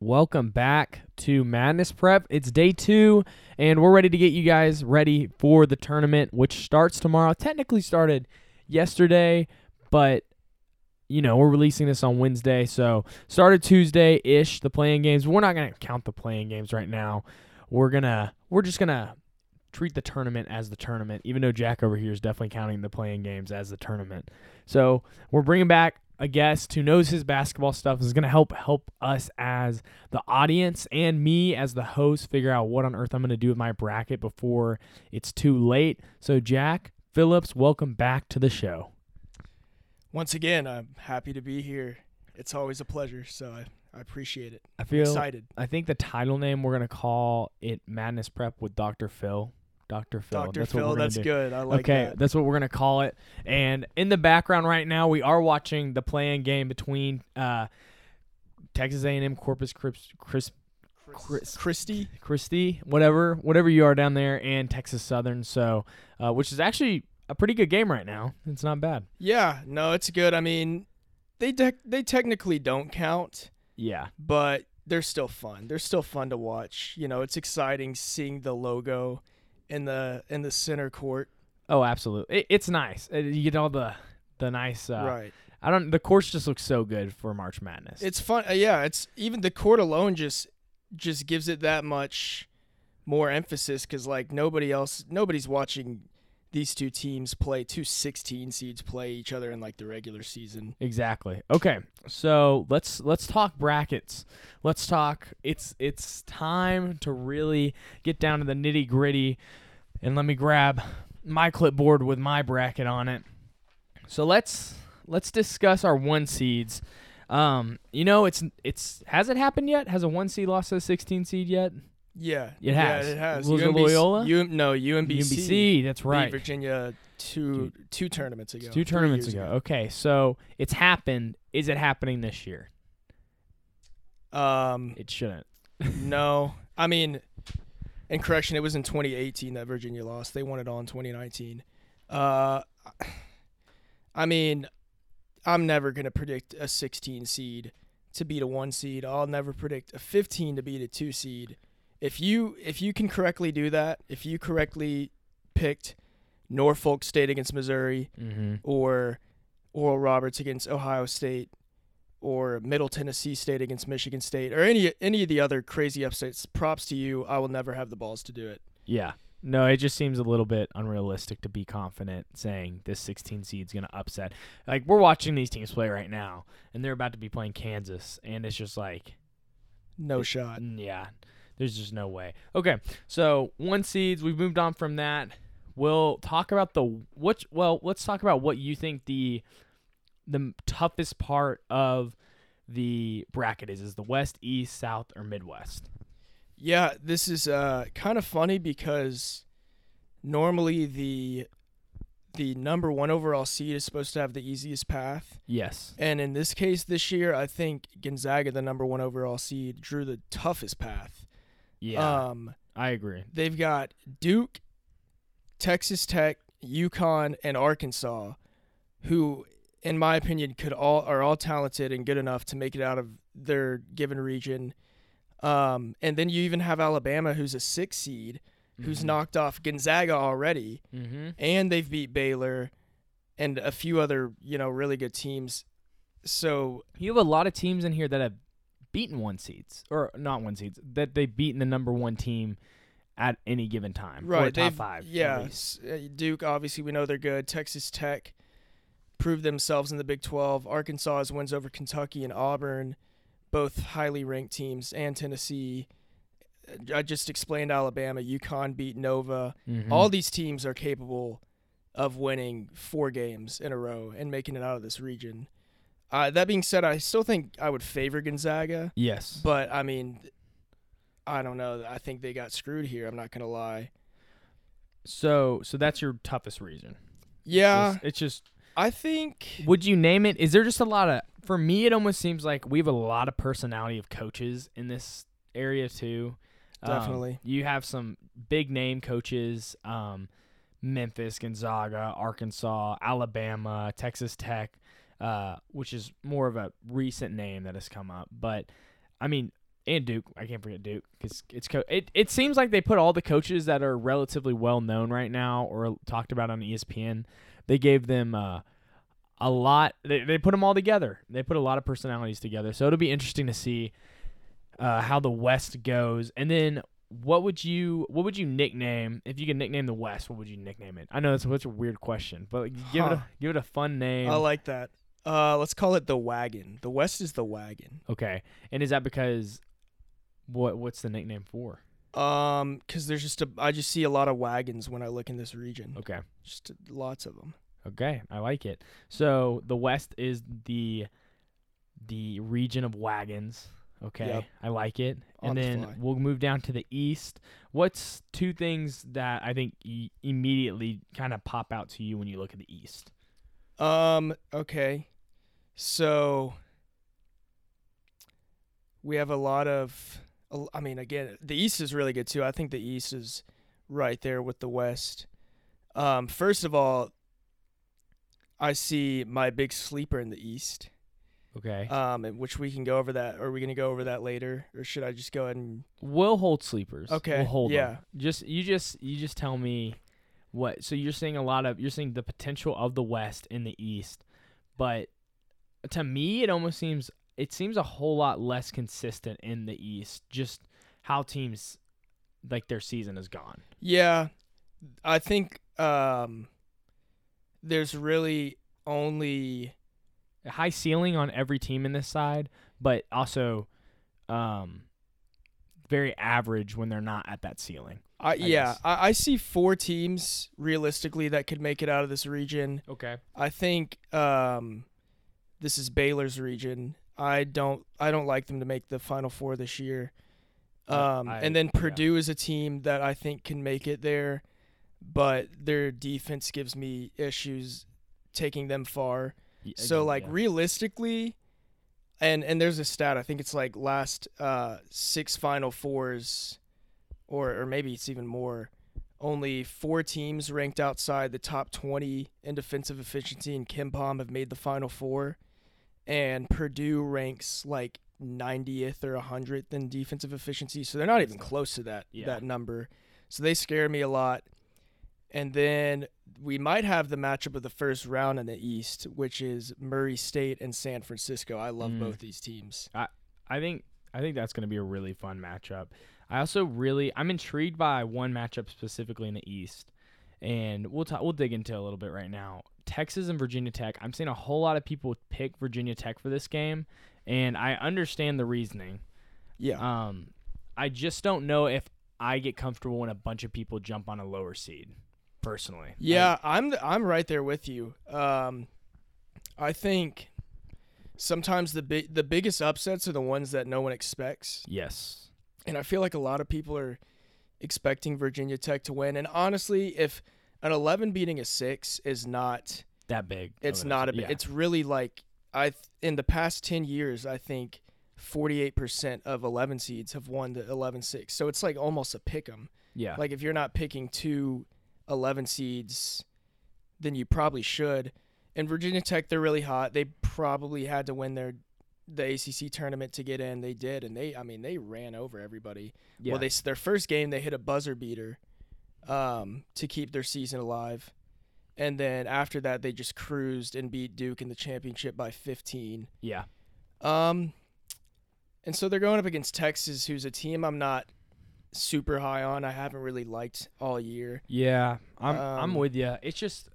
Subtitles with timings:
[0.00, 2.24] Welcome back to Madness Prep.
[2.30, 3.24] It's day two,
[3.58, 7.34] and we're ready to get you guys ready for the tournament, which starts tomorrow.
[7.34, 8.28] Technically started
[8.68, 9.48] yesterday,
[9.90, 10.22] but
[11.08, 14.60] you know we're releasing this on Wednesday, so started Tuesday ish.
[14.60, 15.26] The play-in games.
[15.26, 17.24] We're not gonna count the play-in games right now.
[17.68, 19.16] We're gonna we're just gonna
[19.72, 22.88] treat the tournament as the tournament, even though Jack over here is definitely counting the
[22.88, 24.30] play-in games as the tournament.
[24.64, 25.02] So
[25.32, 28.90] we're bringing back a guest who knows his basketball stuff is going to help help
[29.00, 33.22] us as the audience and me as the host figure out what on earth I'm
[33.22, 34.80] going to do with my bracket before
[35.12, 36.00] it's too late.
[36.20, 38.90] So Jack Phillips, welcome back to the show.
[40.12, 41.98] Once again, I'm happy to be here.
[42.34, 43.66] It's always a pleasure, so I,
[43.96, 44.62] I appreciate it.
[44.78, 45.44] I feel Excited.
[45.56, 49.08] I think the title name we're going to call it Madness Prep with Dr.
[49.08, 49.52] Phil.
[49.88, 50.20] Dr.
[50.20, 50.42] Phil.
[50.44, 50.60] Dr.
[50.60, 51.22] That's Phil, that's do.
[51.22, 51.52] good.
[51.52, 52.18] I like okay, that.
[52.18, 53.16] that's what we're gonna call it.
[53.46, 57.66] And in the background right now, we are watching the play-in game between uh,
[58.74, 60.50] Texas A&M Corpus Christi, Chris,
[61.12, 62.08] Chris, Christy.
[62.20, 65.42] Christi, whatever, whatever you are down there, and Texas Southern.
[65.42, 65.84] So,
[66.22, 68.34] uh, which is actually a pretty good game right now.
[68.46, 69.06] It's not bad.
[69.18, 70.34] Yeah, no, it's good.
[70.34, 70.86] I mean,
[71.38, 75.68] they de- they technically don't count, Yeah, but they're still fun.
[75.68, 76.94] They're still fun to watch.
[76.96, 79.22] You know, it's exciting seeing the logo
[79.68, 81.28] in the in the center court.
[81.68, 82.38] Oh, absolutely.
[82.38, 83.08] It, it's nice.
[83.12, 83.94] Uh, You get all the
[84.38, 84.88] the nice.
[84.90, 85.34] Uh, right.
[85.62, 85.90] I don't.
[85.90, 88.00] The course just looks so good for March Madness.
[88.02, 88.44] It's fun.
[88.48, 90.46] Uh, yeah, it's even the court alone just
[90.94, 92.48] just gives it that much
[93.04, 96.02] more emphasis because like nobody else, nobody's watching
[96.52, 100.74] these two teams play two 16 seeds play each other in like the regular season.
[100.80, 101.42] Exactly.
[101.50, 101.78] Okay.
[102.06, 104.24] So let's let's talk brackets.
[104.62, 105.28] Let's talk.
[105.42, 109.38] It's it's time to really get down to the nitty gritty,
[110.02, 110.80] and let me grab
[111.24, 113.22] my clipboard with my bracket on it.
[114.06, 114.74] So let's
[115.06, 116.80] let's discuss our one seeds.
[117.28, 119.88] Um, you know, it's it's has it happened yet?
[119.88, 121.72] Has a one seed lost to a sixteen seed yet?
[122.20, 123.08] Yeah, It yeah, has.
[123.08, 123.48] it has.
[123.48, 124.24] Was it UMBC Loyola?
[124.26, 125.18] U, no, UMBC.
[125.20, 125.84] UMBC.
[125.84, 126.30] That's beat right.
[126.30, 128.68] Virginia two two tournaments ago.
[128.70, 129.54] Two tournaments years ago.
[129.56, 131.36] Okay, so it's happened.
[131.52, 132.70] Is it happening this year?
[134.32, 135.46] Um, It shouldn't.
[136.02, 137.20] no, I mean,
[138.08, 140.34] in correction, it was in 2018 that Virginia lost.
[140.34, 141.62] They won it all in 2019.
[142.10, 142.62] Uh,
[144.14, 144.66] I mean,
[145.46, 147.72] I'm never gonna predict a 16 seed
[148.14, 149.04] to beat a one seed.
[149.04, 151.56] I'll never predict a 15 to beat a two seed.
[152.00, 155.10] If you if you can correctly do that, if you correctly
[155.54, 155.96] picked
[156.48, 158.56] Norfolk State against Missouri Mm-hmm.
[158.62, 159.18] or
[159.72, 161.50] Oral Roberts against Ohio State
[162.20, 166.46] or Middle Tennessee State against Michigan State or any any of the other crazy upsets,
[166.46, 167.24] props to you.
[167.24, 168.60] I will never have the balls to do it.
[168.84, 169.12] Yeah.
[169.40, 173.72] No, it just seems a little bit unrealistic to be confident saying this 16 seed's
[173.72, 174.32] going to upset.
[174.66, 176.44] Like we're watching these teams play right now
[176.74, 179.14] and they're about to be playing Kansas and it's just like
[179.96, 180.60] No shot.
[180.60, 181.06] mm, yeah.
[181.58, 182.34] There's just no way.
[182.54, 182.76] Okay.
[183.06, 185.28] So, one seeds, we've moved on from that.
[185.76, 189.42] We'll talk about the what well, let's talk about what you think the
[190.26, 192.16] the toughest part of
[192.68, 193.80] the bracket is.
[193.80, 195.88] Is the West, East, South, or Midwest?
[196.56, 199.44] Yeah, this is uh, kind of funny because
[200.22, 201.46] normally the
[202.34, 205.94] the number one overall seed is supposed to have the easiest path, Yes.
[205.98, 210.04] and in this case this year, I think Gonzaga, the number one overall seed, drew
[210.04, 211.24] the toughest path.
[211.80, 212.26] Yeah.
[212.28, 213.24] Um, I agree.
[213.32, 214.60] they've got Duke,
[215.58, 218.34] Texas Tech, UConn, and Arkansas,
[219.02, 219.46] who,
[219.82, 222.98] in my opinion, could all are all talented and good enough to make it out
[222.98, 224.74] of their given region.
[225.42, 228.40] Um, and then you even have Alabama, who's a six seed,
[228.80, 229.04] who's Mhm.
[229.04, 231.34] knocked off Gonzaga already, Mhm.
[231.38, 232.70] and they've beat Baylor
[233.36, 235.64] and a few other you know really good teams.
[236.24, 238.34] So You have a lot of teams in here that have
[238.98, 242.56] beaten one seeds or not one seeds that they've beaten the number one team
[243.16, 244.24] at any given time.
[244.24, 245.02] or right, top five.
[245.04, 245.46] at Yeah,
[245.88, 247.46] uh, Duke obviously we know they're good.
[247.46, 248.32] Texas Tech
[249.18, 250.66] proved themselves in the Big 12.
[250.66, 252.96] Arkansas has wins over Kentucky and Auburn,
[253.52, 255.86] both highly ranked teams, and Tennessee.
[256.68, 258.20] Uh, I just explained Alabama.
[258.20, 259.54] UConn beat Nova.
[259.68, 259.90] Mhm.
[259.92, 261.40] All these teams are capable
[261.94, 265.46] of winning four games in a row and making it out of this region.
[266.10, 269.40] Uh, that being said, I still think I would favor Gonzaga, yes.
[269.44, 270.20] but I mean,
[271.26, 271.84] I don't know.
[271.88, 273.06] I think they got screwed here.
[273.06, 273.90] I'm not gonna lie.
[275.04, 276.96] So so that's your toughest reason.
[277.44, 280.36] Yeah, It's, it's just I think would you name it?
[280.38, 282.92] Is there just a lot of for me it almost seems like we have a
[282.92, 286.36] lot of personality of coaches in this area too.
[286.82, 287.40] Um, Definitely.
[287.42, 288.16] you have some
[288.48, 290.28] big name coaches, um,
[290.80, 294.78] Memphis, Gonzaga, Arkansas, Alabama, Texas Tech,
[295.20, 298.28] uh, which is more of a recent name that has come up.
[298.32, 298.66] But
[299.20, 299.52] I mean,
[299.86, 300.24] and Duke.
[300.36, 302.10] I can't forget Duke because it's co- it.
[302.14, 305.64] It seems like they put all the coaches that are relatively well known right now
[305.64, 307.24] or talked about on ESPN.
[307.66, 308.60] They gave them uh,
[309.40, 309.94] a lot.
[310.04, 311.20] They they put them all together.
[311.28, 312.72] They put a lot of personalities together.
[312.72, 313.92] So it'll be interesting to see
[314.78, 316.30] uh, how the West goes.
[316.36, 320.28] And then what would you what would you nickname if you could nickname the West?
[320.28, 321.08] What would you nickname it?
[321.10, 323.98] I know that's such a weird question, but give it a give it a fun
[323.98, 324.28] name.
[324.28, 324.90] I like that.
[325.28, 326.78] Uh, let's call it the wagon.
[326.80, 328.00] The West is the wagon.
[328.08, 328.42] okay,
[328.72, 329.60] and is that because
[330.46, 331.80] what what's the nickname for?
[332.14, 335.28] Um, cause there's just a, I just see a lot of wagons when I look
[335.28, 335.94] in this region.
[335.98, 336.20] Okay.
[336.42, 337.52] Just lots of them.
[337.86, 338.82] Okay, I like it.
[339.08, 341.06] So the West is the
[342.06, 343.68] the region of wagons.
[344.02, 344.44] Okay, Yep.
[344.62, 345.18] I like it.
[345.40, 347.40] On and the then we'll move down to the East.
[347.72, 352.28] What's two things that I think e- immediately kind of pop out to you when
[352.28, 353.10] you look at the East?
[353.78, 355.08] Um, okay.
[355.80, 356.54] So
[359.04, 360.18] we have a lot of
[360.74, 362.42] I mean again, the East is really good too.
[362.42, 363.44] I think the East is
[363.88, 365.28] right there with the West.
[365.94, 367.12] Um, first of all,
[368.58, 370.90] I see my big sleeper in the East.
[371.56, 373.38] Okay, Um, which we can go over that.
[373.40, 375.84] Are we gonna go over that later, or should I just go ahead and?
[376.00, 377.10] we'll hold sleepers.
[377.10, 377.98] Okay, we'll hold yeah.
[378.16, 379.94] Just you just you just tell me
[380.50, 380.82] what.
[380.82, 383.76] So you're seeing a lot of you're seeing the potential of the West in the
[383.78, 384.24] East,
[384.76, 385.08] but
[385.90, 390.22] to me it almost seems it seems a whole lot less consistent in the East.
[390.28, 390.62] Just
[391.02, 391.78] how teams
[392.48, 393.62] like their season is gone.
[393.80, 394.28] Yeah,
[395.04, 396.48] I think um,
[397.62, 399.74] there's really only
[400.44, 402.48] A high ceiling on every team in this side,
[402.80, 403.66] but also
[404.28, 404.82] um
[405.88, 408.00] very average when they're not at that ceiling.
[408.20, 408.74] I, yeah.
[408.84, 412.82] I, I see four teams realistically that could make it out of this region.
[412.88, 413.16] Okay.
[413.34, 414.84] I think um,
[415.60, 416.94] this is Baylor's region.
[417.16, 420.12] I don't I don't like them to make the Final Four this year.
[420.86, 421.80] Um, I- and then yeah.
[421.80, 424.42] Purdue is a team that I think can make it there,
[425.02, 427.86] but their defense gives me issues
[428.32, 429.34] taking them far.
[429.64, 430.28] Y- So like yeah.
[430.30, 431.34] realistically,
[432.20, 433.16] and and there's a stat.
[433.16, 436.58] I think it's like last uh, six Final Fours,
[437.26, 438.70] or or maybe it's even more.
[439.20, 444.48] Only four teams ranked outside the top 20 in defensive efficiency in KenPom have made
[444.48, 445.36] the Final Four,
[446.08, 450.82] and Purdue ranks like 90th or 100th in defensive efficiency.
[450.82, 452.26] So they're not even close to that Yeah.
[452.26, 452.88] that number.
[453.28, 454.42] So they scare me a lot.
[455.30, 456.06] And then
[456.42, 460.16] we might have the matchup of the first round in the East, which is Murray
[460.16, 461.58] State and San Francisco.
[461.58, 462.00] I love Mm.
[462.00, 462.88] both these teams.
[462.94, 463.08] I
[463.50, 463.84] I think
[464.14, 465.88] I think that's going to be a really fun matchup.
[466.30, 469.92] I also really I'm intrigued by one matchup specifically in the East,
[470.40, 472.62] and we'll ta- we'll dig into it a little bit right now.
[472.88, 473.98] Texas and Virginia Tech.
[474.00, 476.86] I'm seeing a whole lot of people pick Virginia Tech for this game,
[477.26, 479.00] and I understand the reasoning.
[479.58, 479.78] Yeah.
[479.78, 480.28] Um,
[480.74, 481.84] I just don't know if
[482.18, 484.88] I get comfortable when a bunch of people jump on a lower seed.
[485.42, 487.94] Personally, Yeah, I'm I'm right there with you.
[488.10, 488.66] Um,
[489.58, 490.30] I think
[491.16, 495.28] sometimes the big the biggest upsets are the ones that no one expects, yes,
[495.66, 496.98] and I feel like a lot of people are
[497.60, 499.16] expecting Virginia Tech to win.
[499.16, 500.22] And honestly, if
[500.62, 503.52] an 11 beating a six is not that big.
[503.62, 504.22] It's not a big.
[504.22, 504.30] Yeah.
[504.30, 505.22] It's really like
[505.54, 507.80] I th- in the past 10 years, I think
[508.20, 511.30] 48% of 11 seeds have won the 11-6.
[511.30, 512.68] So it's like almost a pick 'em.
[512.94, 513.14] yeah.
[513.16, 514.66] Like if you're not picking two
[515.08, 516.24] 11 seeds,
[517.00, 518.12] then you probably should.
[518.56, 519.92] And Virginia Tech, they're really hot.
[519.94, 521.54] They probably had to win their
[522.12, 523.60] the ACC tournament to get in.
[523.60, 525.92] They did, and they, I mean, they ran over everybody.
[526.18, 526.32] yeah.
[526.32, 528.38] Well, they their first game they hit a buzzer beater
[529.08, 531.10] um, to keep their season alive,
[531.76, 536.06] and then after that they just cruised and beat Duke in the championship by 15.
[536.20, 536.44] yeah.
[537.00, 537.52] Um,
[538.64, 541.06] and so they're going up against Texas, who's a team I'm not
[541.72, 542.64] super high on.
[542.64, 544.42] I haven't really liked all year.
[544.48, 546.16] Yeah, I'm I'm Um, with you.
[546.22, 546.68] It's just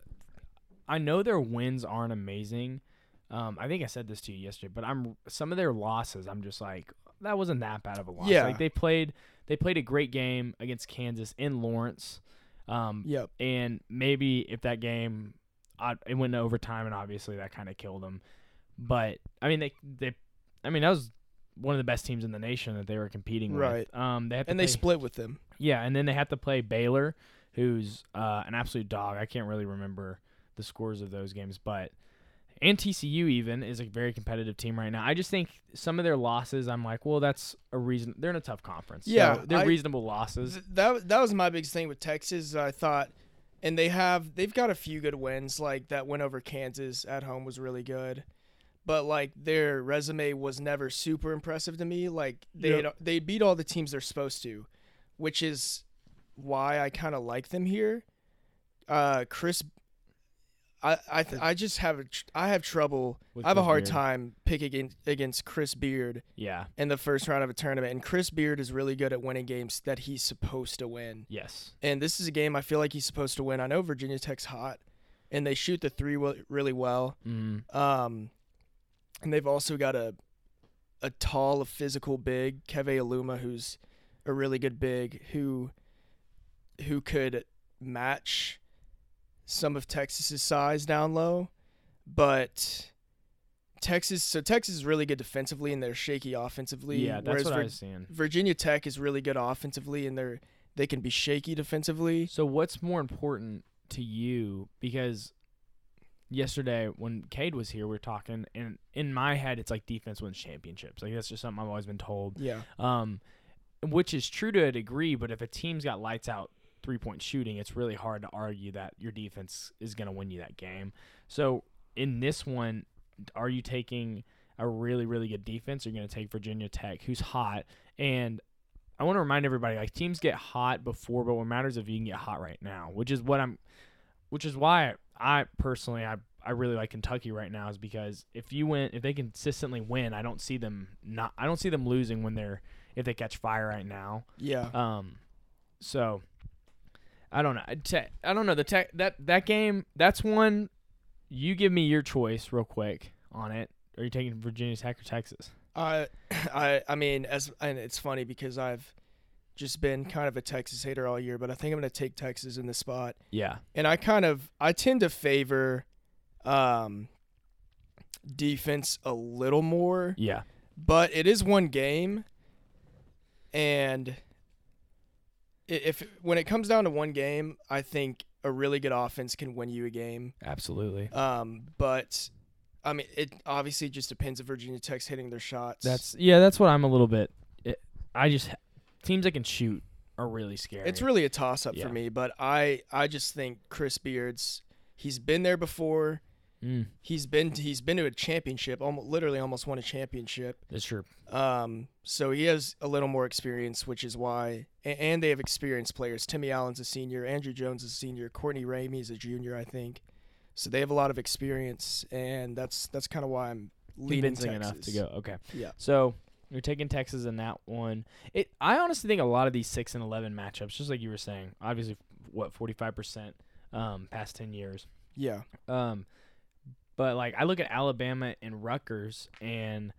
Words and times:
I 0.87 0.97
know 0.97 1.23
their 1.23 1.39
wins 1.39 1.83
aren't 1.85 2.13
amazing. 2.13 2.81
Um, 3.29 3.57
I 3.59 3.67
think 3.67 3.83
I 3.83 3.87
said 3.87 4.07
this 4.07 4.21
to 4.21 4.31
you 4.31 4.37
yesterday, 4.37 4.71
but 4.73 4.83
I'm 4.83 5.17
some 5.27 5.51
of 5.51 5.57
their 5.57 5.73
losses. 5.73 6.27
I'm 6.27 6.41
just 6.43 6.61
like 6.61 6.91
that 7.23 7.37
wasn't 7.37 7.59
that 7.61 7.83
bad 7.83 7.99
of 7.99 8.07
a 8.07 8.11
loss. 8.11 8.27
Yeah. 8.27 8.45
like 8.45 8.57
they 8.57 8.69
played 8.69 9.13
they 9.47 9.55
played 9.55 9.77
a 9.77 9.81
great 9.81 10.11
game 10.11 10.55
against 10.59 10.87
Kansas 10.87 11.33
in 11.37 11.61
Lawrence. 11.61 12.21
Um, 12.67 13.03
Yep. 13.05 13.29
and 13.39 13.81
maybe 13.89 14.39
if 14.49 14.61
that 14.61 14.79
game 14.79 15.33
uh, 15.79 15.95
it 16.07 16.13
went 16.13 16.31
to 16.33 16.39
overtime, 16.39 16.85
and 16.85 16.95
obviously 16.95 17.35
that 17.37 17.51
kind 17.51 17.67
of 17.67 17.75
killed 17.77 18.01
them. 18.03 18.21
But 18.77 19.17
I 19.41 19.49
mean, 19.49 19.59
they 19.59 19.71
they 19.99 20.13
I 20.63 20.69
mean 20.69 20.81
that 20.83 20.89
was 20.89 21.11
one 21.55 21.75
of 21.75 21.77
the 21.77 21.83
best 21.83 22.05
teams 22.05 22.23
in 22.23 22.31
the 22.31 22.39
nation 22.39 22.75
that 22.77 22.87
they 22.87 22.97
were 22.97 23.09
competing 23.09 23.53
Right. 23.53 23.87
with. 23.91 23.95
Um, 23.95 24.29
they 24.29 24.37
had 24.37 24.45
to 24.47 24.51
And 24.51 24.59
they 24.59 24.65
split 24.67 24.99
with 24.99 25.13
them. 25.13 25.39
yeah, 25.59 25.83
and 25.83 25.95
then 25.95 26.05
they 26.05 26.13
have 26.13 26.29
to 26.29 26.37
play 26.37 26.61
Baylor, 26.61 27.15
who's 27.53 28.03
uh, 28.15 28.43
an 28.47 28.55
absolute 28.55 28.89
dog. 28.89 29.17
I 29.17 29.25
can't 29.27 29.47
really 29.47 29.65
remember 29.65 30.19
the 30.55 30.63
scores 30.63 31.01
of 31.01 31.11
those 31.11 31.31
games, 31.33 31.57
but 31.59 31.91
and 32.63 32.77
TCU 32.77 33.29
even 33.29 33.61
is 33.61 33.79
a 33.79 33.83
very 33.85 34.13
competitive 34.13 34.57
team 34.57 34.79
right 34.79 34.89
now. 34.91 35.03
I 35.05 35.13
just 35.13 35.29
think 35.29 35.49
some 35.73 35.99
of 35.99 36.05
their 36.05 36.17
losses, 36.17 36.67
I'm 36.67 36.83
like, 36.83 37.05
well, 37.05 37.19
that's 37.19 37.55
a 37.71 37.77
reason. 37.77 38.15
They're 38.17 38.29
in 38.29 38.35
a 38.35 38.41
tough 38.41 38.63
conference. 38.63 39.05
so 39.05 39.11
Yeah, 39.11 39.43
they're 39.45 39.59
I- 39.59 39.63
reasonable 39.65 40.03
losses. 40.03 40.53
Th- 40.53 40.65
that 40.73 41.07
that 41.09 41.19
was 41.21 41.33
my 41.33 41.49
biggest 41.49 41.73
thing 41.73 41.87
with 41.87 41.99
Texas. 41.99 42.55
I 42.55 42.71
thought, 42.71 43.09
and 43.61 43.77
they 43.77 43.89
have 43.89 44.35
they've 44.35 44.53
got 44.53 44.69
a 44.69 44.75
few 44.75 44.99
good 45.01 45.15
wins. 45.15 45.59
Like 45.59 45.89
that 45.89 46.07
win 46.07 46.21
over 46.21 46.39
Kansas 46.41 47.05
at 47.07 47.23
home 47.23 47.45
was 47.45 47.59
really 47.59 47.83
good, 47.83 48.23
but 48.85 49.03
like 49.05 49.31
their 49.35 49.81
resume 49.83 50.33
was 50.33 50.59
never 50.59 50.89
super 50.89 51.31
impressive 51.33 51.77
to 51.77 51.85
me. 51.85 52.09
Like 52.09 52.45
they 52.55 52.81
Yep. 52.81 52.95
they 53.01 53.19
beat 53.19 53.41
all 53.41 53.55
the 53.55 53.63
teams 53.63 53.91
they're 53.91 54.01
supposed 54.01 54.41
to, 54.43 54.65
which 55.17 55.41
is 55.43 55.83
why 56.35 56.79
I 56.79 56.89
kind 56.89 57.13
of 57.13 57.23
like 57.23 57.49
them 57.49 57.65
here. 57.65 58.03
Uh, 58.87 59.23
Chris, 59.29 59.63
I 60.83 60.97
I 61.11 61.23
th- 61.23 61.41
I 61.41 61.53
just 61.53 61.77
have 61.79 61.99
a 61.99 62.03
tr- 62.03 62.25
I 62.35 62.49
have 62.49 62.61
trouble. 62.61 63.17
With 63.33 63.45
I 63.45 63.49
have 63.49 63.57
a 63.57 63.63
hard 63.63 63.85
Beard. 63.85 63.91
time 63.93 64.35
picking 64.45 64.91
against, 65.07 65.45
Chris 65.45 65.73
Beard 65.75 66.21
Yeah. 66.35 66.65
in 66.77 66.87
the 66.89 66.97
first 66.97 67.27
round 67.27 67.43
of 67.43 67.49
a 67.49 67.53
tournament, 67.53 67.91
and 67.93 68.03
Chris 68.03 68.29
Beard 68.29 68.59
is 68.59 68.71
really 68.71 68.95
good 68.95 69.11
at 69.13 69.21
winning 69.23 69.45
games 69.45 69.81
that 69.85 69.99
he's 69.99 70.21
supposed 70.21 70.77
to 70.79 70.87
win. 70.87 71.25
Yes. 71.29 71.71
And 71.81 72.01
this 72.01 72.19
is 72.19 72.27
a 72.27 72.31
game 72.31 72.55
I 72.55 72.61
feel 72.61 72.79
like 72.79 72.93
he's 72.93 73.05
supposed 73.05 73.37
to 73.37 73.43
win. 73.43 73.59
I 73.61 73.67
know 73.67 73.81
Virginia 73.81 74.19
Tech's 74.19 74.45
hot, 74.45 74.79
and 75.31 75.47
they 75.47 75.53
shoot 75.55 75.81
the 75.81 75.89
three 75.89 76.15
wi- 76.15 76.43
really 76.49 76.73
well. 76.73 77.17
Mm. 77.25 77.63
Um, 77.75 78.29
and 79.21 79.31
they've 79.33 79.47
also 79.47 79.77
got 79.77 79.95
a 79.95 80.15
a 81.01 81.09
tall, 81.09 81.63
physical 81.65 82.17
big 82.17 82.65
Keve 82.65 82.97
Aluma, 82.99 83.39
who's 83.39 83.77
a 84.25 84.31
really 84.33 84.59
good 84.59 84.79
big 84.79 85.21
who 85.31 85.71
who 86.87 87.01
could 87.01 87.45
match 87.81 88.59
some 89.45 89.75
of 89.75 89.87
Texas's 89.87 90.41
size 90.41 90.85
down 90.85 91.13
low, 91.13 91.49
but 92.07 92.89
Texas. 93.81 94.23
So 94.23 94.41
Texas 94.41 94.75
is 94.75 94.85
really 94.85 95.05
good 95.05 95.17
defensively, 95.17 95.73
and 95.73 95.81
they're 95.83 95.93
shaky 95.93 96.33
offensively. 96.33 97.05
Yeah, 97.05 97.15
that's 97.21 97.27
whereas 97.27 97.45
what 97.45 97.53
I 97.53 97.63
was 97.63 97.73
seeing. 97.73 98.07
Virginia 98.09 98.53
Tech 98.53 98.87
is 98.87 98.99
really 98.99 99.21
good 99.21 99.37
offensively, 99.37 100.07
and 100.07 100.17
they're 100.17 100.39
they 100.75 100.87
can 100.87 101.01
be 101.01 101.09
shaky 101.09 101.55
defensively. 101.55 102.25
So 102.25 102.45
what's 102.45 102.81
more 102.81 102.99
important 102.99 103.63
to 103.89 104.01
you? 104.01 104.69
Because 104.79 105.33
yesterday 106.29 106.87
when 106.87 107.25
Cade 107.29 107.53
was 107.55 107.69
here, 107.71 107.85
we 107.85 107.91
were 107.91 107.99
talking, 107.99 108.45
and 108.55 108.79
in 108.93 109.13
my 109.13 109.35
head, 109.35 109.59
it's 109.59 109.69
like 109.69 109.85
defense 109.85 110.21
wins 110.21 110.37
championships. 110.37 111.03
Like 111.03 111.13
that's 111.13 111.27
just 111.27 111.41
something 111.41 111.61
I've 111.61 111.69
always 111.69 111.85
been 111.85 111.97
told. 111.97 112.39
Yeah, 112.39 112.61
Um, 112.79 113.19
which 113.83 114.13
is 114.13 114.29
true 114.29 114.51
to 114.53 114.63
a 114.63 114.71
degree, 114.71 115.15
but 115.15 115.29
if 115.29 115.41
a 115.41 115.47
team's 115.47 115.83
got 115.83 115.99
lights 116.01 116.27
out 116.29 116.49
three 116.83 116.97
point 116.97 117.21
shooting, 117.21 117.57
it's 117.57 117.75
really 117.75 117.95
hard 117.95 118.21
to 118.21 118.29
argue 118.31 118.71
that 118.73 118.93
your 118.99 119.11
defense 119.11 119.71
is 119.79 119.95
going 119.95 120.05
to 120.05 120.11
win 120.11 120.29
you 120.29 120.39
that 120.39 120.57
game. 120.57 120.93
So 121.27 121.63
in 121.95 122.19
this 122.19 122.45
one, 122.45 122.85
are 123.35 123.49
you 123.49 123.61
taking 123.61 124.23
a 124.59 124.67
really 124.67 125.05
really 125.05 125.27
good 125.27 125.45
defense? 125.45 125.85
Or 125.85 125.89
are 125.89 125.91
you 125.93 125.97
going 125.97 126.07
to 126.07 126.13
take 126.13 126.31
Virginia 126.31 126.69
Tech, 126.69 127.03
who's 127.03 127.21
hot? 127.21 127.65
And 127.97 128.41
I 128.99 129.03
want 129.05 129.15
to 129.15 129.21
remind 129.21 129.45
everybody, 129.45 129.75
like 129.75 129.93
teams 129.93 130.19
get 130.19 130.35
hot 130.35 130.83
before, 130.83 131.23
but 131.23 131.33
what 131.33 131.47
matters 131.47 131.77
if 131.77 131.89
you 131.89 131.97
can 131.97 132.05
get 132.05 132.15
hot 132.15 132.39
right 132.39 132.59
now, 132.61 132.91
which 132.93 133.09
is 133.09 133.21
what 133.21 133.39
I'm, 133.39 133.57
which 134.29 134.45
is 134.45 134.55
why 134.55 134.93
I 135.19 135.45
personally 135.57 136.05
I 136.05 136.17
I 136.45 136.51
really 136.51 136.75
like 136.75 136.89
Kentucky 136.89 137.31
right 137.31 137.51
now 137.51 137.69
is 137.69 137.77
because 137.77 138.25
if 138.33 138.51
you 138.51 138.67
win, 138.67 138.89
if 138.93 139.01
they 139.01 139.13
consistently 139.13 139.81
win, 139.81 140.13
I 140.13 140.21
don't 140.21 140.41
see 140.41 140.57
them 140.57 140.89
not, 141.03 141.31
I 141.37 141.45
don't 141.45 141.59
see 141.59 141.69
them 141.69 141.87
losing 141.87 142.21
when 142.21 142.35
they're 142.35 142.61
if 142.95 143.05
they 143.05 143.13
catch 143.13 143.37
fire 143.37 143.67
right 143.67 143.85
now. 143.85 144.25
yeah. 144.37 144.69
Um, 144.73 145.15
so 145.79 146.21
I 147.33 147.41
don't 147.41 147.55
know. 147.55 147.63
Te- 147.83 148.07
I 148.23 148.33
don't 148.33 148.45
know 148.45 148.55
the 148.55 148.63
tech 148.63 148.89
that 148.93 149.15
that 149.25 149.45
game. 149.45 149.85
That's 149.95 150.23
one. 150.23 150.69
You 151.29 151.55
give 151.55 151.71
me 151.71 151.85
your 151.87 152.01
choice 152.03 152.51
real 152.53 152.63
quick 152.63 153.13
on 153.31 153.51
it. 153.51 153.69
Are 153.97 154.03
you 154.03 154.09
taking 154.09 154.39
Virginia 154.39 154.75
Tech 154.75 154.99
or 154.99 155.03
Texas? 155.03 155.49
I, 155.75 156.07
I, 156.53 156.81
I 156.87 156.95
mean, 156.95 157.25
as 157.25 157.51
and 157.59 157.77
it's 157.79 157.97
funny 157.97 158.23
because 158.23 158.57
I've 158.59 158.93
just 159.55 159.81
been 159.81 160.05
kind 160.05 160.27
of 160.27 160.37
a 160.37 160.41
Texas 160.41 160.83
hater 160.83 161.07
all 161.07 161.19
year, 161.19 161.37
but 161.37 161.49
I 161.51 161.55
think 161.55 161.73
I'm 161.73 161.79
going 161.79 161.89
to 161.89 161.95
take 161.95 162.15
Texas 162.15 162.57
in 162.57 162.65
this 162.67 162.77
spot. 162.77 163.15
Yeah. 163.31 163.57
And 163.75 163.87
I 163.87 163.97
kind 163.97 164.25
of, 164.25 164.49
I 164.59 164.71
tend 164.73 165.01
to 165.01 165.09
favor, 165.09 165.85
um, 166.43 167.07
defense 168.35 168.97
a 169.03 169.13
little 169.13 169.61
more, 169.61 170.15
Yeah. 170.17 170.41
but 170.77 171.11
it 171.13 171.27
is 171.27 171.43
one 171.43 171.67
game, 171.67 172.25
and 173.53 174.15
if 175.67 176.03
when 176.21 176.37
it 176.37 176.43
comes 176.45 176.67
down 176.67 176.83
to 176.83 176.89
one 176.89 177.11
game, 177.11 177.57
I 177.69 177.81
think 177.81 178.25
a 178.43 178.51
really 178.51 178.79
good 178.79 178.91
offense 178.91 179.35
can 179.35 179.55
win 179.55 179.69
you 179.69 179.85
a 179.85 179.89
game. 179.89 180.33
Absolutely. 180.43 181.09
Um, 181.11 181.63
but 181.77 182.29
I 182.83 182.93
mean, 182.93 183.07
it 183.15 183.33
obviously 183.45 183.89
just 183.89 184.09
depends 184.09 184.39
if 184.39 184.45
Virginia 184.45 184.79
Tech's 184.79 185.07
hitting 185.07 185.29
their 185.29 185.39
shots. 185.39 185.83
That's 185.85 186.15
yeah. 186.19 186.39
That's 186.39 186.59
what 186.59 186.69
I'm 186.69 186.83
a 186.83 186.87
little 186.87 187.07
bit. 187.07 187.31
It, 187.63 187.81
I 188.13 188.29
just 188.29 188.49
teams 189.03 189.23
that 189.23 189.31
can 189.31 189.43
shoot 189.43 189.81
are 190.17 190.27
really 190.27 190.57
scary. 190.57 190.87
It's 190.87 191.01
really 191.01 191.25
a 191.25 191.29
toss 191.29 191.65
up 191.65 191.75
Yeah. 191.75 191.87
for 191.87 191.93
me, 191.93 192.09
but 192.09 192.31
I 192.37 192.81
I 192.91 193.07
just 193.07 193.33
think 193.33 193.59
Chris 193.69 193.97
Beards 193.97 194.61
he's 194.95 195.19
been 195.19 195.43
there 195.43 195.57
before. 195.57 196.21
Mm, 196.63 196.85
He's 197.01 197.25
been 197.25 197.51
he's 197.51 197.81
been 197.81 197.97
to 197.97 198.05
a 198.05 198.11
championship, 198.11 198.81
almost 198.81 199.07
literally 199.07 199.39
almost 199.39 199.67
won 199.67 199.77
a 199.77 199.81
championship. 199.81 200.57
that's 200.69 200.85
true. 200.85 201.03
Um, 201.29 201.87
so 202.03 202.31
he 202.31 202.43
has 202.45 202.75
a 202.79 202.87
little 202.87 203.07
more 203.09 203.25
experience, 203.25 203.85
which 203.87 204.03
is 204.03 204.15
why, 204.15 204.67
and, 204.85 204.99
and 204.99 205.23
they 205.23 205.29
have 205.29 205.39
experienced 205.39 205.95
players. 205.95 206.25
Timmy 206.25 206.51
Allen's 206.51 206.79
a 206.79 206.85
senior, 206.85 207.25
Andrew 207.25 207.53
Jones 207.53 207.83
is 207.83 207.91
a 207.91 207.95
senior, 207.95 208.29
Courtney 208.29 208.65
Ramey 208.65 209.01
is 209.01 209.09
a 209.09 209.15
junior, 209.15 209.55
I 209.57 209.63
think. 209.63 210.01
So 210.55 210.69
they 210.69 210.79
have 210.79 210.91
a 210.91 210.93
lot 210.93 211.09
of 211.11 211.17
experience, 211.17 212.05
and 212.11 212.55
that's 212.55 212.87
that's 212.87 213.07
kind 213.07 213.23
of 213.25 213.29
why 213.31 213.49
I'm 213.49 213.71
Convincing 213.97 214.51
Texas. 214.51 214.71
enough 214.71 214.81
to 214.81 214.91
go. 214.91 215.17
Okay. 215.17 215.35
Yeah. 215.53 215.71
So 215.77 216.15
you're 216.49 216.61
taking 216.61 216.87
Texas 216.89 217.25
in 217.25 217.35
that 217.37 217.59
one. 217.65 218.05
It. 218.33 218.49
I 218.61 218.77
honestly 218.77 219.07
think 219.07 219.19
a 219.21 219.25
lot 219.25 219.47
of 219.47 219.53
these 219.53 219.67
six 219.67 219.95
and 219.95 220.03
eleven 220.03 220.33
matchups, 220.33 220.69
just 220.69 220.89
like 220.89 221.01
you 221.01 221.09
were 221.09 221.17
saying, 221.17 221.51
obviously, 221.61 221.97
what 222.31 222.53
forty 222.53 222.73
five 222.73 222.95
percent, 222.95 223.35
um, 223.73 224.07
past 224.11 224.35
ten 224.35 224.53
years. 224.53 224.87
Yeah. 225.15 225.41
Um, 225.67 226.05
but 226.95 227.15
like 227.15 227.35
I 227.37 227.43
look 227.43 227.59
at 227.59 227.67
Alabama 227.71 228.35
and 228.41 228.63
Rutgers, 228.63 229.29
and 229.41 229.93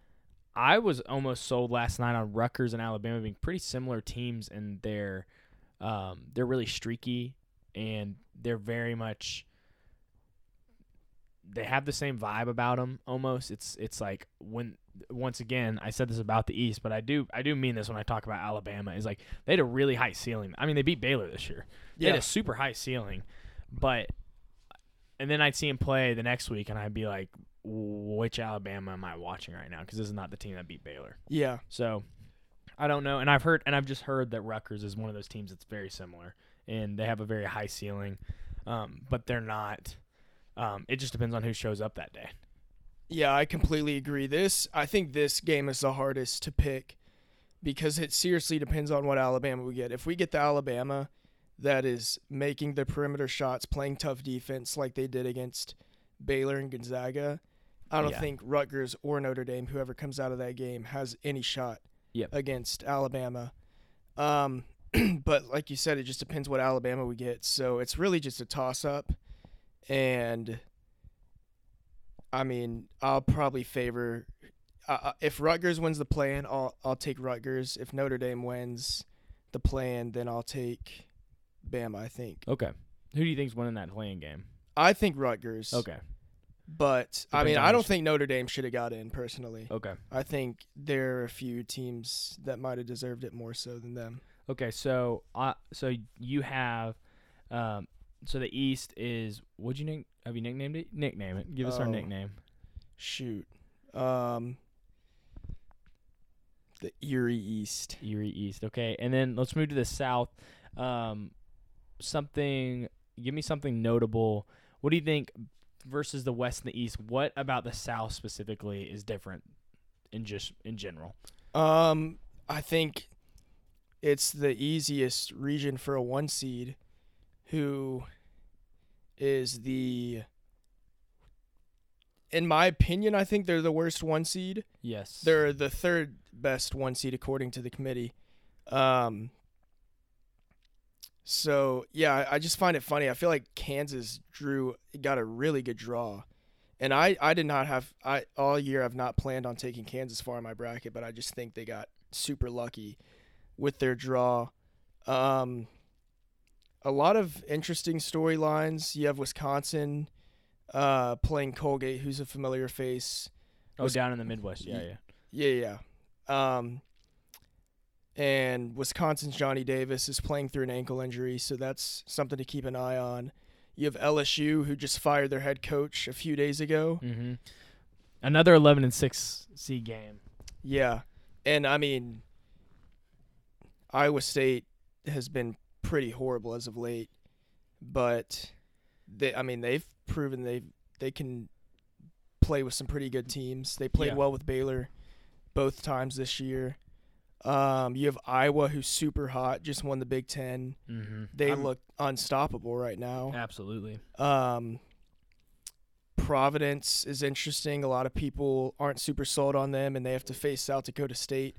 I 0.56 0.78
was 0.78 1.00
almost 1.00 1.44
sold 1.46 1.70
last 1.70 1.98
night 1.98 2.14
on 2.14 2.32
Rutgers 2.32 2.72
and 2.72 2.82
Alabama 2.82 3.20
being 3.20 3.36
pretty 3.40 3.58
similar 3.58 4.00
teams, 4.00 4.48
and 4.48 4.80
they're 4.82 5.26
um, 5.80 6.22
they're 6.34 6.46
really 6.46 6.66
streaky, 6.66 7.34
and 7.74 8.14
they're 8.40 8.56
very 8.58 8.94
much 8.94 9.44
they 11.46 11.64
have 11.64 11.84
the 11.84 11.92
same 11.92 12.18
vibe 12.18 12.48
about 12.48 12.76
them 12.78 12.98
almost. 13.06 13.50
It's 13.50 13.76
it's 13.78 14.00
like 14.00 14.26
when 14.38 14.76
once 15.10 15.40
again 15.40 15.78
I 15.82 15.90
said 15.90 16.08
this 16.08 16.18
about 16.18 16.46
the 16.46 16.58
East, 16.60 16.82
but 16.82 16.90
I 16.92 17.00
do 17.00 17.26
I 17.34 17.42
do 17.42 17.54
mean 17.54 17.74
this 17.74 17.88
when 17.88 17.98
I 17.98 18.02
talk 18.02 18.24
about 18.24 18.40
Alabama 18.40 18.94
is 18.94 19.04
like 19.04 19.20
they 19.44 19.52
had 19.52 19.60
a 19.60 19.64
really 19.64 19.94
high 19.94 20.12
ceiling. 20.12 20.54
I 20.56 20.64
mean 20.66 20.74
they 20.76 20.82
beat 20.82 21.00
Baylor 21.00 21.28
this 21.30 21.50
year. 21.50 21.66
They 21.98 22.06
had 22.06 22.14
Yeah. 22.14 22.18
a 22.20 22.22
super 22.22 22.54
high 22.54 22.72
ceiling, 22.72 23.24
but 23.70 24.06
and 25.18 25.30
then 25.30 25.40
I'd 25.40 25.54
see 25.54 25.68
him 25.68 25.78
play 25.78 26.14
the 26.14 26.22
next 26.22 26.50
week, 26.50 26.68
and 26.68 26.78
I'd 26.78 26.94
be 26.94 27.06
like, 27.06 27.28
which 27.64 28.38
Alabama 28.38 28.92
am 28.92 29.04
I 29.04 29.16
watching 29.16 29.54
right 29.54 29.70
now? 29.70 29.80
Because 29.80 29.98
this 29.98 30.06
is 30.06 30.12
not 30.12 30.30
the 30.30 30.36
team 30.36 30.56
that 30.56 30.68
beat 30.68 30.84
Baylor. 30.84 31.16
Yeah. 31.28 31.58
So 31.68 32.04
I 32.78 32.88
don't 32.88 33.04
know, 33.04 33.20
and 33.20 33.30
I've 33.30 33.42
heard 33.42 33.62
and 33.66 33.74
I've 33.74 33.86
just 33.86 34.02
heard 34.02 34.30
that 34.32 34.42
Rutgers 34.42 34.84
is 34.84 34.96
one 34.96 35.08
of 35.08 35.14
those 35.14 35.28
teams 35.28 35.50
that's 35.50 35.64
very 35.64 35.90
similar, 35.90 36.34
and 36.66 36.98
they 36.98 37.06
have 37.06 37.20
a 37.20 37.24
very 37.24 37.44
high 37.44 37.66
ceiling, 37.66 38.18
um, 38.66 39.02
but 39.08 39.26
they're 39.26 39.40
not. 39.40 39.96
Um, 40.56 40.84
it 40.88 40.96
just 40.96 41.12
depends 41.12 41.34
on 41.34 41.42
who 41.42 41.52
shows 41.52 41.80
up 41.80 41.96
that 41.96 42.12
day. 42.12 42.30
Yeah, 43.08 43.34
I 43.34 43.44
completely 43.44 43.96
agree. 43.96 44.26
This, 44.26 44.66
I 44.72 44.86
think 44.86 45.12
this 45.12 45.40
game 45.40 45.68
is 45.68 45.80
the 45.80 45.92
hardest 45.92 46.42
to 46.44 46.52
pick 46.52 46.96
because 47.62 47.98
it 47.98 48.12
seriously 48.12 48.58
depends 48.58 48.90
on 48.90 49.06
what 49.06 49.18
Alabama 49.18 49.62
we 49.62 49.74
get. 49.74 49.92
If 49.92 50.06
we 50.06 50.14
get 50.14 50.30
the 50.30 50.38
Alabama 50.38 51.08
that 51.58 51.84
is 51.84 52.18
making 52.28 52.74
the 52.74 52.84
perimeter 52.84 53.28
shots, 53.28 53.64
playing 53.64 53.96
tough 53.96 54.22
defense 54.22 54.76
like 54.76 54.94
they 54.94 55.06
did 55.06 55.26
against 55.26 55.74
Baylor 56.24 56.56
and 56.56 56.70
Gonzaga, 56.70 57.40
I 57.90 58.00
don't 58.02 58.10
Yeah. 58.10 58.20
think 58.20 58.40
Rutgers 58.42 58.96
or 59.02 59.20
Notre 59.20 59.44
Dame, 59.44 59.66
whoever 59.66 59.94
comes 59.94 60.18
out 60.18 60.32
of 60.32 60.38
that 60.38 60.56
game, 60.56 60.84
has 60.84 61.16
any 61.22 61.42
shot 61.42 61.80
Yep. 62.12 62.30
against 62.32 62.82
Alabama. 62.84 63.52
Um, 64.16 64.64
but 65.24 65.44
like 65.46 65.70
you 65.70 65.76
said, 65.76 65.98
it 65.98 66.04
just 66.04 66.18
depends 66.20 66.48
what 66.48 66.60
Alabama 66.60 67.04
we 67.04 67.14
get. 67.14 67.44
So 67.44 67.78
it's 67.78 67.98
really 67.98 68.20
just 68.20 68.40
a 68.40 68.46
toss 68.46 68.84
up. 68.84 69.12
And 69.88 70.58
I 72.32 72.42
mean, 72.44 72.88
I'll 73.02 73.20
probably 73.20 73.62
favor 73.62 74.26
uh, 74.86 74.98
uh, 75.02 75.12
if 75.20 75.40
Rutgers 75.40 75.80
wins 75.80 75.98
the 75.98 76.04
plan, 76.04 76.44
I'll 76.46 76.74
I'll 76.84 76.96
take 76.96 77.18
Rutgers. 77.18 77.76
If 77.78 77.92
Notre 77.92 78.18
Dame 78.18 78.42
wins 78.42 79.04
the 79.52 79.58
plan, 79.60 80.10
then 80.12 80.28
I'll 80.28 80.42
take 80.42 81.06
Bama. 81.68 81.98
I 81.98 82.08
think. 82.08 82.44
Okay. 82.48 82.70
Who 83.14 83.20
do 83.20 83.26
you 83.26 83.36
think's 83.36 83.54
winning 83.54 83.74
that 83.74 83.90
play-in 83.92 84.18
game? 84.20 84.44
I 84.76 84.92
think 84.92 85.14
Rutgers. 85.16 85.72
Okay. 85.72 85.96
But 86.66 87.26
I 87.32 87.44
mean, 87.44 87.58
I 87.58 87.72
don't 87.72 87.84
think 87.84 88.04
Notre 88.04 88.26
Dame 88.26 88.46
should 88.46 88.64
have 88.64 88.72
got 88.72 88.92
in 88.92 89.10
personally. 89.10 89.66
Okay. 89.70 89.92
I 90.10 90.22
think 90.22 90.64
there 90.74 91.18
are 91.20 91.24
a 91.24 91.28
few 91.28 91.62
teams 91.62 92.38
that 92.44 92.58
might 92.58 92.78
have 92.78 92.86
deserved 92.86 93.22
it 93.22 93.32
more 93.34 93.52
so 93.54 93.78
than 93.78 93.94
them. 93.94 94.20
Okay. 94.48 94.70
So, 94.70 95.22
uh, 95.34 95.54
so 95.72 95.92
you 96.18 96.40
have, 96.40 96.94
um, 97.50 97.86
so 98.24 98.38
the 98.38 98.58
East 98.58 98.94
is. 98.96 99.42
Would 99.58 99.78
you 99.78 99.84
nick? 99.84 100.06
Have 100.24 100.36
you 100.36 100.42
nicknamed 100.42 100.76
it? 100.76 100.88
Nickname 100.92 101.36
it. 101.36 101.54
Give 101.54 101.68
us 101.68 101.78
our 101.78 101.86
Oh. 101.86 101.90
nickname. 101.90 102.30
Shoot. 102.96 103.46
Um. 103.92 104.56
The 106.80 106.92
Eerie 107.02 107.36
East. 107.36 107.96
Eerie 108.02 108.28
East. 108.30 108.64
Okay, 108.64 108.96
and 108.98 109.12
then 109.12 109.36
let's 109.36 109.54
move 109.54 109.68
to 109.68 109.74
the 109.74 109.84
South. 109.84 110.30
Um, 110.76 111.30
something. 112.00 112.88
Give 113.22 113.34
me 113.34 113.42
something 113.42 113.80
notable. 113.80 114.46
What 114.80 114.90
do 114.90 114.96
you 114.96 115.02
think? 115.02 115.30
versus 115.84 116.24
the 116.24 116.32
West 116.32 116.62
and 116.62 116.72
the 116.72 116.80
East. 116.80 117.00
What 117.00 117.32
about 117.36 117.64
the 117.64 117.72
South 117.72 118.12
specifically 118.12 118.84
is 118.84 119.04
different 119.04 119.44
in 120.12 120.24
just 120.24 120.52
in 120.64 120.76
general? 120.76 121.14
Um, 121.54 122.18
I 122.48 122.60
think 122.60 123.08
it's 124.02 124.32
the 124.32 124.50
easiest 124.50 125.32
region 125.32 125.76
for 125.76 125.94
a 125.94 126.02
one 126.02 126.28
seed, 126.28 126.76
who 127.46 128.04
is 129.18 129.60
the. 129.60 130.22
In 132.30 132.48
my 132.48 132.66
opinion, 132.66 133.14
I 133.14 133.22
think 133.22 133.46
they're 133.46 133.62
the 133.62 133.70
worst 133.70 134.02
one 134.02 134.24
seed. 134.24 134.64
Yes. 134.82 135.20
They're 135.24 135.52
the 135.52 135.70
third 135.70 136.16
best 136.32 136.74
one 136.74 136.96
seed 136.96 137.14
according 137.14 137.52
to 137.52 137.62
the 137.62 137.70
committee. 137.70 138.12
Um, 138.72 139.30
so 141.24 141.86
yeah, 141.92 142.26
I- 142.30 142.38
just 142.38 142.58
find 142.58 142.76
it 142.76 142.82
funny. 142.82 143.08
I 143.10 143.14
feel 143.14 143.28
like 143.28 143.54
Kansas 143.54 144.20
drew 144.32 144.76
got 145.00 145.18
a 145.18 145.24
really 145.24 145.62
good 145.62 145.76
draw, 145.76 146.22
and 146.78 146.92
I 146.94 147.16
I 147.20 147.34
did 147.34 147.46
not 147.46 147.66
have 147.66 147.92
I 148.04 148.24
all 148.36 148.58
year 148.58 148.82
I've 148.82 148.94
not 148.94 149.16
planned 149.16 149.46
on 149.46 149.56
taking 149.56 149.84
Kansas 149.84 150.20
far 150.20 150.36
in 150.38 150.44
my 150.44 150.54
bracket, 150.54 150.92
but 150.92 151.02
I 151.04 151.10
just 151.12 151.34
think 151.34 151.54
they 151.54 151.64
got 151.64 151.88
super 152.12 152.48
lucky 152.50 152.98
with 153.56 153.78
their 153.78 153.94
draw. 153.94 154.48
Um, 155.06 155.66
a 156.82 156.90
lot 156.90 157.16
of 157.16 157.42
interesting 157.48 157.98
storylines. 157.98 158.94
You 158.94 159.06
have 159.06 159.18
Wisconsin 159.18 160.08
uh, 160.72 161.16
playing 161.16 161.52
Colgate, 161.52 162.00
who's 162.00 162.20
a 162.20 162.26
familiar 162.26 162.68
face. 162.68 163.30
oh, 163.78 163.84
was- 163.84 163.94
down 163.94 164.12
in 164.12 164.18
the 164.18 164.24
Midwest. 164.24 164.66
Yeah, 164.66 164.82
yeah. 164.82 164.96
Yeah, 165.30 165.78
yeah. 166.28 166.56
Um, 166.56 166.80
and 168.16 168.76
Wisconsin's 168.76 169.36
Johnny 169.36 169.64
Davis 169.64 170.08
is 170.08 170.20
playing 170.20 170.48
through 170.50 170.64
an 170.64 170.70
ankle 170.70 171.00
injury, 171.00 171.38
so 171.38 171.56
that's 171.56 172.04
something 172.06 172.38
to 172.38 172.44
keep 172.44 172.64
an 172.64 172.76
eye 172.76 172.96
on. 172.96 173.32
You 173.76 173.86
have 173.86 173.96
LSU, 173.96 174.66
who 174.66 174.76
just 174.76 175.00
fired 175.00 175.30
their 175.30 175.40
head 175.40 175.62
coach 175.62 176.06
a 176.06 176.12
few 176.12 176.36
days 176.36 176.60
ago. 176.60 177.00
Mm-hmm. 177.02 177.34
Another 178.22 178.54
eleven 178.54 178.84
and 178.84 178.94
six 178.94 179.48
seed 179.54 179.84
game. 179.84 180.20
Yeah, 180.62 181.00
and 181.44 181.66
I 181.66 181.76
mean, 181.78 182.22
Iowa 183.92 184.20
State 184.20 184.64
has 185.06 185.28
been 185.28 185.56
pretty 185.82 186.10
horrible 186.10 186.54
as 186.54 186.66
of 186.66 186.76
late, 186.76 187.10
but 187.82 188.52
they, 189.14 189.34
I 189.34 189.42
mean, 189.42 189.60
they've 189.60 189.84
proven 190.06 190.42
they 190.42 190.62
they 191.00 191.10
can 191.10 191.48
play 192.40 192.62
with 192.62 192.74
some 192.74 192.86
pretty 192.86 193.10
good 193.10 193.28
teams. 193.28 193.76
They 193.76 193.88
played 193.88 194.08
Yeah. 194.08 194.14
well 194.14 194.32
with 194.32 194.46
Baylor 194.46 194.88
both 195.54 195.82
times 195.82 196.16
this 196.16 196.40
year. 196.40 196.78
Um, 197.44 197.94
you 197.94 198.06
have 198.06 198.18
Iowa, 198.26 198.68
who's 198.68 198.86
super 198.86 199.28
hot, 199.28 199.62
just 199.62 199.84
won 199.84 199.98
the 199.98 200.06
Big 200.06 200.26
Ten. 200.26 200.76
Mm-hmm. 200.90 201.24
They 201.34 201.54
look 201.54 201.78
unstoppable 201.98 202.76
right 202.76 202.98
now. 202.98 203.32
absolutely. 203.34 203.98
Um, 204.18 204.80
Providence 206.16 207.04
is 207.04 207.22
interesting. 207.22 207.82
A 207.84 207.88
lot 207.88 208.06
of 208.06 208.14
people 208.14 208.74
aren't 208.78 209.00
super 209.00 209.24
sold 209.24 209.56
on 209.56 209.72
them, 209.72 209.96
and 209.96 210.06
they 210.06 210.12
have 210.12 210.24
to 210.26 210.34
face 210.34 210.62
South 210.62 210.84
Dakota 210.84 211.14
State, 211.14 211.56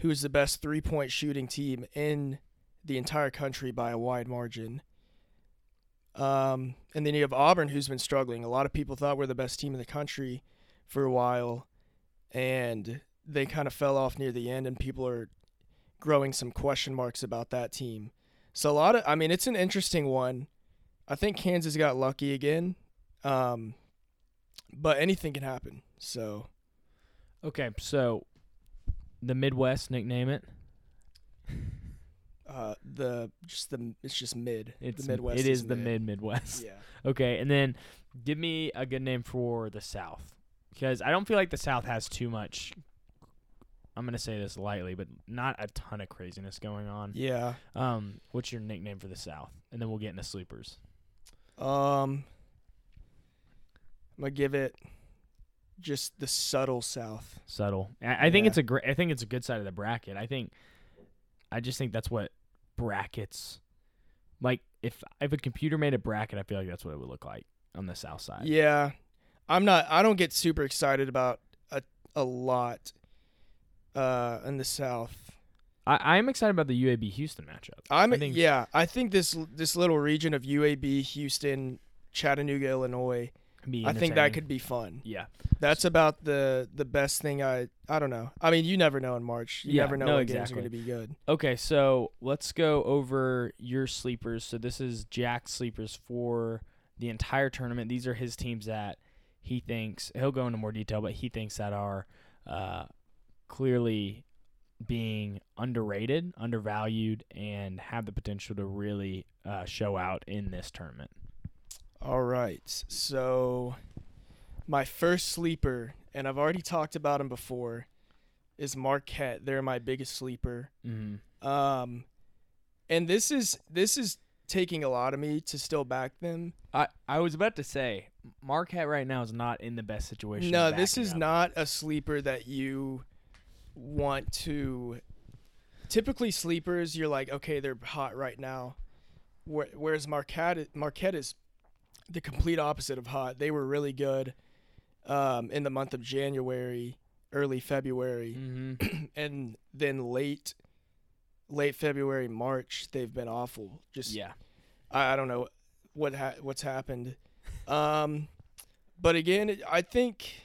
who 0.00 0.10
is 0.10 0.22
the 0.22 0.28
best 0.30 0.62
three 0.62 0.80
point 0.80 1.12
shooting 1.12 1.46
team 1.46 1.84
in 1.94 2.38
the 2.84 2.96
entire 2.96 3.30
country 3.30 3.70
by 3.70 3.90
a 3.90 3.98
wide 3.98 4.26
margin. 4.26 4.80
Um, 6.16 6.74
and 6.94 7.06
then 7.06 7.14
you 7.14 7.20
have 7.22 7.32
Auburn, 7.32 7.68
who's 7.68 7.88
been 7.88 7.98
struggling. 7.98 8.42
A 8.42 8.48
lot 8.48 8.66
of 8.66 8.72
people 8.72 8.96
thought 8.96 9.16
we're 9.16 9.26
the 9.26 9.34
best 9.34 9.60
team 9.60 9.74
in 9.74 9.78
the 9.78 9.84
country 9.84 10.42
for 10.86 11.04
a 11.04 11.10
while, 11.10 11.66
and 12.32 13.02
they 13.32 13.46
kind 13.46 13.66
of 13.66 13.72
fell 13.72 13.96
off 13.96 14.18
near 14.18 14.32
the 14.32 14.50
end, 14.50 14.66
and 14.66 14.78
people 14.78 15.06
are 15.06 15.28
growing 16.00 16.32
some 16.32 16.50
question 16.50 16.94
marks 16.94 17.22
about 17.22 17.50
that 17.50 17.72
team. 17.72 18.10
So 18.52 18.70
a 18.70 18.72
lot 18.72 18.96
of, 18.96 19.02
I 19.06 19.14
mean, 19.14 19.30
it's 19.30 19.46
an 19.46 19.54
interesting 19.56 20.06
one. 20.06 20.46
I 21.06 21.14
think 21.14 21.36
Kansas 21.36 21.76
got 21.76 21.96
lucky 21.96 22.32
again, 22.34 22.74
um, 23.24 23.74
but 24.72 24.98
anything 24.98 25.32
can 25.32 25.42
happen. 25.42 25.82
So 25.98 26.46
Okay, 27.44 27.70
so 27.78 28.26
the 29.22 29.34
Midwest 29.34 29.90
nickname 29.90 30.28
it. 30.28 30.44
uh, 32.48 32.74
the 32.84 33.30
just 33.46 33.70
the 33.70 33.94
it's 34.02 34.14
just 34.14 34.34
mid. 34.36 34.74
It's 34.80 35.04
the 35.06 35.12
Midwest. 35.12 35.40
It 35.40 35.46
is 35.46 35.66
the 35.66 35.76
mid 35.76 36.02
Midwest. 36.02 36.64
Yeah. 36.64 36.72
Okay, 37.02 37.38
and 37.38 37.50
then 37.50 37.76
give 38.26 38.36
me 38.36 38.70
a 38.74 38.84
good 38.84 39.00
name 39.00 39.22
for 39.22 39.70
the 39.70 39.80
South 39.80 40.34
because 40.74 41.00
I 41.00 41.10
don't 41.10 41.26
feel 41.26 41.38
like 41.38 41.48
the 41.48 41.56
South 41.56 41.86
has 41.86 42.10
too 42.10 42.28
much. 42.28 42.74
I'm 43.96 44.04
gonna 44.04 44.18
say 44.18 44.38
this 44.38 44.56
lightly, 44.56 44.94
but 44.94 45.08
not 45.26 45.56
a 45.58 45.66
ton 45.68 46.00
of 46.00 46.08
craziness 46.08 46.58
going 46.58 46.88
on. 46.88 47.12
Yeah. 47.14 47.54
Um, 47.74 48.20
what's 48.30 48.52
your 48.52 48.60
nickname 48.60 48.98
for 48.98 49.08
the 49.08 49.16
South? 49.16 49.50
And 49.72 49.80
then 49.80 49.88
we'll 49.88 49.98
get 49.98 50.10
into 50.10 50.22
sleepers. 50.22 50.78
Um, 51.58 52.24
I'm 54.16 54.22
gonna 54.22 54.30
give 54.30 54.54
it 54.54 54.74
just 55.80 56.18
the 56.20 56.26
subtle 56.26 56.82
South. 56.82 57.40
Subtle. 57.46 57.90
I, 58.02 58.26
I 58.26 58.30
think 58.30 58.46
it's 58.46 58.58
a 58.58 58.62
great. 58.62 58.84
I 58.86 58.94
think 58.94 59.12
it's 59.12 59.22
a 59.22 59.26
good 59.26 59.44
side 59.44 59.58
of 59.58 59.64
the 59.64 59.72
bracket. 59.72 60.16
I 60.16 60.26
think. 60.26 60.52
I 61.52 61.60
just 61.60 61.78
think 61.78 61.92
that's 61.92 62.10
what 62.10 62.30
brackets. 62.76 63.60
Like 64.40 64.60
if 64.82 65.02
if 65.20 65.32
a 65.32 65.36
computer 65.36 65.76
made 65.78 65.94
a 65.94 65.98
bracket, 65.98 66.38
I 66.38 66.42
feel 66.42 66.58
like 66.58 66.68
that's 66.68 66.84
what 66.84 66.92
it 66.92 67.00
would 67.00 67.08
look 67.08 67.24
like 67.24 67.46
on 67.74 67.86
the 67.86 67.94
South 67.94 68.20
side. 68.20 68.44
Yeah, 68.44 68.92
I'm 69.48 69.64
not. 69.64 69.86
I 69.90 70.02
don't 70.02 70.16
get 70.16 70.32
super 70.32 70.62
excited 70.62 71.08
about 71.08 71.40
a 71.70 71.82
a 72.14 72.24
lot. 72.24 72.92
Uh, 73.94 74.38
in 74.44 74.56
the 74.56 74.64
South. 74.64 75.30
I, 75.86 76.16
I'm 76.18 76.28
excited 76.28 76.50
about 76.50 76.66
the 76.68 76.84
UAB 76.84 77.10
Houston 77.12 77.46
matchup. 77.46 77.80
I'm 77.90 78.12
I 78.12 78.18
think- 78.18 78.36
yeah. 78.36 78.66
I 78.72 78.86
think 78.86 79.10
this 79.12 79.36
this 79.54 79.74
little 79.76 79.98
region 79.98 80.34
of 80.34 80.42
UAB, 80.42 81.02
Houston, 81.02 81.78
Chattanooga, 82.12 82.68
Illinois. 82.68 83.30
I 83.84 83.92
think 83.92 84.14
that 84.14 84.32
could 84.32 84.48
be 84.48 84.58
fun. 84.58 85.02
Yeah. 85.04 85.26
That's 85.58 85.84
about 85.84 86.24
the 86.24 86.68
the 86.74 86.86
best 86.86 87.20
thing. 87.20 87.42
I 87.42 87.68
I 87.88 87.98
don't 87.98 88.08
know. 88.08 88.30
I 88.40 88.50
mean, 88.50 88.64
you 88.64 88.76
never 88.78 89.00
know 89.00 89.16
in 89.16 89.22
March. 89.22 89.64
You 89.66 89.74
Yeah, 89.74 89.82
never 89.82 89.96
know 89.98 90.06
no, 90.06 90.16
when 90.16 90.26
games 90.26 90.36
are 90.36 90.40
exactly. 90.42 90.62
going 90.62 90.70
to 90.72 90.78
be 90.78 90.82
good. 90.84 91.14
Okay, 91.28 91.56
so 91.56 92.12
let's 92.22 92.52
go 92.52 92.82
over 92.84 93.52
your 93.58 93.86
sleepers. 93.86 94.44
So 94.44 94.56
this 94.56 94.80
is 94.80 95.04
Jack's 95.04 95.52
sleepers 95.52 95.98
for 96.08 96.62
the 96.98 97.10
entire 97.10 97.50
tournament. 97.50 97.90
These 97.90 98.06
are 98.06 98.14
his 98.14 98.34
teams 98.34 98.64
that 98.66 98.96
he 99.42 99.60
thinks 99.60 100.10
he'll 100.14 100.32
go 100.32 100.46
into 100.46 100.58
more 100.58 100.72
detail, 100.72 101.02
but 101.02 101.12
he 101.12 101.28
thinks 101.28 101.58
that 101.58 101.74
are 101.74 102.06
uh, 102.46 102.84
clearly 103.50 104.24
being 104.86 105.40
underrated, 105.58 106.32
undervalued, 106.38 107.24
and 107.34 107.78
have 107.80 108.06
the 108.06 108.12
potential 108.12 108.56
to 108.56 108.64
really 108.64 109.26
uh, 109.44 109.64
show 109.66 109.98
out 109.98 110.24
in 110.26 110.50
this 110.50 110.70
tournament. 110.70 111.10
All 112.00 112.22
right. 112.22 112.62
So 112.88 113.74
my 114.66 114.84
first 114.84 115.28
sleeper, 115.28 115.94
and 116.14 116.26
I've 116.26 116.38
already 116.38 116.62
talked 116.62 116.96
about 116.96 117.20
him 117.20 117.28
before, 117.28 117.86
is 118.56 118.76
Marquette. 118.76 119.44
They're 119.44 119.62
my 119.62 119.78
biggest 119.78 120.16
sleeper. 120.16 120.70
Mm-hmm. 120.86 121.46
Um, 121.46 122.04
and 122.88 123.08
this 123.08 123.30
is 123.30 123.58
this 123.70 123.98
is 123.98 124.18
taking 124.46 124.82
a 124.84 124.88
lot 124.88 125.12
of 125.12 125.20
me 125.20 125.40
to 125.40 125.58
still 125.58 125.84
back 125.84 126.12
them. 126.20 126.52
I, 126.72 126.88
I 127.08 127.18
was 127.20 127.34
about 127.34 127.56
to 127.56 127.64
say 127.64 128.08
Marquette 128.42 128.88
right 128.88 129.06
now 129.06 129.22
is 129.22 129.32
not 129.32 129.60
in 129.60 129.76
the 129.76 129.82
best 129.82 130.08
situation. 130.08 130.50
No, 130.50 130.70
this 130.70 130.96
is 130.96 131.12
up. 131.12 131.18
not 131.18 131.52
a 131.56 131.66
sleeper 131.66 132.20
that 132.20 132.46
you 132.46 133.04
want 133.74 134.32
to. 134.32 135.00
Typically, 135.88 136.30
sleepers, 136.30 136.96
you're 136.96 137.08
like, 137.08 137.30
okay, 137.30 137.58
they're 137.60 137.76
hot 137.82 138.16
right 138.16 138.38
now. 138.38 138.76
Where- 139.44 139.68
Whereas 139.74 140.06
Marquette, 140.06 140.68
Marquette 140.74 141.14
is 141.14 141.34
the 142.08 142.20
complete 142.20 142.58
opposite 142.58 142.98
of 142.98 143.08
hot. 143.08 143.38
They 143.38 143.50
were 143.50 143.66
really 143.66 143.92
good 143.92 144.34
um, 145.06 145.50
in 145.50 145.62
the 145.64 145.70
month 145.70 145.94
of 145.94 146.00
January, 146.02 146.96
early 147.32 147.58
February, 147.60 148.36
Mhm. 148.38 149.08
and 149.16 149.56
then 149.74 150.04
late, 150.10 150.54
late 151.48 151.74
February, 151.74 152.28
March, 152.28 152.88
they've 152.92 153.12
been 153.12 153.28
awful. 153.28 153.80
Just 153.92 154.12
Yeah. 154.12 154.32
I, 154.90 155.12
I 155.14 155.16
don't 155.16 155.26
know 155.28 155.48
what 155.94 156.14
ha- 156.14 156.34
what's 156.40 156.62
happened. 156.62 157.16
Um, 157.66 158.28
but 159.00 159.16
again, 159.16 159.60
I 159.68 159.82
think 159.82 160.42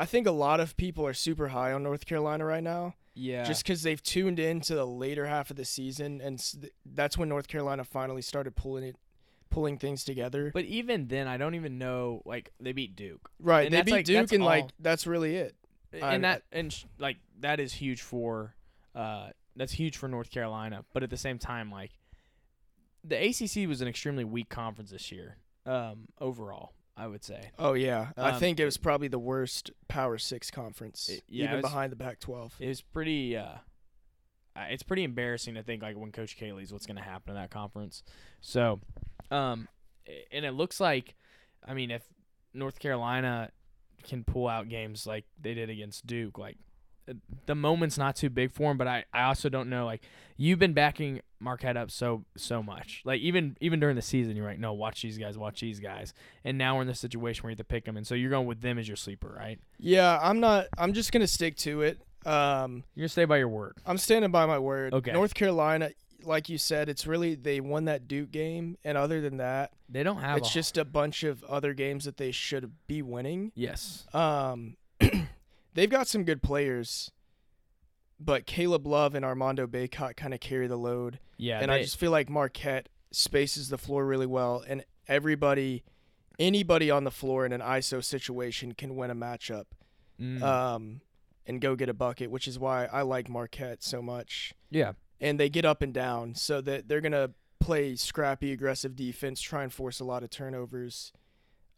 I 0.00 0.06
think 0.06 0.26
a 0.28 0.30
lot 0.32 0.60
of 0.60 0.76
people 0.76 1.04
are 1.06 1.12
super 1.12 1.48
high 1.48 1.72
on 1.72 1.82
North 1.82 2.06
Carolina 2.06 2.44
right 2.44 2.62
now, 2.62 2.94
Yeah. 3.14 3.42
just 3.44 3.64
because 3.64 3.82
they've 3.82 4.02
tuned 4.02 4.38
into 4.38 4.74
the 4.76 4.86
later 4.86 5.26
half 5.26 5.50
of 5.50 5.56
the 5.56 5.64
season, 5.64 6.20
and 6.20 6.40
that's 6.86 7.18
when 7.18 7.28
North 7.28 7.48
Carolina 7.48 7.82
finally 7.84 8.22
started 8.22 8.54
pulling 8.54 8.84
it, 8.84 8.96
pulling 9.50 9.76
things 9.76 10.04
together. 10.04 10.52
But 10.54 10.66
even 10.66 11.08
then, 11.08 11.26
I 11.26 11.36
don't 11.36 11.56
even 11.56 11.78
know. 11.78 12.22
Like 12.24 12.52
they 12.60 12.70
beat 12.72 12.94
Duke, 12.94 13.28
right, 13.40 13.66
and 13.66 13.74
they 13.74 13.82
beat 13.82 13.90
like- 13.90 14.04
Duke, 14.06 14.32
and 14.32 14.44
like 14.44 14.68
that's 14.78 15.04
really 15.06 15.34
it. 15.34 15.56
I- 15.92 16.14
and 16.14 16.22
that 16.24 16.42
and 16.52 16.72
sh- 16.72 16.84
like 16.98 17.16
that 17.40 17.58
is 17.58 17.72
huge 17.72 18.00
for, 18.02 18.54
uh, 18.94 19.30
that's 19.56 19.72
huge 19.72 19.96
for 19.96 20.06
North 20.06 20.30
Carolina. 20.30 20.84
But 20.92 21.02
at 21.02 21.10
the 21.10 21.16
same 21.16 21.38
time, 21.40 21.72
like, 21.72 21.98
the 23.02 23.16
ACC 23.16 23.66
was 23.66 23.80
an 23.80 23.88
extremely 23.88 24.22
weak 24.24 24.48
conference 24.48 24.90
this 24.90 25.10
year. 25.10 25.38
Um, 25.66 26.08
overall, 26.20 26.72
I 26.98 27.06
would 27.06 27.22
say. 27.24 27.50
Oh 27.58 27.74
yeah, 27.74 28.08
I 28.16 28.30
Um, 28.32 28.40
think 28.40 28.58
it 28.58 28.64
was 28.64 28.76
probably 28.76 29.06
the 29.08 29.18
worst 29.20 29.70
Power 29.86 30.18
Six 30.18 30.50
conference, 30.50 31.08
It- 31.08 31.22
yeah, 31.28 31.44
even 31.44 31.56
was- 31.58 31.62
behind 31.62 31.92
the 31.92 31.96
Pac-12. 31.96 32.52
It 32.60 32.68
was 32.68 32.82
pretty. 32.82 33.36
Uh, 33.36 33.58
it's 34.56 34.82
pretty 34.82 35.04
embarrassing 35.04 35.54
to 35.54 35.62
think 35.62 35.82
like 35.82 35.96
when 35.96 36.10
Coach 36.10 36.36
K 36.36 36.52
leaves, 36.52 36.72
what's 36.72 36.86
going 36.86 36.96
to 36.96 37.02
happen 37.02 37.30
in 37.30 37.36
that 37.40 37.50
conference. 37.50 38.02
So, 38.40 38.80
um, 39.30 39.68
and 40.32 40.44
it 40.44 40.52
looks 40.52 40.80
like, 40.80 41.14
I 41.64 41.74
mean, 41.74 41.92
if 41.92 42.02
North 42.52 42.80
Carolina 42.80 43.52
can 44.02 44.24
pull 44.24 44.48
out 44.48 44.68
games 44.68 45.06
like 45.06 45.24
they 45.40 45.54
did 45.54 45.70
against 45.70 46.06
Duke, 46.06 46.38
like 46.38 46.56
the 47.46 47.54
moment's 47.54 47.98
not 47.98 48.16
too 48.16 48.30
big 48.30 48.52
for 48.52 48.70
him. 48.70 48.78
But 48.78 48.88
I, 48.88 49.04
I 49.12 49.24
also 49.24 49.48
don't 49.48 49.68
know. 49.68 49.86
Like 49.86 50.02
you've 50.36 50.58
been 50.58 50.72
backing 50.72 51.20
Marquette 51.40 51.76
up 51.76 51.90
so 51.90 52.24
so 52.36 52.62
much. 52.62 53.02
Like 53.04 53.20
even 53.20 53.56
even 53.60 53.80
during 53.80 53.96
the 53.96 54.02
season, 54.02 54.36
you're 54.36 54.46
like, 54.46 54.58
no, 54.58 54.72
watch 54.72 55.02
these 55.02 55.18
guys, 55.18 55.36
watch 55.38 55.60
these 55.60 55.80
guys. 55.80 56.12
And 56.44 56.58
now 56.58 56.76
we're 56.76 56.82
in 56.82 56.88
this 56.88 57.00
situation 57.00 57.42
where 57.42 57.50
you 57.50 57.54
have 57.54 57.58
to 57.58 57.64
pick 57.64 57.84
them, 57.84 57.96
and 57.96 58.06
so 58.06 58.14
you're 58.14 58.30
going 58.30 58.46
with 58.46 58.60
them 58.60 58.78
as 58.78 58.86
your 58.88 58.96
sleeper, 58.96 59.34
right? 59.38 59.58
Yeah, 59.78 60.18
I'm 60.22 60.40
not. 60.40 60.66
I'm 60.76 60.92
just 60.92 61.12
gonna 61.12 61.26
stick 61.26 61.56
to 61.58 61.82
it. 61.82 61.98
Um, 62.26 62.82
You're 62.94 63.02
gonna 63.04 63.08
stay 63.10 63.24
by 63.24 63.38
your 63.38 63.48
word. 63.48 63.76
I'm 63.86 63.96
standing 63.98 64.30
by 64.32 64.44
my 64.46 64.58
word. 64.58 64.92
Okay. 64.92 65.12
North 65.12 65.34
Carolina, 65.34 65.90
like 66.24 66.48
you 66.48 66.58
said, 66.58 66.88
it's 66.88 67.06
really 67.06 67.36
they 67.36 67.60
won 67.60 67.84
that 67.86 68.08
Duke 68.08 68.32
game, 68.32 68.76
and 68.84 68.98
other 68.98 69.20
than 69.20 69.36
that, 69.36 69.72
They 69.88 70.02
don't 70.02 70.18
have. 70.20 70.38
it's 70.38 70.50
a- 70.50 70.52
just 70.52 70.76
a 70.76 70.84
bunch 70.84 71.22
of 71.22 71.44
other 71.44 71.72
games 71.74 72.04
that 72.06 72.16
they 72.16 72.32
should 72.32 72.72
be 72.88 73.02
winning. 73.02 73.52
yes. 73.54 74.04
Um, 74.12 74.76
they've 75.78 75.88
got 75.90 76.08
some 76.08 76.24
good 76.24 76.42
players, 76.42 77.12
but 78.18 78.46
Caleb 78.46 78.84
Love 78.86 79.14
and 79.14 79.24
Armando 79.24 79.66
Bacot 79.66 80.16
kind 80.16 80.34
of 80.34 80.40
carry 80.40 80.66
the 80.66 80.76
load, 80.76 81.20
Yeah, 81.36 81.60
and 81.60 81.70
they, 81.70 81.76
I 81.76 81.82
just 81.82 81.96
feel 81.98 82.10
like 82.10 82.28
Marquette 82.28 82.88
spaces 83.12 83.68
the 83.68 83.78
floor 83.78 84.04
really 84.04 84.26
well, 84.26 84.64
and 84.66 84.84
everybody, 85.06 85.84
anybody 86.38 86.90
on 86.90 87.04
the 87.04 87.10
floor 87.12 87.46
in 87.46 87.52
an 87.52 87.60
ISO 87.60 88.02
situation 88.02 88.72
can 88.72 88.96
win 88.96 89.10
a 89.10 89.14
matchup. 89.14 89.66
mm, 90.20 90.42
Um, 90.42 91.00
and 91.46 91.60
go 91.60 91.76
get 91.76 91.88
a 91.88 91.94
bucket, 91.94 92.30
which 92.30 92.46
is 92.48 92.58
why 92.58 92.86
I 92.86 93.02
like 93.02 93.28
Marquette 93.28 93.82
so 93.82 94.02
much. 94.02 94.52
yeah. 94.70 94.92
And 95.20 95.38
they 95.40 95.48
get 95.48 95.64
up 95.64 95.80
and 95.82 95.92
down, 95.94 96.34
so 96.34 96.60
that 96.60 96.86
they're 96.88 97.00
gonna 97.00 97.30
play 97.60 97.94
scrappy, 97.96 98.52
aggressive 98.52 98.94
defense, 98.96 99.40
try 99.40 99.62
and 99.64 99.72
force 99.72 99.98
a 100.00 100.04
lot 100.04 100.22
of 100.22 100.30
turnovers. 100.30 101.12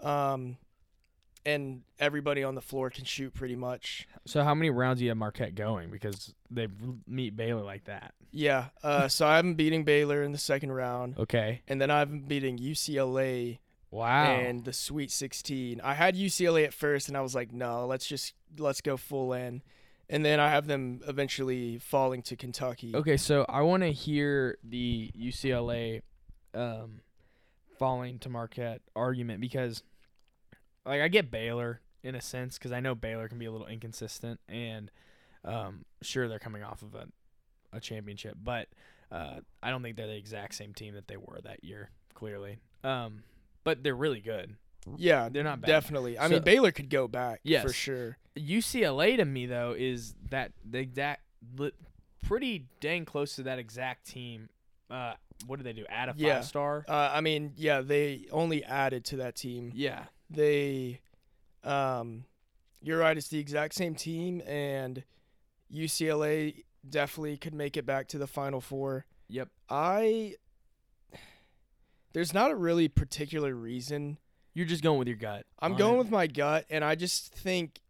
Um, 0.01 0.57
and 1.47 1.83
everybody 1.99 2.43
on 2.45 2.55
the 2.55 2.61
floor 2.61 2.91
can 2.91 3.05
shoot 3.05 3.33
pretty 3.35 3.57
much. 3.57 4.07
So 4.27 4.43
how 4.45 4.55
many 4.55 4.71
rounds 4.71 4.99
do 4.99 5.05
you 5.05 5.11
have 5.11 5.17
Marquette 5.19 5.55
going? 5.55 5.91
Because 5.91 6.35
they 6.51 6.69
meet 7.07 7.37
Baylor 7.37 7.63
like 7.63 7.85
that. 7.85 8.15
Yeah. 8.31 8.67
Uh, 8.83 9.09
so 9.09 9.27
I'm 9.27 9.55
beating 9.55 9.85
Baylor 9.85 10.23
in 10.23 10.33
the 10.33 10.39
second 10.39 10.73
round, 10.73 11.19
Okay. 11.19 11.63
and 11.67 11.81
then 11.81 11.91
I'm 11.91 12.21
beating 12.21 12.59
UCLA 12.59 13.59
Wow. 13.91 14.25
and 14.37 14.65
the 14.65 14.73
Sweet 14.73 15.11
16. 15.11 15.81
I 15.83 15.95
had 15.95 16.15
UCLA 16.15 16.65
at 16.65 16.73
first, 16.75 17.09
and 17.09 17.17
I 17.17 17.21
was 17.23 17.35
like, 17.35 17.53
no, 17.53 17.87
let's 17.87 18.07
just 18.07 18.35
let's 18.59 18.81
go 18.81 18.97
full 18.97 19.33
in. 19.33 19.63
And 20.09 20.25
then 20.25 20.41
I 20.41 20.49
have 20.51 20.67
them 20.67 21.01
eventually 21.07 21.79
falling 21.79 22.23
to 22.23 22.37
Kentucky. 22.37 22.93
Okay, 22.95 23.17
so 23.17 23.47
I 23.49 23.63
want 23.63 23.83
to 23.85 23.93
hear 23.93 24.59
the 24.65 25.11
UCLA 25.17 26.03
um, 26.53 27.01
falling 27.79 28.19
to 28.21 28.29
Marquette 28.29 28.81
argument 28.97 29.41
because, 29.41 29.83
like, 30.87 31.01
I 31.01 31.09
get 31.09 31.31
Baylor 31.31 31.81
in 32.03 32.15
a 32.15 32.21
sense 32.21 32.59
because 32.59 32.73
I 32.73 32.81
know 32.81 32.95
Baylor 32.95 33.29
can 33.29 33.39
be 33.39 33.45
a 33.47 33.53
little 33.53 33.67
inconsistent, 33.67 34.41
and 34.49 34.91
um, 35.45 35.85
sure 36.03 36.29
they're 36.29 36.39
coming 36.39 36.63
off 36.63 36.83
of 36.83 36.95
a, 36.95 37.07
a 37.73 37.81
championship, 37.81 38.37
but 38.43 38.69
uh, 39.13 39.41
I 39.63 39.71
don't 39.71 39.83
think 39.83 39.97
they're 39.97 40.07
the 40.07 40.17
exact 40.17 40.55
same 40.55 40.73
team 40.75 40.95
that 40.95 41.09
they 41.09 41.17
were 41.17 41.41
that 41.45 41.65
year. 41.65 41.91
Clearly, 42.15 42.59
um, 42.85 43.23
but 43.65 43.83
they're 43.83 43.95
really 43.95 44.21
good. 44.21 44.55
Yeah, 44.97 45.29
They're 45.31 45.45
not 45.45 45.61
bad. 45.61 45.69
definitely. 45.69 46.17
I 46.19 46.27
So- 46.27 46.35
mean, 46.35 46.43
Baylor 46.43 46.73
could 46.73 46.89
go 46.91 47.07
back 47.07 47.41
Yes. 47.43 47.63
for 47.63 47.73
sure. 47.73 48.17
UCLA 48.37 49.17
to 49.19 49.25
me 49.27 49.45
though 49.47 49.75
is 49.77 50.15
that 50.31 50.53
the 50.65 50.79
exact 50.79 51.23
pretty 52.23 52.67
dang 52.81 53.05
close 53.05 53.37
to 53.37 53.43
that 53.45 53.59
exact 53.59 54.07
team. 54.07 54.49
Uh, 54.91 55.15
what 55.47 55.57
did 55.57 55.65
they 55.65 55.73
do? 55.73 55.85
Add 55.89 56.09
a 56.11 56.15
Yeah. 56.17 56.37
five 56.37 56.45
star? 56.47 56.85
Uh, 56.89 57.11
I 57.13 57.21
mean, 57.21 57.53
yeah, 57.57 57.81
they 57.81 58.27
only 58.31 58.65
added 58.65 59.05
to 59.07 59.17
that 59.17 59.35
team. 59.37 59.71
Yeah. 59.75 60.05
They, 60.31 61.01
um, 61.65 62.25
you're 62.81 62.99
right. 62.99 63.17
It's 63.17 63.29
the 63.29 63.39
exact 63.39 63.75
same 63.75 63.95
team, 63.95 64.41
and 64.47 65.03
UCLA 65.73 66.65
definitely 66.89 67.37
could 67.37 67.55
make 67.55 67.77
it 67.77 67.85
back 67.85 68.09
to 68.09 68.19
the 68.19 68.27
Final 68.27 68.61
Four. 68.61 69.05
Yep. 69.29 69.49
I 69.69 70.35
there's 72.13 72.35
not 72.35 72.51
a 72.51 72.57
really 72.57 72.89
particular 72.89 73.55
reason. 73.55 74.19
You're 74.55 74.67
just 74.67 74.83
going 74.83 74.99
with 74.99 75.09
your 75.09 75.17
gut. 75.17 75.47
I'm 75.61 75.77
going 75.77 75.95
it. 75.95 75.99
with 75.99 76.11
my 76.11 76.27
gut, 76.27 76.67
and 76.71 76.85
I 76.85 76.95
just 76.95 77.33
think 77.33 77.81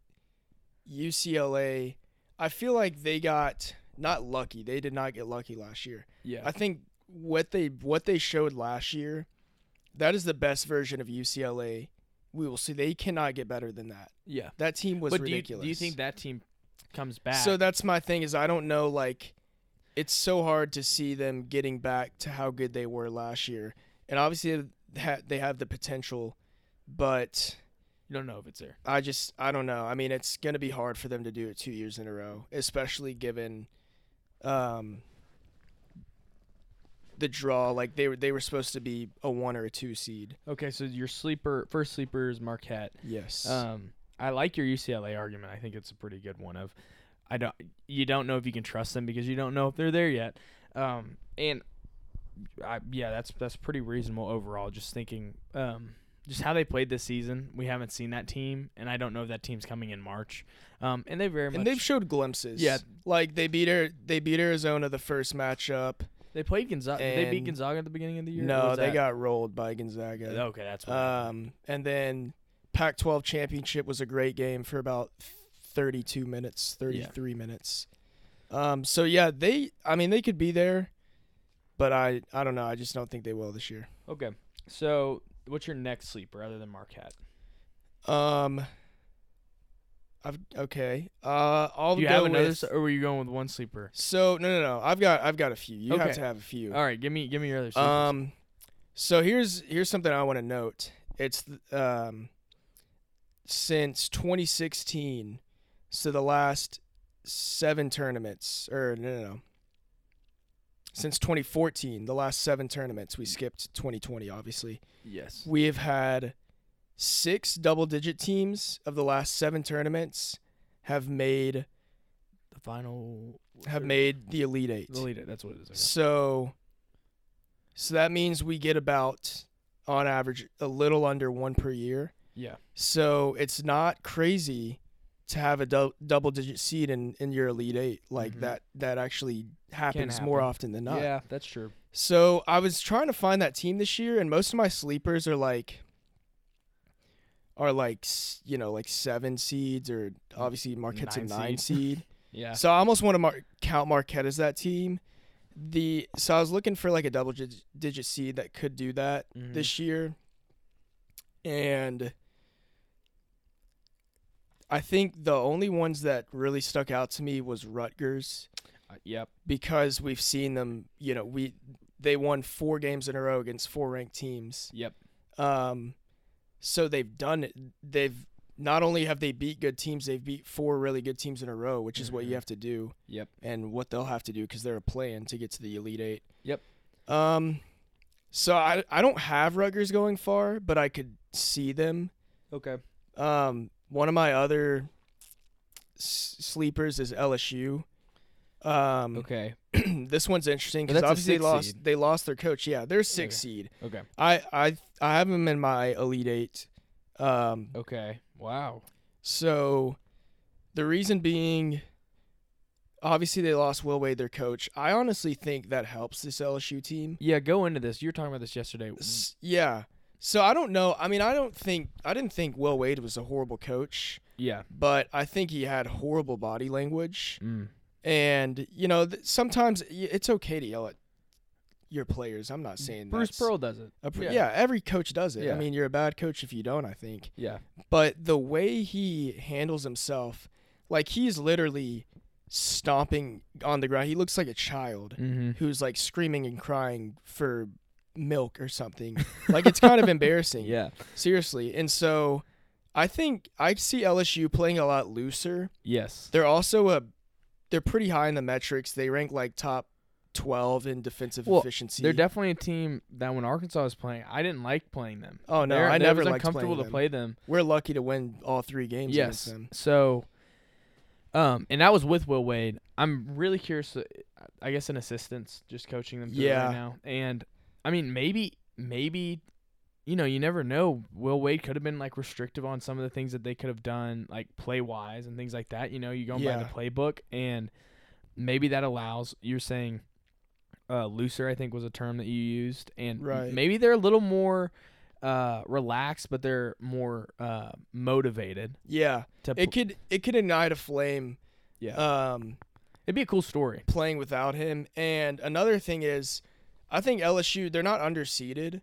UCLA. 0.89 1.95
I 2.37 2.49
feel 2.49 2.73
like 2.73 3.01
they 3.01 3.19
got 3.19 3.75
not 3.97 4.23
lucky. 4.23 4.63
They 4.63 4.79
did 4.79 4.93
not 4.93 5.13
get 5.13 5.27
lucky 5.27 5.55
last 5.55 5.85
year. 5.85 6.05
yeah. 6.23 6.41
I 6.45 6.51
think 6.51 6.81
what 7.07 7.51
they 7.51 7.67
what 7.67 8.05
they 8.05 8.17
showed 8.17 8.53
last 8.53 8.93
year, 8.93 9.27
that 9.95 10.15
is 10.15 10.23
the 10.23 10.33
best 10.33 10.67
version 10.67 11.01
of 11.01 11.07
UCLA. 11.07 11.89
We 12.33 12.47
will 12.47 12.57
see. 12.57 12.73
They 12.73 12.93
cannot 12.93 13.35
get 13.35 13.47
better 13.47 13.71
than 13.71 13.89
that. 13.89 14.11
yeah. 14.25 14.51
That 14.57 14.75
team 14.75 14.99
was 14.99 15.11
but 15.11 15.23
do 15.23 15.29
you, 15.29 15.35
ridiculous. 15.35 15.63
do 15.63 15.69
you 15.69 15.75
think 15.75 15.97
that 15.97 16.17
team 16.17 16.41
comes 16.93 17.19
back? 17.19 17.35
So 17.35 17.57
that's 17.57 17.83
my 17.83 17.99
thing. 17.99 18.21
Is 18.23 18.33
I 18.35 18.47
don't 18.47 18.67
know. 18.67 18.87
Like, 18.87 19.33
it's 19.95 20.13
so 20.13 20.43
hard 20.43 20.71
to 20.73 20.83
see 20.83 21.13
them 21.13 21.43
getting 21.43 21.79
back 21.79 22.17
to 22.19 22.29
how 22.29 22.51
good 22.51 22.73
they 22.73 22.85
were 22.85 23.09
last 23.09 23.47
year, 23.47 23.75
and 24.07 24.17
obviously 24.19 24.63
they 24.93 25.17
they 25.27 25.39
have 25.39 25.57
the 25.57 25.65
potential, 25.65 26.37
but 26.87 27.57
you 28.09 28.13
don't 28.13 28.25
know 28.25 28.39
if 28.39 28.47
it's 28.47 28.59
there. 28.59 28.77
I 28.85 29.01
just 29.01 29.33
I 29.37 29.51
don't 29.51 29.65
know. 29.65 29.85
I 29.85 29.95
mean, 29.95 30.11
it's 30.11 30.37
gonna 30.37 30.59
be 30.59 30.69
hard 30.69 30.97
for 30.97 31.07
them 31.07 31.23
to 31.23 31.31
do 31.31 31.47
it 31.47 31.57
two 31.57 31.71
years 31.71 31.97
in 31.97 32.07
a 32.07 32.13
row, 32.13 32.45
especially 32.51 33.13
given, 33.13 33.67
um, 34.43 35.01
the 37.21 37.29
draw. 37.29 37.71
Like 37.71 37.95
they 37.95 38.09
were 38.09 38.17
they 38.17 38.33
were 38.33 38.41
supposed 38.41 38.73
to 38.73 38.81
be 38.81 39.07
a 39.23 39.31
one 39.31 39.55
or 39.55 39.63
a 39.63 39.69
two 39.69 39.95
seed. 39.95 40.35
Okay, 40.47 40.69
so 40.69 40.83
your 40.83 41.07
sleeper 41.07 41.67
first 41.69 41.93
sleeper 41.93 42.29
is 42.29 42.41
Marquette. 42.41 42.91
Yes. 43.03 43.49
Um, 43.49 43.93
I 44.19 44.31
like 44.31 44.57
your 44.57 44.65
UCLA 44.65 45.17
argument. 45.17 45.53
I 45.53 45.57
think 45.57 45.73
it's 45.73 45.89
a 45.89 45.95
pretty 45.95 46.19
good 46.19 46.37
one. 46.39 46.57
Of, 46.57 46.75
I 47.29 47.37
don't. 47.37 47.55
You 47.87 48.05
don't 48.05 48.27
know 48.27 48.35
if 48.35 48.45
you 48.45 48.51
can 48.51 48.63
trust 48.63 48.93
them 48.93 49.05
because 49.05 49.27
you 49.27 49.35
don't 49.37 49.53
know 49.53 49.69
if 49.69 49.75
they're 49.75 49.91
there 49.91 50.09
yet. 50.09 50.37
Um, 50.75 51.17
and 51.37 51.61
I, 52.63 52.79
yeah, 52.91 53.09
that's 53.11 53.31
that's 53.39 53.55
pretty 53.55 53.79
reasonable 53.79 54.27
overall. 54.27 54.69
Just 54.69 54.93
thinking, 54.93 55.35
um, 55.53 55.91
just 56.27 56.41
how 56.41 56.53
they 56.53 56.63
played 56.63 56.89
this 56.89 57.03
season. 57.03 57.49
We 57.55 57.67
haven't 57.67 57.91
seen 57.91 58.09
that 58.09 58.27
team, 58.27 58.69
and 58.75 58.89
I 58.89 58.97
don't 58.97 59.13
know 59.13 59.23
if 59.23 59.29
that 59.29 59.43
team's 59.43 59.65
coming 59.65 59.89
in 59.89 60.01
March. 60.01 60.45
Um, 60.81 61.03
and 61.07 61.21
they 61.21 61.27
very 61.27 61.49
much 61.49 61.57
and 61.57 61.67
they've 61.67 61.81
showed 61.81 62.07
glimpses. 62.07 62.61
Yeah. 62.61 62.79
Like 63.05 63.35
they 63.35 63.47
beat 63.47 63.69
Ar- 63.69 63.89
they 64.05 64.19
beat 64.19 64.39
Arizona 64.39 64.89
the 64.89 64.99
first 64.99 65.35
matchup. 65.35 66.01
They 66.33 66.43
played 66.43 66.69
Gonzaga. 66.69 67.03
Did 67.03 67.17
they 67.17 67.31
beat 67.31 67.45
Gonzaga 67.45 67.79
at 67.79 67.83
the 67.83 67.89
beginning 67.89 68.19
of 68.19 68.25
the 68.25 68.31
year. 68.31 68.43
No, 68.43 68.75
they 68.75 68.87
that- 68.87 68.93
got 68.93 69.17
rolled 69.17 69.55
by 69.55 69.73
Gonzaga. 69.73 70.43
Okay, 70.43 70.63
that's 70.63 70.87
what. 70.87 70.95
Um, 70.95 71.53
and 71.67 71.85
then 71.85 72.33
Pac-12 72.73 73.23
championship 73.23 73.85
was 73.85 73.99
a 74.01 74.05
great 74.05 74.35
game 74.35 74.63
for 74.63 74.77
about 74.79 75.11
32 75.73 76.25
minutes, 76.25 76.75
33 76.79 77.33
minutes. 77.33 77.87
Um, 78.49 78.83
so 78.83 79.03
yeah, 79.03 79.31
they. 79.35 79.71
I 79.85 79.95
mean, 79.95 80.09
they 80.09 80.21
could 80.21 80.37
be 80.37 80.51
there, 80.51 80.89
but 81.77 81.93
I. 81.93 82.21
I 82.33 82.43
don't 82.43 82.55
know. 82.55 82.65
I 82.65 82.75
just 82.75 82.93
don't 82.93 83.09
think 83.09 83.23
they 83.23 83.33
will 83.33 83.51
this 83.51 83.69
year. 83.69 83.87
okay. 84.09 84.29
So, 84.67 85.21
what's 85.47 85.67
your 85.67 85.75
next 85.75 86.09
sleeper 86.09 86.43
other 86.43 86.57
than 86.59 86.69
Marquette? 86.69 87.13
Um. 88.07 88.65
I've 90.23 90.37
okay. 90.55 91.09
Uh, 91.23 91.95
Do 91.95 92.01
you 92.01 92.07
have 92.07 92.25
another, 92.25 92.49
with. 92.49 92.63
or 92.71 92.81
were 92.81 92.89
you 92.89 93.01
going 93.01 93.19
with 93.19 93.27
one 93.27 93.47
sleeper? 93.47 93.89
So 93.93 94.37
no, 94.39 94.49
no, 94.49 94.61
no. 94.61 94.81
I've 94.83 94.99
got. 94.99 95.21
I've 95.21 95.37
got 95.37 95.51
a 95.51 95.55
few. 95.55 95.77
You 95.77 95.97
have 95.97 96.13
to 96.13 96.21
have 96.21 96.37
a 96.37 96.41
few. 96.41 96.73
All 96.73 96.83
right, 96.83 96.99
give 96.99 97.11
me 97.11 97.27
give 97.27 97.41
me 97.41 97.49
your 97.49 97.59
other 97.59 97.71
sleepers. 97.71 97.89
Um, 97.89 98.31
so 98.93 99.23
here's 99.23 99.61
here's 99.61 99.89
something 99.89 100.11
I 100.11 100.23
want 100.23 100.37
to 100.37 100.43
note. 100.43 100.91
It's 101.17 101.43
um 101.71 102.29
since 103.45 104.07
2016, 104.09 105.39
so 105.89 106.11
the 106.11 106.21
last 106.21 106.79
seven 107.23 107.89
tournaments, 107.89 108.69
or 108.71 108.95
no, 108.97 109.09
no, 109.09 109.27
no. 109.27 109.41
Since 110.93 111.19
2014, 111.19 112.05
the 112.05 112.13
last 112.13 112.41
seven 112.41 112.67
tournaments, 112.67 113.17
we 113.17 113.25
skipped 113.25 113.73
2020. 113.73 114.29
Obviously, 114.29 114.81
yes. 115.05 115.45
we 115.47 115.63
have 115.63 115.77
had 115.77 116.33
six 117.01 117.55
double-digit 117.55 118.19
teams 118.19 118.79
of 118.85 118.93
the 118.95 119.03
last 119.03 119.35
seven 119.35 119.63
tournaments 119.63 120.37
have 120.83 121.09
made 121.09 121.65
The 122.53 122.59
final 122.59 123.39
have 123.67 123.83
made 123.83 124.29
the 124.29 124.41
elite 124.43 124.69
eight. 124.69 124.91
the 124.91 124.99
leader. 125.01 125.25
That's 125.25 125.43
what 125.43 125.53
it 125.55 125.61
is. 125.61 125.69
okay. 125.69 125.75
So, 125.75 126.53
so 127.75 127.93
that 127.95 128.11
means 128.11 128.43
we 128.43 128.57
get 128.57 128.77
about, 128.77 129.45
on 129.87 130.07
average, 130.07 130.47
a 130.59 130.67
little 130.67 131.05
under 131.05 131.31
one 131.31 131.55
per 131.55 131.71
year. 131.71 132.13
Yeah. 132.35 132.55
So 132.73 133.35
it's 133.39 133.63
not 133.63 134.03
crazy 134.03 134.79
to 135.29 135.39
have 135.39 135.61
a 135.61 135.65
dou- 135.65 135.93
double-digit 136.05 136.59
seed 136.59 136.89
in, 136.89 137.15
in 137.19 137.31
your 137.31 137.47
elite 137.47 137.75
eight 137.75 138.01
like 138.09 138.35
Mhm. 138.35 138.39
that. 138.41 138.61
That 138.75 138.97
actually 138.97 139.47
happens 139.71 140.19
more 140.21 140.41
often 140.41 140.71
than 140.71 140.83
not. 140.83 141.01
Yeah, 141.01 141.21
that's 141.29 141.45
true. 141.45 141.71
So 141.93 142.43
I 142.47 142.59
was 142.59 142.79
trying 142.79 143.07
to 143.07 143.13
find 143.13 143.41
that 143.41 143.53
team 143.55 143.77
this 143.77 143.97
year, 143.99 144.19
and 144.19 144.29
most 144.29 144.49
of 144.53 144.55
my 144.57 144.67
sleepers 144.67 145.27
are 145.27 145.35
like, 145.35 145.80
are 147.57 147.71
like 147.73 148.05
you 148.45 148.57
know 148.57 148.71
like 148.71 148.87
seven 148.87 149.37
seeds 149.37 149.89
or 149.89 150.13
obviously 150.37 150.75
Marquette's 150.75 151.17
Nine 151.17 151.25
a 151.25 151.29
nine 151.29 151.57
seed. 151.57 151.77
seed. 151.97 152.03
Yeah. 152.33 152.53
So 152.53 152.71
I 152.71 152.77
almost 152.77 153.03
want 153.03 153.15
to 153.15 153.19
mar- 153.19 153.41
count 153.61 153.89
Marquette 153.89 154.25
as 154.25 154.37
that 154.37 154.55
team. 154.55 155.01
The 155.53 156.07
so 156.17 156.33
I 156.33 156.39
was 156.39 156.49
looking 156.49 156.75
for 156.75 156.89
like 156.89 157.03
a 157.03 157.09
double 157.09 157.33
dig- 157.33 157.55
digit 157.77 158.05
seed 158.05 158.37
that 158.37 158.53
could 158.53 158.77
do 158.77 158.93
that 158.93 159.25
Mhm. 159.37 159.53
this 159.53 159.77
year, 159.79 160.15
and 161.43 162.13
I 164.69 164.79
think 164.79 165.25
the 165.25 165.33
only 165.35 165.67
ones 165.69 166.03
that 166.03 166.25
really 166.31 166.61
stuck 166.61 166.89
out 166.89 167.11
to 167.11 167.23
me 167.23 167.41
was 167.41 167.65
Rutgers 167.65 168.47
Uh, 168.89 168.95
yep. 169.03 169.29
because 169.45 169.99
we've 169.99 170.21
seen 170.21 170.53
them. 170.53 170.85
You 170.99 171.13
know, 171.15 171.25
we 171.25 171.53
they 171.99 172.15
won 172.15 172.41
four 172.41 172.79
games 172.79 173.09
in 173.09 173.15
a 173.17 173.21
row 173.21 173.41
against 173.41 173.67
four 173.67 173.89
ranked 173.89 174.15
teams. 174.15 174.71
Yep. 174.73 174.93
Um, 175.37 175.95
so 176.61 176.87
they've 176.87 177.17
done 177.17 177.43
it. 177.43 177.53
They've 177.83 178.15
not 178.57 178.83
only 178.83 179.05
have 179.05 179.19
they 179.19 179.31
beat 179.33 179.59
good 179.59 179.77
teams, 179.77 180.05
they've 180.05 180.23
beat 180.23 180.45
four 180.47 180.77
really 180.79 181.01
good 181.01 181.17
teams 181.17 181.41
in 181.43 181.49
a 181.49 181.55
row, 181.55 181.81
which 181.81 181.99
is 181.99 182.11
what 182.11 182.23
Mhm. 182.23 182.27
you 182.29 182.33
have 182.35 182.45
to 182.45 182.55
do 182.55 182.91
Yep. 183.07 183.27
and 183.41 183.71
what 183.73 183.89
they'll 183.89 184.05
have 184.05 184.23
to 184.23 184.31
do 184.31 184.43
because 184.43 184.61
they're 184.63 184.75
a 184.77 184.81
play-in 184.81 185.25
to 185.25 185.37
get 185.37 185.51
to 185.51 185.61
the 185.61 185.75
Elite 185.75 185.99
Eight. 185.99 186.23
Yep. 186.43 186.61
Um, 187.07 187.59
so 188.29 188.55
I 188.55 188.83
I 188.89 189.01
don't 189.01 189.17
have 189.19 189.57
Rutgers 189.57 189.91
going 189.91 190.15
far, 190.15 190.59
but 190.59 190.77
I 190.77 190.87
could 190.89 191.17
see 191.33 191.71
them. 191.71 192.11
Okay. 192.53 192.77
Um, 193.17 193.71
one 193.89 194.07
of 194.07 194.13
my 194.13 194.31
other 194.33 194.89
s- 195.97 196.35
sleepers 196.39 196.99
is 196.99 197.11
LSU. 197.13 197.83
Um, 198.63 199.17
Okay. 199.17 199.55
this 200.07 200.27
one's 200.29 200.47
interesting 200.47 200.85
because 200.85 201.03
obviously 201.03 201.37
they 201.37 201.43
lost 201.43 201.67
seed. 201.67 201.83
they 201.83 201.95
lost 201.95 202.25
their 202.25 202.35
coach. 202.35 202.67
Yeah, 202.67 202.85
they're 202.85 203.03
six 203.03 203.35
Okay. 203.35 203.39
seed. 203.53 203.69
Okay. 203.83 204.01
I 204.17 204.41
I 204.53 204.75
I 205.01 205.17
have 205.17 205.27
them 205.29 205.47
in 205.47 205.59
my 205.59 205.87
Elite 205.95 206.27
Eight. 206.27 206.67
Um, 207.19 207.69
Okay. 207.75 208.21
Wow. 208.37 208.81
so 209.21 209.95
the 210.73 210.85
reason 210.85 211.19
being, 211.19 211.81
obviously 213.03 213.41
they 213.41 213.53
lost 213.53 213.83
Will 213.83 213.99
Wade, 213.99 214.17
their 214.17 214.29
coach. 214.29 214.69
I 214.75 214.91
honestly 214.91 215.33
think 215.33 215.69
that 215.69 215.85
helps 215.85 216.21
this 216.21 216.39
LSU 216.39 216.81
team. 216.83 217.17
Yeah. 217.19 217.39
Go 217.39 217.65
into 217.65 217.79
this. 217.79 218.01
You 218.01 218.07
were 218.09 218.13
talking 218.13 218.29
about 218.29 218.41
this 218.41 218.55
yesterday. 218.55 218.91
S- 218.99 219.35
Yeah. 219.41 219.83
So 220.19 220.41
I 220.43 220.53
don't 220.53 220.71
know. 220.71 220.95
I 220.99 221.07
mean, 221.07 221.21
I 221.21 221.33
don't 221.33 221.55
think 221.55 221.89
I 222.05 222.13
didn't 222.13 222.31
think 222.33 222.55
Will 222.55 222.77
Wade 222.77 222.99
was 222.99 223.17
a 223.17 223.23
horrible 223.23 223.57
coach, 223.57 224.21
Yeah. 224.37 224.63
but 224.69 225.07
I 225.11 225.25
think 225.25 225.49
he 225.49 225.63
had 225.63 225.87
horrible 225.87 226.37
body 226.37 226.69
language. 226.69 227.39
Mm. 227.43 227.69
And 228.03 228.65
you 228.73 228.87
know, 228.87 229.05
th- 229.05 229.23
sometimes 229.25 229.83
it's 229.89 230.29
okay 230.29 230.59
to 230.59 230.65
yell 230.65 230.87
at 230.87 230.95
your 231.89 232.05
players. 232.05 232.49
I'm 232.49 232.63
not 232.63 232.79
saying 232.79 233.09
Bruce 233.09 233.31
Pearl 233.37 233.57
does 233.57 233.77
it. 233.79 233.91
pr- 234.13 234.23
yeah. 234.23 234.31
yeah. 234.31 234.51
every 234.53 234.79
coach 234.81 235.13
does 235.13 235.35
it. 235.35 235.43
Yeah. 235.43 235.53
I 235.53 235.57
mean, 235.57 235.73
you're 235.73 235.85
a 235.85 235.89
bad 235.89 236.15
coach 236.17 236.43
if 236.43 236.51
you 236.53 236.63
don't. 236.63 236.85
I 236.85 236.93
think. 236.93 237.31
Yeah. 237.35 237.57
But 237.89 238.15
the 238.23 238.37
way 238.37 238.83
he 238.83 239.33
handles 239.33 239.83
himself, 239.83 240.49
like 240.89 241.09
he's 241.09 241.37
literally 241.37 242.05
stomping 242.47 243.41
on 243.63 243.79
the 243.79 243.87
ground. 243.87 244.07
He 244.07 244.15
looks 244.15 244.37
like 244.37 244.47
a 244.47 244.53
child 244.53 245.15
Mm-hmm. 245.19 245.51
who's 245.57 245.81
like 245.81 245.95
screaming 245.97 246.45
and 246.45 246.59
crying 246.59 247.17
for 247.23 247.67
milk 248.15 248.59
or 248.59 248.67
something. 248.67 249.17
like 249.49 249.65
it's 249.65 249.79
kind 249.79 250.01
of 250.01 250.09
embarrassing. 250.09 250.65
Yeah. 250.65 250.89
Seriously. 251.15 251.73
And 251.75 251.89
so 251.91 252.43
I 252.93 253.07
think 253.07 253.49
I 253.57 253.73
see 253.75 254.01
LSU 254.01 254.51
playing 254.51 254.79
a 254.79 254.85
lot 254.85 255.07
looser. 255.07 255.69
Yes. 255.83 256.29
They're 256.31 256.45
also 256.45 256.89
a 256.89 257.03
they're 257.71 257.81
pretty 257.81 258.09
high 258.09 258.27
in 258.27 258.35
the 258.35 258.41
metrics. 258.43 258.91
They 258.91 259.09
rank 259.09 259.31
like 259.31 259.55
top 259.55 259.87
12 260.33 260.87
in 260.87 261.01
defensive 261.01 261.45
Well, 261.47 261.59
efficiency. 261.59 262.03
They're 262.03 262.13
definitely 262.13 262.51
a 262.51 262.55
team 262.55 263.01
that 263.17 263.33
when 263.35 263.43
Arkansas 263.43 263.83
was 263.83 263.95
playing, 263.95 264.23
I 264.31 264.43
didn't 264.43 264.63
like 264.63 264.91
playing 264.91 265.21
them. 265.21 265.39
Oh 265.49 265.65
no, 265.65 265.75
They're- 265.75 265.89
I 265.89 265.97
never 265.97 266.19
was 266.19 266.27
liked 266.27 266.45
uncomfortable 266.45 266.77
to 266.77 266.83
them. 266.83 266.91
play 266.91 267.07
them. 267.07 267.35
We're 267.47 267.63
lucky 267.63 267.93
to 267.93 268.01
win 268.01 268.35
all 268.45 268.61
three 268.61 268.87
games 268.87 269.13
Yes. 269.15 269.25
against 269.25 269.45
them. 269.47 269.69
So, 269.73 270.25
um, 271.33 271.65
and 271.69 271.81
that 271.81 271.91
was 271.93 272.05
with 272.05 272.27
Will 272.27 272.43
Wade. 272.45 272.79
I'm 272.97 273.25
really 273.35 273.59
curious. 273.59 273.95
uh, 273.97 274.03
I 274.61 274.71
guess 274.71 274.89
an 274.89 274.97
assistant's 274.97 275.63
just 275.67 275.87
coaching 275.87 276.19
them 276.19 276.29
Yeah. 276.33 276.65
right 276.67 276.71
now, 276.71 276.95
and 277.03 277.43
I 277.83 277.89
mean 277.91 278.13
maybe 278.13 278.53
maybe. 278.77 279.41
You 280.05 280.15
know, 280.15 280.25
you 280.25 280.39
never 280.39 280.63
know. 280.63 281.03
Will 281.13 281.39
Wade 281.39 281.61
could 281.63 281.75
have 281.75 281.83
been 281.83 281.99
like 281.99 282.17
restrictive 282.17 282.65
on 282.65 282.81
some 282.81 282.97
of 282.97 283.03
the 283.03 283.09
things 283.09 283.31
that 283.33 283.43
they 283.43 283.53
could 283.55 283.67
have 283.67 283.83
done, 283.83 284.25
like 284.29 284.47
play 284.57 284.81
wise 284.81 285.27
and 285.27 285.37
things 285.37 285.53
like 285.53 285.69
that. 285.69 285.91
You 285.91 285.99
know, 285.99 286.11
you 286.11 286.25
going 286.25 286.43
by 286.43 286.57
the 286.57 286.65
playbook, 286.65 287.19
and 287.31 287.69
maybe 288.35 288.67
that 288.69 288.83
allows. 288.83 289.35
You're 289.41 289.59
saying 289.59 290.01
uh, 290.89 291.05
looser, 291.05 291.47
I 291.47 291.55
think 291.55 291.73
was 291.73 291.83
a 291.85 291.89
term 291.91 292.17
that 292.17 292.25
you 292.25 292.33
used, 292.33 292.91
and 292.97 293.23
Right. 293.23 293.53
maybe 293.53 293.77
they're 293.77 293.91
a 293.93 293.97
little 293.97 294.19
more 294.21 294.71
uh, 295.21 295.61
relaxed, 295.67 296.29
but 296.31 296.41
they're 296.41 296.75
more 296.79 297.29
uh, 297.39 297.69
motivated 297.93 298.75
Yeah. 298.87 299.25
to. 299.43 299.53
It 299.55 299.71
could 299.71 299.95
it 300.09 300.23
could 300.23 300.35
ignite 300.35 300.71
a 300.71 300.75
flame 300.75 301.37
yeah, 301.79 301.95
um 301.95 302.57
it'd 303.05 303.15
be 303.15 303.21
a 303.21 303.25
cool 303.27 303.41
story. 303.43 303.83
playing 303.87 304.17
without 304.17 304.55
him. 304.55 304.87
And 304.95 305.39
another 305.41 305.77
thing 305.79 306.01
is 306.03 306.41
I 306.89 307.01
think 307.01 307.21
LSU 307.21 307.71
they're 307.71 307.83
not 307.83 308.01
underseeded, 308.01 308.81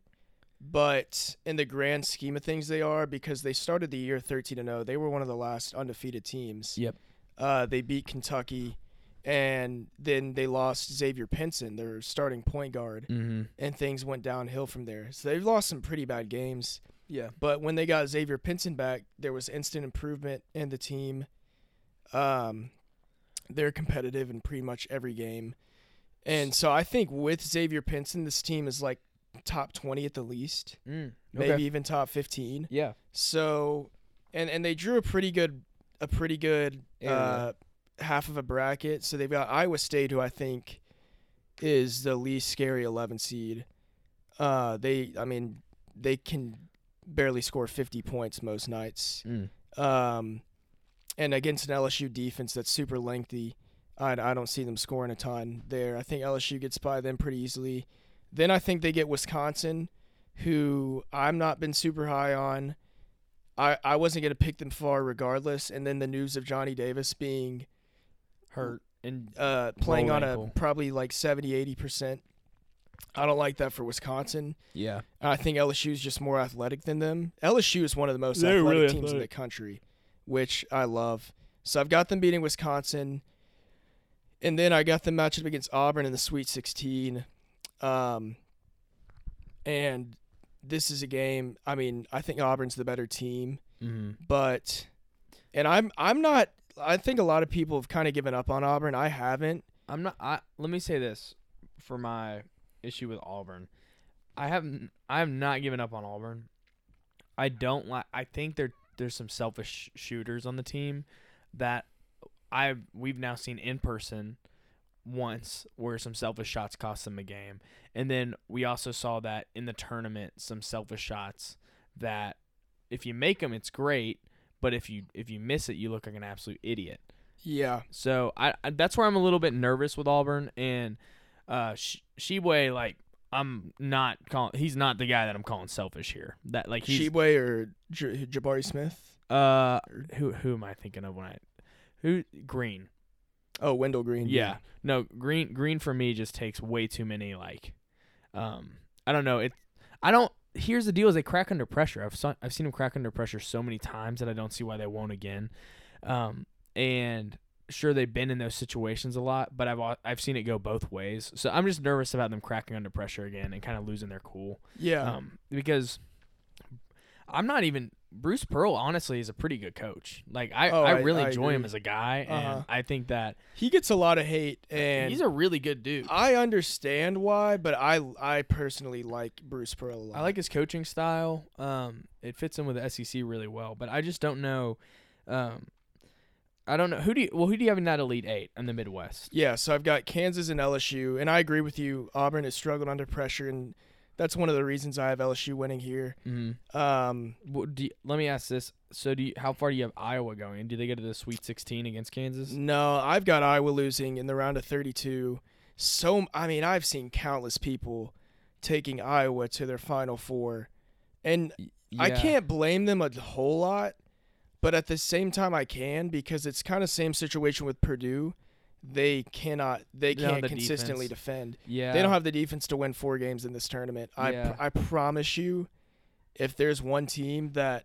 but 0.61 1.37
in 1.47 1.57
the 1.57 1.65
grand 1.65 2.05
scheme 2.07 2.37
of 2.37 2.43
things 2.43 2.69
they 2.69 2.83
are 2.83 3.07
because 3.07 3.43
they 3.43 3.53
started 3.53 3.91
the 3.91 3.97
year 3.99 4.19
13 4.21 4.59
and 4.59 4.69
0. 4.69 4.85
They 4.85 4.97
were 4.97 5.09
one 5.11 5.23
of 5.23 5.29
the 5.29 5.37
last 5.37 5.75
undefeated 5.75 6.25
teams. 6.25 6.77
Yep. 6.77 6.97
Uh, 7.37 7.67
they 7.67 7.81
beat 7.83 8.07
Kentucky 8.07 8.77
and 9.25 9.87
then 9.99 10.33
they 10.35 10.47
lost 10.47 10.93
Xavier 10.93 11.27
Pinson, 11.27 11.77
their 11.77 12.01
starting 12.01 12.43
point 12.43 12.73
guard, 12.73 13.07
Mm-hmm. 13.09 13.43
and 13.59 13.77
things 13.77 14.05
went 14.05 14.23
downhill 14.23 14.67
from 14.67 14.85
there. 14.87 15.09
So 15.13 15.29
they've 15.29 15.45
lost 15.45 15.69
some 15.69 15.81
pretty 15.83 16.05
bad 16.05 16.29
games. 16.29 16.81
Yeah. 17.09 17.29
But 17.39 17.61
when 17.61 17.75
they 17.75 17.87
got 17.87 18.09
Xavier 18.09 18.39
Pinson 18.39 18.75
back, 18.75 19.05
there 19.19 19.33
was 19.33 19.49
instant 19.49 19.85
improvement 19.85 20.43
in 20.55 20.69
the 20.71 20.79
team. 20.79 21.27
Um, 22.13 22.71
they're 23.51 23.73
competitive 23.73 24.31
in 24.31 24.41
pretty 24.41 24.63
much 24.63 24.87
every 24.91 25.15
game. 25.15 25.55
And 26.27 26.55
so 26.55 26.71
I 26.71 26.83
think 26.83 27.11
with 27.11 27.41
Xavier 27.43 27.81
Pinson, 27.83 28.25
this 28.25 28.43
team 28.43 28.67
is 28.69 28.83
like 28.83 28.99
top 29.45 29.73
20 29.73 30.05
at 30.05 30.15
the 30.15 30.23
least, 30.23 30.77
Mm. 30.87 31.13
maybe 31.33 31.63
even 31.65 31.83
top 31.83 32.09
15. 32.09 32.67
Yeah. 32.71 32.93
So, 33.13 33.91
and 34.35 34.49
and 34.51 34.65
they 34.65 34.75
drew 34.75 34.97
a 34.97 35.03
pretty 35.03 35.31
good, 35.31 35.63
a 36.01 36.09
pretty 36.09 36.37
good 36.37 36.83
uh, 37.07 37.53
half 37.99 38.29
of 38.29 38.37
a 38.37 38.43
bracket. 38.43 39.05
So 39.05 39.17
they've 39.17 39.31
got 39.31 39.49
Iowa 39.49 39.79
State, 39.79 40.11
who 40.11 40.21
I 40.21 40.29
think 40.29 40.81
is 41.61 42.03
the 42.05 42.15
least 42.17 42.49
scary 42.49 42.85
11 42.85 43.19
seed. 43.19 43.65
Uh, 44.39 44.77
they, 44.77 45.13
I 45.19 45.25
mean, 45.25 45.63
they 45.97 46.17
can 46.17 46.57
barely 47.07 47.41
score 47.41 47.67
50 47.67 48.03
points 48.03 48.43
most 48.43 48.69
nights. 48.69 49.25
Mm. 49.27 49.49
Um, 49.77 50.43
and 51.17 51.35
against 51.35 51.69
an 51.69 51.75
LSU 51.75 52.13
defense 52.13 52.53
that's 52.55 52.71
super 52.71 52.99
lengthy, 52.99 53.57
I, 53.99 54.13
I 54.13 54.35
don't 54.35 54.49
see 54.49 54.63
them 54.63 54.77
scoring 54.77 55.11
a 55.11 55.17
ton 55.17 55.65
there. 55.69 55.97
I 55.97 56.03
think 56.03 56.23
LSU 56.23 56.61
gets 56.61 56.79
by 56.79 57.01
them 57.01 57.17
pretty 57.17 57.39
easily. 57.39 57.87
Then 58.33 58.51
I 58.51 58.59
think 58.59 58.83
they 58.83 58.93
get 58.93 59.09
Wisconsin, 59.09 59.89
who 60.37 61.05
I'm 61.13 61.39
not 61.39 61.61
been 61.61 61.73
super 61.73 62.07
high 62.07 62.35
on. 62.35 62.77
I, 63.57 63.77
I 63.83 63.97
wasn't 63.97 64.23
going 64.23 64.31
to 64.31 64.37
pick 64.37 64.59
them 64.59 64.71
far 64.71 65.03
regardless. 65.03 65.71
And 65.71 65.87
then 65.87 65.99
the 65.99 66.07
news 66.07 66.37
of 66.37 66.45
Johnny 66.45 66.75
Davis 66.75 67.15
being 67.15 67.67
Hurt 68.51 68.83
and 69.03 69.31
uh, 69.37 69.73
playing 69.81 70.11
on 70.11 70.23
ankle. 70.23 70.53
a 70.55 70.59
probably 70.59 70.91
like 70.91 71.13
70, 71.13 71.75
80%. 71.75 72.21
I 73.15 73.27
don't 73.27 73.39
like 73.39 73.57
that 73.57 73.73
for 73.73 73.85
Wisconsin. 73.85 74.55
yeah. 74.75 75.01
I 75.21 75.37
think 75.37 75.57
LSU 75.57 75.91
is 75.93 76.01
just 76.01 76.21
more 76.21 76.39
athletic 76.39 76.83
than 76.83 76.99
them. 76.99 77.33
LSU 77.43 77.83
is 77.83 77.97
one 77.97 78.09
of 78.09 78.15
the 78.15 78.19
most 78.19 78.41
They're 78.41 78.59
athletic 78.59 78.81
really 78.81 78.93
teams 78.93 79.13
in 79.13 79.19
the 79.19 79.29
country, 79.29 79.81
which 80.25 80.65
I 80.71 80.85
love. 80.85 81.33
So 81.65 81.81
I've 81.81 81.89
got 81.89 82.09
them 82.09 82.21
beating 82.21 82.43
Wisconsin, 82.43 83.23
and 84.41 84.59
then 84.59 84.73
I 84.73 84.83
got 84.85 85.03
them 85.03 85.17
matched 85.17 85.41
up 85.41 85.47
against 85.47 85.69
Auburn 85.73 86.07
in 86.07 86.13
the 86.13 86.19
Sweet 86.19 86.49
16. 86.49 87.25
Um, 87.81 88.37
and 89.67 90.17
this 90.63 90.91
is 90.91 91.03
a 91.03 91.07
game. 91.07 91.57
I 91.67 91.75
mean, 91.75 92.07
I 92.13 92.21
think 92.21 92.41
Auburn's 92.41 92.75
the 92.75 92.85
better 92.85 93.07
team, 93.07 93.59
Mm-hmm. 93.83 94.11
but 94.27 94.89
and 95.55 95.69
I'm 95.69 95.91
I'm 95.97 96.21
not. 96.21 96.49
I 96.81 96.97
think 96.97 97.21
a 97.21 97.23
lot 97.25 97.43
of 97.45 97.49
people 97.51 97.77
have 97.79 97.89
kind 97.89 98.09
of 98.09 98.15
given 98.15 98.35
up 98.35 98.51
on 98.51 98.65
Auburn. 98.65 98.95
I 98.97 99.07
haven't. 99.09 99.63
I'm 99.89 100.03
not. 100.03 100.17
I 100.19 100.41
let 100.59 100.69
me 100.71 100.81
say 100.81 100.99
this 100.99 101.35
for 101.79 101.97
my 101.97 102.43
issue 102.83 103.09
with 103.09 103.21
Auburn. 103.23 103.69
I 104.37 104.49
haven't. 104.49 104.91
I 105.09 105.21
have 105.21 105.29
not 105.29 105.63
given 105.63 105.79
up 105.79 105.95
on 105.95 106.05
Auburn. 106.05 106.45
I 107.37 107.49
don't 107.51 107.87
like. 107.87 108.07
I 108.13 108.25
think 108.25 108.57
there 108.57 108.73
there's 108.97 109.15
some 109.15 109.29
selfish 109.29 109.91
shooters 109.95 110.45
on 110.45 110.57
the 110.57 110.63
team 110.65 111.05
that 111.55 111.85
I 112.51 112.75
we've 112.93 113.17
now 113.19 113.37
seen 113.37 113.59
in 113.59 113.79
person 113.79 114.39
once 115.09 115.67
where 115.77 115.99
some 115.99 116.15
selfish 116.15 116.49
shots 116.49 116.77
cost 116.77 117.05
them 117.05 117.19
a 117.19 117.23
game, 117.23 117.61
and 117.95 118.11
then 118.11 118.35
we 118.49 118.65
also 118.65 118.93
saw 118.93 119.21
that 119.21 119.47
in 119.55 119.65
the 119.67 119.73
tournament 119.73 120.35
some 120.37 120.63
selfish 120.63 121.01
shots 121.01 121.57
that 121.97 122.37
if 122.91 123.05
you 123.07 123.15
make 123.15 123.41
them 123.41 123.53
it's 123.53 123.71
great, 123.71 124.21
but 124.61 124.73
if 124.75 124.89
you 124.91 125.05
if 125.15 125.31
you 125.31 125.41
miss 125.41 125.69
it 125.69 125.77
you 125.77 125.91
look 125.91 126.07
like 126.07 126.15
an 126.15 126.25
absolute 126.25 126.61
idiot. 126.63 127.01
Yeah. 127.43 127.83
So 127.91 128.33
I, 128.37 128.55
I 128.65 128.71
that's 128.71 128.97
where 128.97 129.07
I'm 129.07 129.17
a 129.17 129.23
little 129.23 129.39
bit 129.39 129.55
nervous 129.55 129.97
with 129.97 130.09
Auburn 130.09 130.51
and 130.57 130.97
uh 131.47 131.75
Sh- 131.75 131.99
like 132.71 132.97
I'm 133.33 133.73
not 133.79 134.19
calling 134.31 134.53
he's 134.55 134.77
not 134.77 134.99
the 134.99 135.07
guy 135.07 135.27
that 135.27 135.37
I'm 135.37 135.43
calling 135.43 135.69
selfish 135.69 136.13
here. 136.13 136.37
That 136.47 136.69
like 136.69 136.85
he's 136.85 136.99
or 137.37 137.71
J- 137.91 138.27
Jabari 138.27 138.65
Smith. 138.65 139.15
uh 139.31 139.81
who 140.15 140.33
who 140.33 140.55
am 140.55 140.65
I 140.65 140.75
thinking 140.75 141.05
of 141.05 141.15
when 141.15 141.27
I 141.27 141.37
who 142.03 142.25
Green. 142.47 142.89
Oh, 143.61 143.75
Wendell 143.75 144.03
Green. 144.03 144.29
Yeah. 144.29 144.57
No, 144.83 145.07
Green 145.19 145.53
Green 145.53 145.79
for 145.79 145.93
me 145.93 146.15
just 146.15 146.35
takes 146.35 146.61
way 146.61 146.87
too 146.87 147.05
many 147.05 147.35
like 147.35 147.73
um 148.35 148.71
I 149.07 149.13
don't 149.13 149.25
know, 149.25 149.39
it 149.39 149.53
I 150.03 150.11
don't 150.11 150.33
here's 150.55 150.87
the 150.87 150.93
deal: 150.93 151.09
is 151.09 151.15
they 151.15 151.23
crack 151.23 151.51
under 151.51 151.67
pressure. 151.67 152.05
I've 152.05 152.17
saw, 152.17 152.35
I've 152.43 152.53
seen 152.53 152.65
them 152.65 152.73
crack 152.73 152.97
under 152.97 153.11
pressure 153.11 153.41
so 153.41 153.63
many 153.63 153.79
times 153.79 154.21
that 154.21 154.29
I 154.29 154.33
don't 154.33 154.53
see 154.53 154.65
why 154.65 154.77
they 154.77 154.87
won't 154.87 155.13
again. 155.13 155.51
Um, 156.03 156.47
and 156.77 157.39
sure 157.71 157.93
they've 157.93 158.13
been 158.13 158.31
in 158.31 158.39
those 158.39 158.55
situations 158.55 159.17
a 159.17 159.21
lot, 159.21 159.57
but 159.57 159.69
I've 159.69 159.81
I've 160.05 160.21
seen 160.21 160.37
it 160.37 160.43
go 160.43 160.59
both 160.59 160.91
ways. 160.91 161.33
So 161.35 161.51
I'm 161.51 161.67
just 161.67 161.83
nervous 161.83 162.15
about 162.15 162.31
them 162.31 162.41
cracking 162.41 162.77
under 162.77 162.91
pressure 162.91 163.25
again 163.25 163.53
and 163.53 163.63
kind 163.63 163.79
of 163.79 163.87
losing 163.87 164.09
their 164.09 164.21
cool. 164.21 164.61
Yeah. 164.79 165.03
Um, 165.03 165.39
because 165.51 165.99
I'm 167.29 167.47
not 167.47 167.65
even 167.65 167.91
Bruce 168.11 168.45
Pearl. 168.45 168.75
Honestly, 168.75 169.21
is 169.21 169.29
a 169.29 169.33
pretty 169.35 169.59
good 169.59 169.75
coach. 169.75 170.25
Like 170.31 170.51
I, 170.55 170.71
Oh, 170.71 170.83
I 170.83 170.93
I- 170.93 171.01
really 171.01 171.23
I 171.23 171.27
enjoy 171.29 171.51
him 171.51 171.65
as 171.65 171.75
a 171.75 171.81
guy, 171.81 172.27
Uh-huh. 172.29 172.55
and 172.57 172.65
I 172.69 172.83
think 172.83 173.09
that 173.09 173.37
he 173.55 173.71
gets 173.71 173.91
a 173.91 173.95
lot 173.97 174.19
of 174.19 174.27
hate, 174.27 174.65
and 174.71 175.11
he's 175.11 175.21
a 175.21 175.29
really 175.29 175.59
good 175.59 175.83
dude. 175.83 176.07
I 176.11 176.35
understand 176.35 177.19
why, 177.19 177.57
but 177.57 177.75
I 177.75 178.01
I 178.21 178.43
personally 178.43 179.03
like 179.03 179.41
Bruce 179.43 179.75
Pearl 179.75 179.99
a 179.99 180.05
lot. 180.05 180.19
I 180.19 180.23
like 180.23 180.37
his 180.37 180.49
coaching 180.49 180.85
style. 180.85 181.45
Um, 181.59 182.05
it 182.23 182.37
fits 182.37 182.59
in 182.59 182.67
with 182.67 182.77
the 182.77 182.89
SEC 182.91 183.23
really 183.25 183.47
well, 183.49 183.75
but 183.75 183.89
I 183.89 184.01
just 184.01 184.21
don't 184.21 184.41
know. 184.41 184.79
Um, 185.27 185.67
I 186.67 186.77
don't 186.77 186.91
know 186.91 186.99
who 187.01 187.15
do 187.15 187.23
you 187.23 187.29
well 187.33 187.47
who 187.47 187.57
do 187.57 187.65
you 187.65 187.71
have 187.71 187.79
in 187.79 187.85
that 187.85 187.99
Elite 188.01 188.27
Eight 188.27 188.51
in 188.57 188.67
the 188.67 188.75
Midwest? 188.75 189.31
Yeah, 189.33 189.55
so 189.55 189.75
I've 189.75 189.83
got 189.85 190.05
Kansas 190.05 190.49
and 190.51 190.61
LSU, 190.61 191.19
and 191.21 191.31
I 191.31 191.39
agree 191.39 191.61
with 191.63 191.79
you. 191.79 192.11
Auburn 192.15 192.45
has 192.45 192.55
struggled 192.55 192.89
under 192.89 193.07
pressure, 193.07 193.49
and 193.49 193.75
that's 194.19 194.37
one 194.37 194.49
of 194.49 194.57
the 194.57 194.65
reasons 194.65 194.99
I 194.99 195.09
have 195.09 195.21
LSU 195.21 195.55
winning 195.55 195.81
here. 195.81 196.17
Mm-hmm. 196.27 196.77
Um, 196.77 197.37
do 197.73 197.85
you, 197.85 197.91
let 198.05 198.19
me 198.19 198.29
ask 198.29 198.49
this: 198.49 198.73
So, 198.93 199.15
do 199.15 199.23
you, 199.23 199.33
how 199.39 199.55
far 199.55 199.71
do 199.71 199.77
you 199.77 199.85
have 199.85 199.93
Iowa 199.97 200.37
going? 200.37 200.67
Do 200.67 200.77
they 200.77 200.87
get 200.87 200.99
to 200.99 201.05
the 201.05 201.15
Sweet 201.15 201.45
16 201.45 201.87
against 201.87 202.13
Kansas? 202.13 202.51
no, 202.53 202.97
I've 202.97 203.25
got 203.25 203.43
Iowa 203.43 203.71
losing 203.71 204.19
in 204.19 204.27
the 204.27 204.35
round 204.35 204.59
of 204.59 204.65
32. 204.65 205.41
So 205.77 206.27
I 206.35 206.49
mean, 206.49 206.65
I've 206.65 206.85
seen 206.85 207.09
countless 207.09 207.57
people 207.57 208.13
taking 208.61 209.01
Iowa 209.01 209.47
to 209.49 209.65
their 209.65 209.79
Final 209.79 210.17
Four, 210.17 210.69
and 211.23 211.53
I 211.99 212.11
can't 212.11 212.47
blame 212.47 212.85
them 212.85 213.01
a 213.01 213.09
whole 213.09 213.61
lot, 213.61 213.95
but 214.61 214.75
at 214.75 214.89
the 214.89 214.99
same 214.99 215.31
time 215.31 215.55
I 215.55 215.65
can 215.65 216.09
because 216.09 216.45
it's 216.45 216.65
kind 216.65 216.83
of 216.83 216.91
same 216.91 217.15
situation 217.15 217.65
with 217.65 217.81
Purdue. 217.81 218.35
They 218.83 219.25
cannot 219.25 219.83
they 219.93 220.15
They 220.15 220.23
can't 220.23 220.43
the 220.43 220.49
consistently 220.49 221.09
defense. 221.09 221.57
defend. 221.57 221.59
Yeah, 221.67 221.93
They 221.93 222.03
don't 222.03 222.13
have 222.13 222.25
the 222.25 222.33
defense 222.33 222.67
to 222.69 222.77
win 222.77 222.93
four 222.93 223.19
games 223.19 223.45
in 223.45 223.53
this 223.53 223.69
tournament. 223.69 224.11
I 224.17 224.31
Yeah. 224.33 224.53
pr- 224.53 224.63
I 224.63 224.69
promise 224.71 225.37
you 225.37 225.69
if 226.35 226.57
there's 226.57 226.81
one 226.81 227.07
team 227.07 227.51
that 227.55 227.85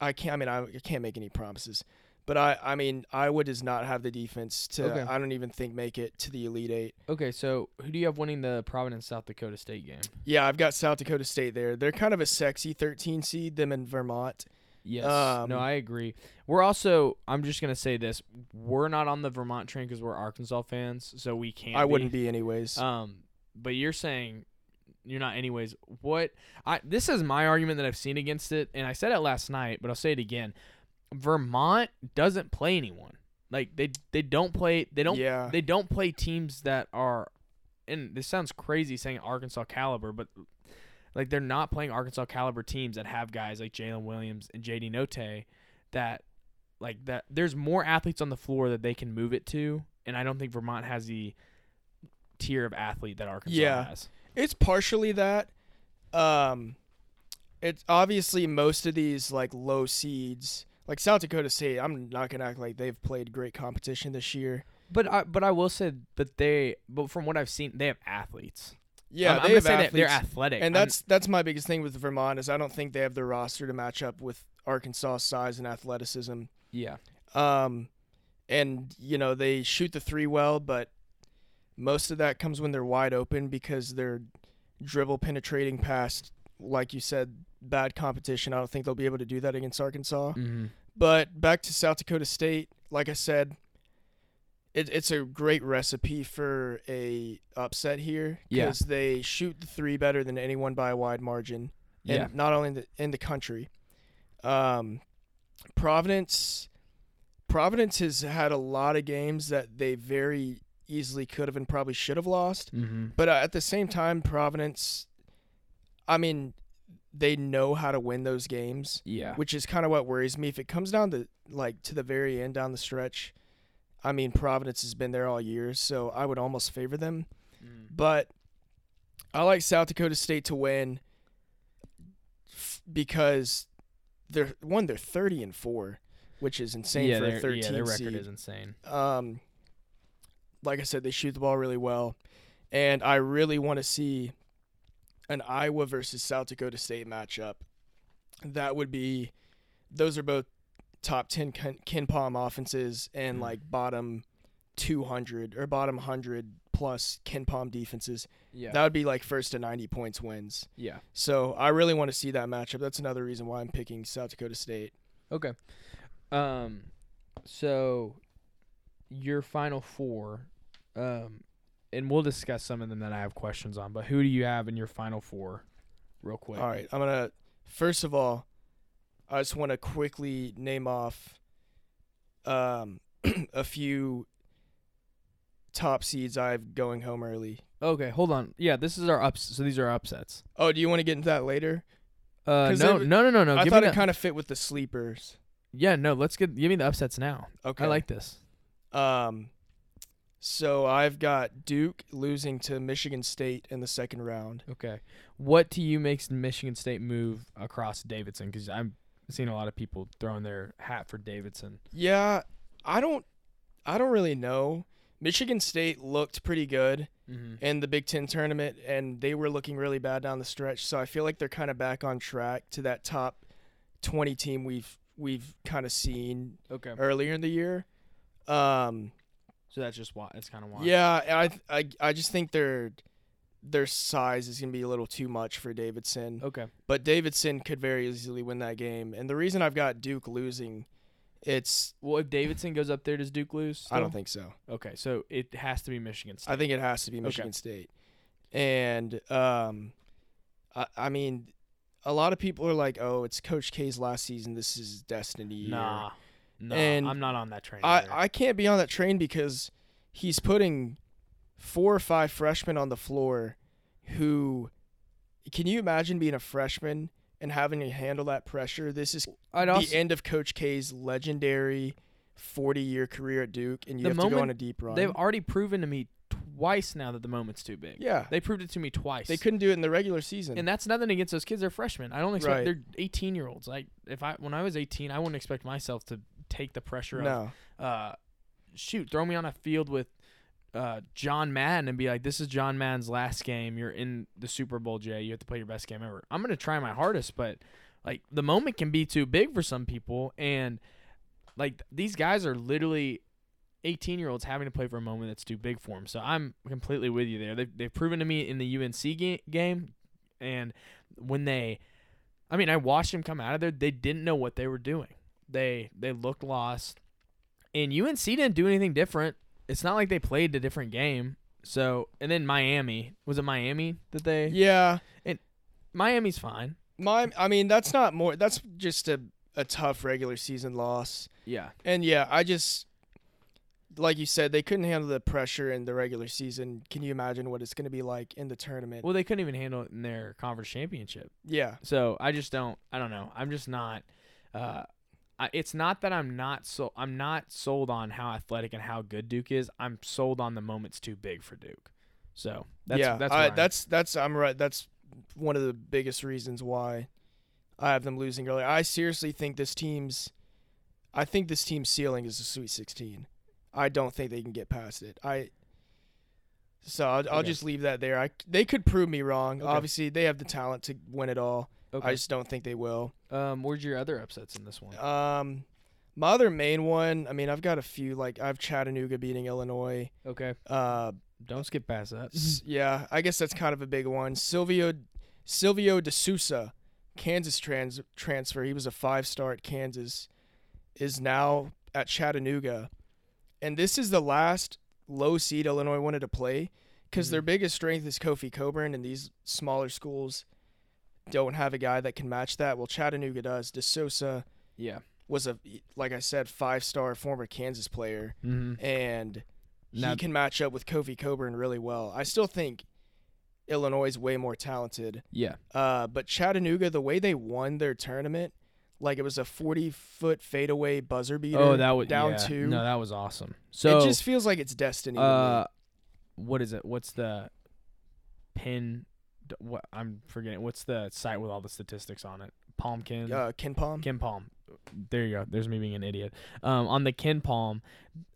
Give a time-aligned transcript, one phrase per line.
[0.00, 1.84] I can't I mean I, I can't make any promises.
[2.26, 5.00] But I, I mean Iowa does not have the defense to Okay.
[5.00, 6.94] I don't even think make it to the Elite Eight.
[7.08, 9.98] Okay, so who do you have winning the Providence South Dakota State game?
[10.24, 11.74] Yeah, I've got South Dakota State there.
[11.74, 13.56] They're kind of a sexy 13 seed.
[13.56, 14.44] Them in Vermont.
[14.82, 15.04] Yes.
[15.04, 16.14] Um, no, I agree.
[16.46, 17.16] We're also.
[17.28, 21.14] I'm just gonna say this: we're not on the Vermont train because we're Arkansas fans,
[21.16, 21.76] so we can't.
[21.76, 22.78] I wouldn't be anyways.
[22.78, 23.16] Um,
[23.54, 24.44] but you're saying
[25.04, 25.74] you're not anyways.
[26.00, 26.32] What
[26.66, 29.50] I this is my argument that I've seen against it, and I said it last
[29.50, 30.54] night, but I'll say it again.
[31.12, 33.16] Vermont doesn't play anyone.
[33.50, 35.48] Like they they don't play they don't yeah.
[35.50, 37.30] they don't play teams that are
[37.88, 40.28] and this sounds crazy saying Arkansas caliber, but
[41.14, 44.92] like they're not playing Arkansas caliber teams that have guys like Jalen Williams and JD
[44.92, 45.44] Notae
[45.92, 46.22] that
[46.78, 50.16] like that there's more athletes on the floor that they can move it to and
[50.16, 51.34] I don't think Vermont has the
[52.38, 53.84] tier of athlete that Arkansas Yeah.
[53.84, 54.08] has.
[54.34, 55.48] It's partially that.
[56.12, 56.76] Um,
[57.60, 61.78] it's obviously most of these like low seeds, like South Dakota State.
[61.78, 64.64] I'm not gonna act like they've played great competition this year.
[64.90, 67.98] But I but I will say that they but from what I've seen they have
[68.06, 68.74] athletes.
[69.12, 70.62] Yeah, I'm, I'm they say that they're athletes, athletic.
[70.62, 73.14] and I'm- that's that's my biggest thing with Vermont is I don't think they have
[73.14, 76.42] the roster to match up with Arkansas size and athleticism.
[76.70, 76.96] yeah.
[77.34, 77.88] Um,
[78.48, 80.90] and you know they shoot the three well, but
[81.76, 84.22] most of that comes when they're wide open because they're
[84.82, 88.52] dribble penetrating past, like you said, bad competition.
[88.52, 90.32] I don't think they'll be able to do that against Arkansas.
[90.32, 90.66] Mm-hmm.
[90.96, 93.56] But back to South Dakota State, like I said,
[94.74, 98.66] it, it's a great recipe for a upset here Yeah.
[98.66, 101.70] because they shoot the three better than anyone by a wide margin,
[102.04, 102.24] Yeah.
[102.24, 103.68] and not only in the in the country.
[104.44, 105.00] Um,
[105.74, 106.68] Providence,
[107.48, 111.94] Providence has had a lot of games that they very easily could have and probably
[111.94, 112.74] should have lost.
[112.74, 113.08] Mm-hmm.
[113.16, 115.06] But uh, at the same time, Providence,
[116.08, 116.54] I mean,
[117.12, 119.34] they know how to win those games Yeah.
[119.34, 120.48] which is kind of what worries me.
[120.48, 123.34] If it comes down to like to the very end down the stretch,
[124.02, 127.26] I mean Providence has been there all year, so I would almost favor them.
[127.62, 127.88] Mm.
[127.94, 128.28] But
[129.34, 131.00] I like South Dakota State to win
[132.52, 133.66] f- because
[134.28, 136.00] they're one they're 30 and 4,
[136.40, 138.14] which is insane yeah, for a 13 yeah, their record seed.
[138.14, 138.74] is insane.
[138.84, 139.40] Um
[140.62, 142.16] like I said they shoot the ball really well
[142.72, 144.32] and I really want to see
[145.28, 147.54] an Iowa versus South Dakota State matchup.
[148.44, 149.32] That would be
[149.90, 150.46] those are both
[151.02, 153.42] top 10 Ken, KenPom offenses and Mm.
[153.42, 154.24] like bottom
[154.76, 158.26] 200 or bottom 100 plus KenPom defenses.
[158.52, 158.72] Yeah.
[158.72, 160.68] That would be like first to 90 points wins.
[160.76, 160.98] yeah.
[161.12, 162.80] So I really want to see that matchup.
[162.80, 164.92] That's another reason why I'm picking South Dakota State.
[165.30, 165.52] Okay.
[166.32, 166.82] Um
[167.44, 168.16] so
[169.08, 170.46] your final four
[170.96, 171.42] um
[171.92, 174.44] and we'll discuss some of them that I have questions on, but who do you
[174.44, 175.64] have in your final four
[176.22, 176.60] real quick?
[176.60, 177.32] All right, I'm gonna
[177.66, 178.46] first of all,
[179.30, 181.34] I just want to quickly name off
[182.44, 183.00] um,
[183.52, 184.26] a few
[185.72, 187.60] top seeds I have going home early.
[187.82, 188.54] Okay, hold on.
[188.58, 190.42] Yeah, this is our ups so these are our upsets.
[190.56, 191.84] Oh, do you want to get into that later?
[192.46, 193.56] Uh no, they- no, no, no, no.
[193.56, 195.36] I Give thought it kind of fit with the sleepers.
[195.72, 197.46] Yeah, no, let's get give me the upsets now.
[197.64, 198.38] Okay, I like this.
[198.92, 199.50] Um,
[200.40, 204.64] so I've got Duke losing to Michigan State in the second round.
[204.68, 205.00] Okay.
[205.36, 208.46] What to you makes Michigan State move across Davidson?
[208.46, 208.94] Because I'm
[209.30, 211.78] seeing a lot of people throwing their hat for Davidson.
[211.92, 212.42] Yeah,
[212.84, 213.24] I don't,
[213.86, 214.84] I don't really know.
[215.20, 217.64] Michigan State looked pretty good Mm-hmm.
[217.64, 220.84] in the Big Ten tournament, and they were looking really bad down the stretch.
[220.84, 223.36] So I feel like they're kind of back on track to that top
[224.02, 226.92] 20 team we've we've kind of seen Okay.
[226.98, 227.84] earlier in the year.
[228.48, 229.12] Um,
[229.68, 230.28] So that's just why.
[230.34, 230.82] That's kind of why.
[230.82, 231.20] yeah,
[231.70, 232.90] I I I just think their
[233.62, 236.40] their size is gonna be a little too much for Davidson.
[236.42, 236.66] Okay.
[236.86, 239.14] But Davidson could very easily win that game.
[239.14, 240.86] And the reason I've got Duke losing,
[241.42, 243.86] it's Well, if Davidson goes up there, does Duke lose?
[243.90, 244.54] I don't think so.
[244.68, 246.52] Okay, so it has to be Michigan State.
[246.52, 247.90] I think it has to be Michigan State.
[248.52, 249.92] And um,
[250.74, 251.48] I, I mean,
[252.04, 254.54] a lot of people are like, "Oh, it's Coach K's last season.
[254.54, 256.10] This is destiny." year." Nah,
[256.58, 257.82] no, And I'm not on that train.
[257.84, 258.08] I, either.
[258.12, 259.70] I can't be on that train because
[260.12, 260.96] he's putting
[261.60, 263.56] four or five freshmen on the floor
[264.16, 264.70] who
[265.52, 268.92] can you imagine being a freshman and having to handle that pressure?
[268.92, 271.94] This is I'd the end of Coach K's legendary
[272.34, 274.96] 40 year career at Duke, and you have to go on a deep run.
[274.96, 276.08] they've already proven to me
[276.56, 277.96] twice now that the moment's too big.
[278.00, 279.28] yeah, They proved it to me twice.
[279.28, 280.58] they couldn't do it in the regular season.
[280.58, 281.60] and that's nothing against those kids.
[281.60, 282.12] They're freshmen.
[282.12, 282.64] I don't expect Right.
[282.64, 283.68] they're 18 year olds.
[283.68, 287.18] Like if I when I was 18, I wouldn't expect myself to take the pressure
[287.18, 288.12] of no, uh,
[288.74, 290.08] shoot, throw me on a field with
[290.74, 293.76] uh, John Madden and be like, this is John Madden's last game.
[293.76, 295.22] You're in the Super Bowl, Jay.
[295.22, 296.22] You have to play your best game ever.
[296.30, 297.58] I'm gonna try my hardest, but
[298.04, 300.78] like the moment can be too big for some people, and
[301.56, 303.20] like these guys are literally
[303.84, 306.06] 18 year olds having to play for a moment that's too big for them.
[306.06, 307.54] So I'm completely with you there.
[307.54, 309.94] They've, they've proven to me in the UNC ga- game,
[310.40, 310.72] and
[311.16, 311.80] when they,
[312.50, 313.70] I mean, I watched them come out of there.
[313.70, 315.14] They didn't know what they were doing.
[315.48, 317.00] They they looked lost,
[317.74, 319.36] and UNC didn't do anything different.
[319.70, 321.36] It's not like they played a different game.
[321.62, 325.38] So and then Miami was it Miami that they yeah, and
[325.92, 326.76] Miami's fine.
[326.98, 328.36] my I mean that's not more.
[328.36, 329.20] That's just a
[329.56, 331.28] a tough regular season loss.
[331.44, 331.70] Yeah.
[331.84, 332.86] And yeah, I just
[333.96, 336.82] like you said, they couldn't handle the pressure in the regular season.
[336.90, 339.04] Can you imagine what it's going to be like in the tournament?
[339.04, 341.30] Well, they couldn't even handle it in their conference championship.
[341.44, 342.78] yeah, So I just don't.
[342.92, 343.32] I don't know.
[343.36, 344.02] I'm just not.
[344.54, 344.84] Uh,
[345.52, 346.92] it's not that I'm not so.
[346.96, 349.70] I'm not sold on how athletic and how good Duke is.
[349.78, 351.90] I'm sold on the moment's too big for Duke.
[352.34, 354.56] So that's yeah, that's I, I'm- that's that's I'm right.
[354.56, 354.88] That's
[355.34, 357.08] one of the biggest reasons why
[357.78, 358.62] I have them losing early.
[358.62, 360.30] I seriously think this team's,
[361.14, 363.26] I think this team's ceiling is a Sweet 16.
[363.74, 365.18] I don't think they can get past it.
[365.24, 365.50] I.
[366.82, 368.18] So I'll, I'll just leave that there.
[368.18, 369.60] I they could prove me wrong.
[369.60, 369.70] Okay.
[369.70, 371.70] Obviously, they have the talent to win it all.
[371.92, 372.08] Okay.
[372.08, 373.12] I just don't think they will.
[373.30, 374.96] um, where's your other upsets in this one?
[374.98, 375.64] Um,
[376.16, 377.26] my other main one.
[377.28, 378.14] I mean, I've got a few.
[378.14, 380.10] Like I have Chattanooga beating Illinois.
[380.26, 381.12] Okay, Uh,
[381.44, 382.34] don't skip past that.
[382.34, 384.34] S- yeah, I guess that's kind of a big one.
[384.36, 384.92] Silvio
[385.44, 386.72] Silvio De Sousa,
[387.16, 388.62] Kansas trans transfer.
[388.62, 390.28] He was a five star at Kansas,
[390.96, 392.90] is now at Chattanooga,
[393.62, 394.78] and this is the last
[395.08, 396.70] low seed Illinois wanted to play
[397.10, 397.46] because their Mhm.
[397.46, 400.44] biggest strength is Kofi Cockburn, and these smaller schools
[401.30, 402.78] don't have a guy that can match that.
[402.78, 403.70] Well, Chattanooga does.
[403.70, 404.44] De Sousa,
[404.76, 405.00] yeah.
[405.28, 405.58] was a
[405.96, 408.84] like I said five star former Kansas player Mm-hmm.
[408.84, 409.42] and
[409.92, 412.12] he can match up with Kofi Cockburn really well.
[412.14, 412.84] I still think
[413.66, 415.22] Illinois is way more talented.
[415.32, 415.56] Yeah.
[415.74, 418.52] Uh, but Chattanooga, the way they won their tournament,
[419.00, 421.58] like it was a 40 foot fadeaway buzzer beater.
[421.58, 422.36] Oh, that was down yeah.
[422.36, 422.66] two.
[422.68, 423.54] No, that was awesome.
[423.70, 425.18] So it just feels like it's destiny.
[425.18, 425.64] uh,
[426.36, 426.84] what is it?
[426.84, 427.50] What's the
[428.54, 429.06] pin?
[429.58, 430.60] What I'm forgetting.
[430.62, 432.52] What's the site with all the statistics on it?
[432.80, 433.30] Palmkin.
[433.30, 434.02] uh, KenPom.
[434.02, 434.50] Ken Palm.
[435.10, 435.44] There you go.
[435.48, 436.32] There's me being an idiot.
[436.62, 437.82] Um, on the KenPom,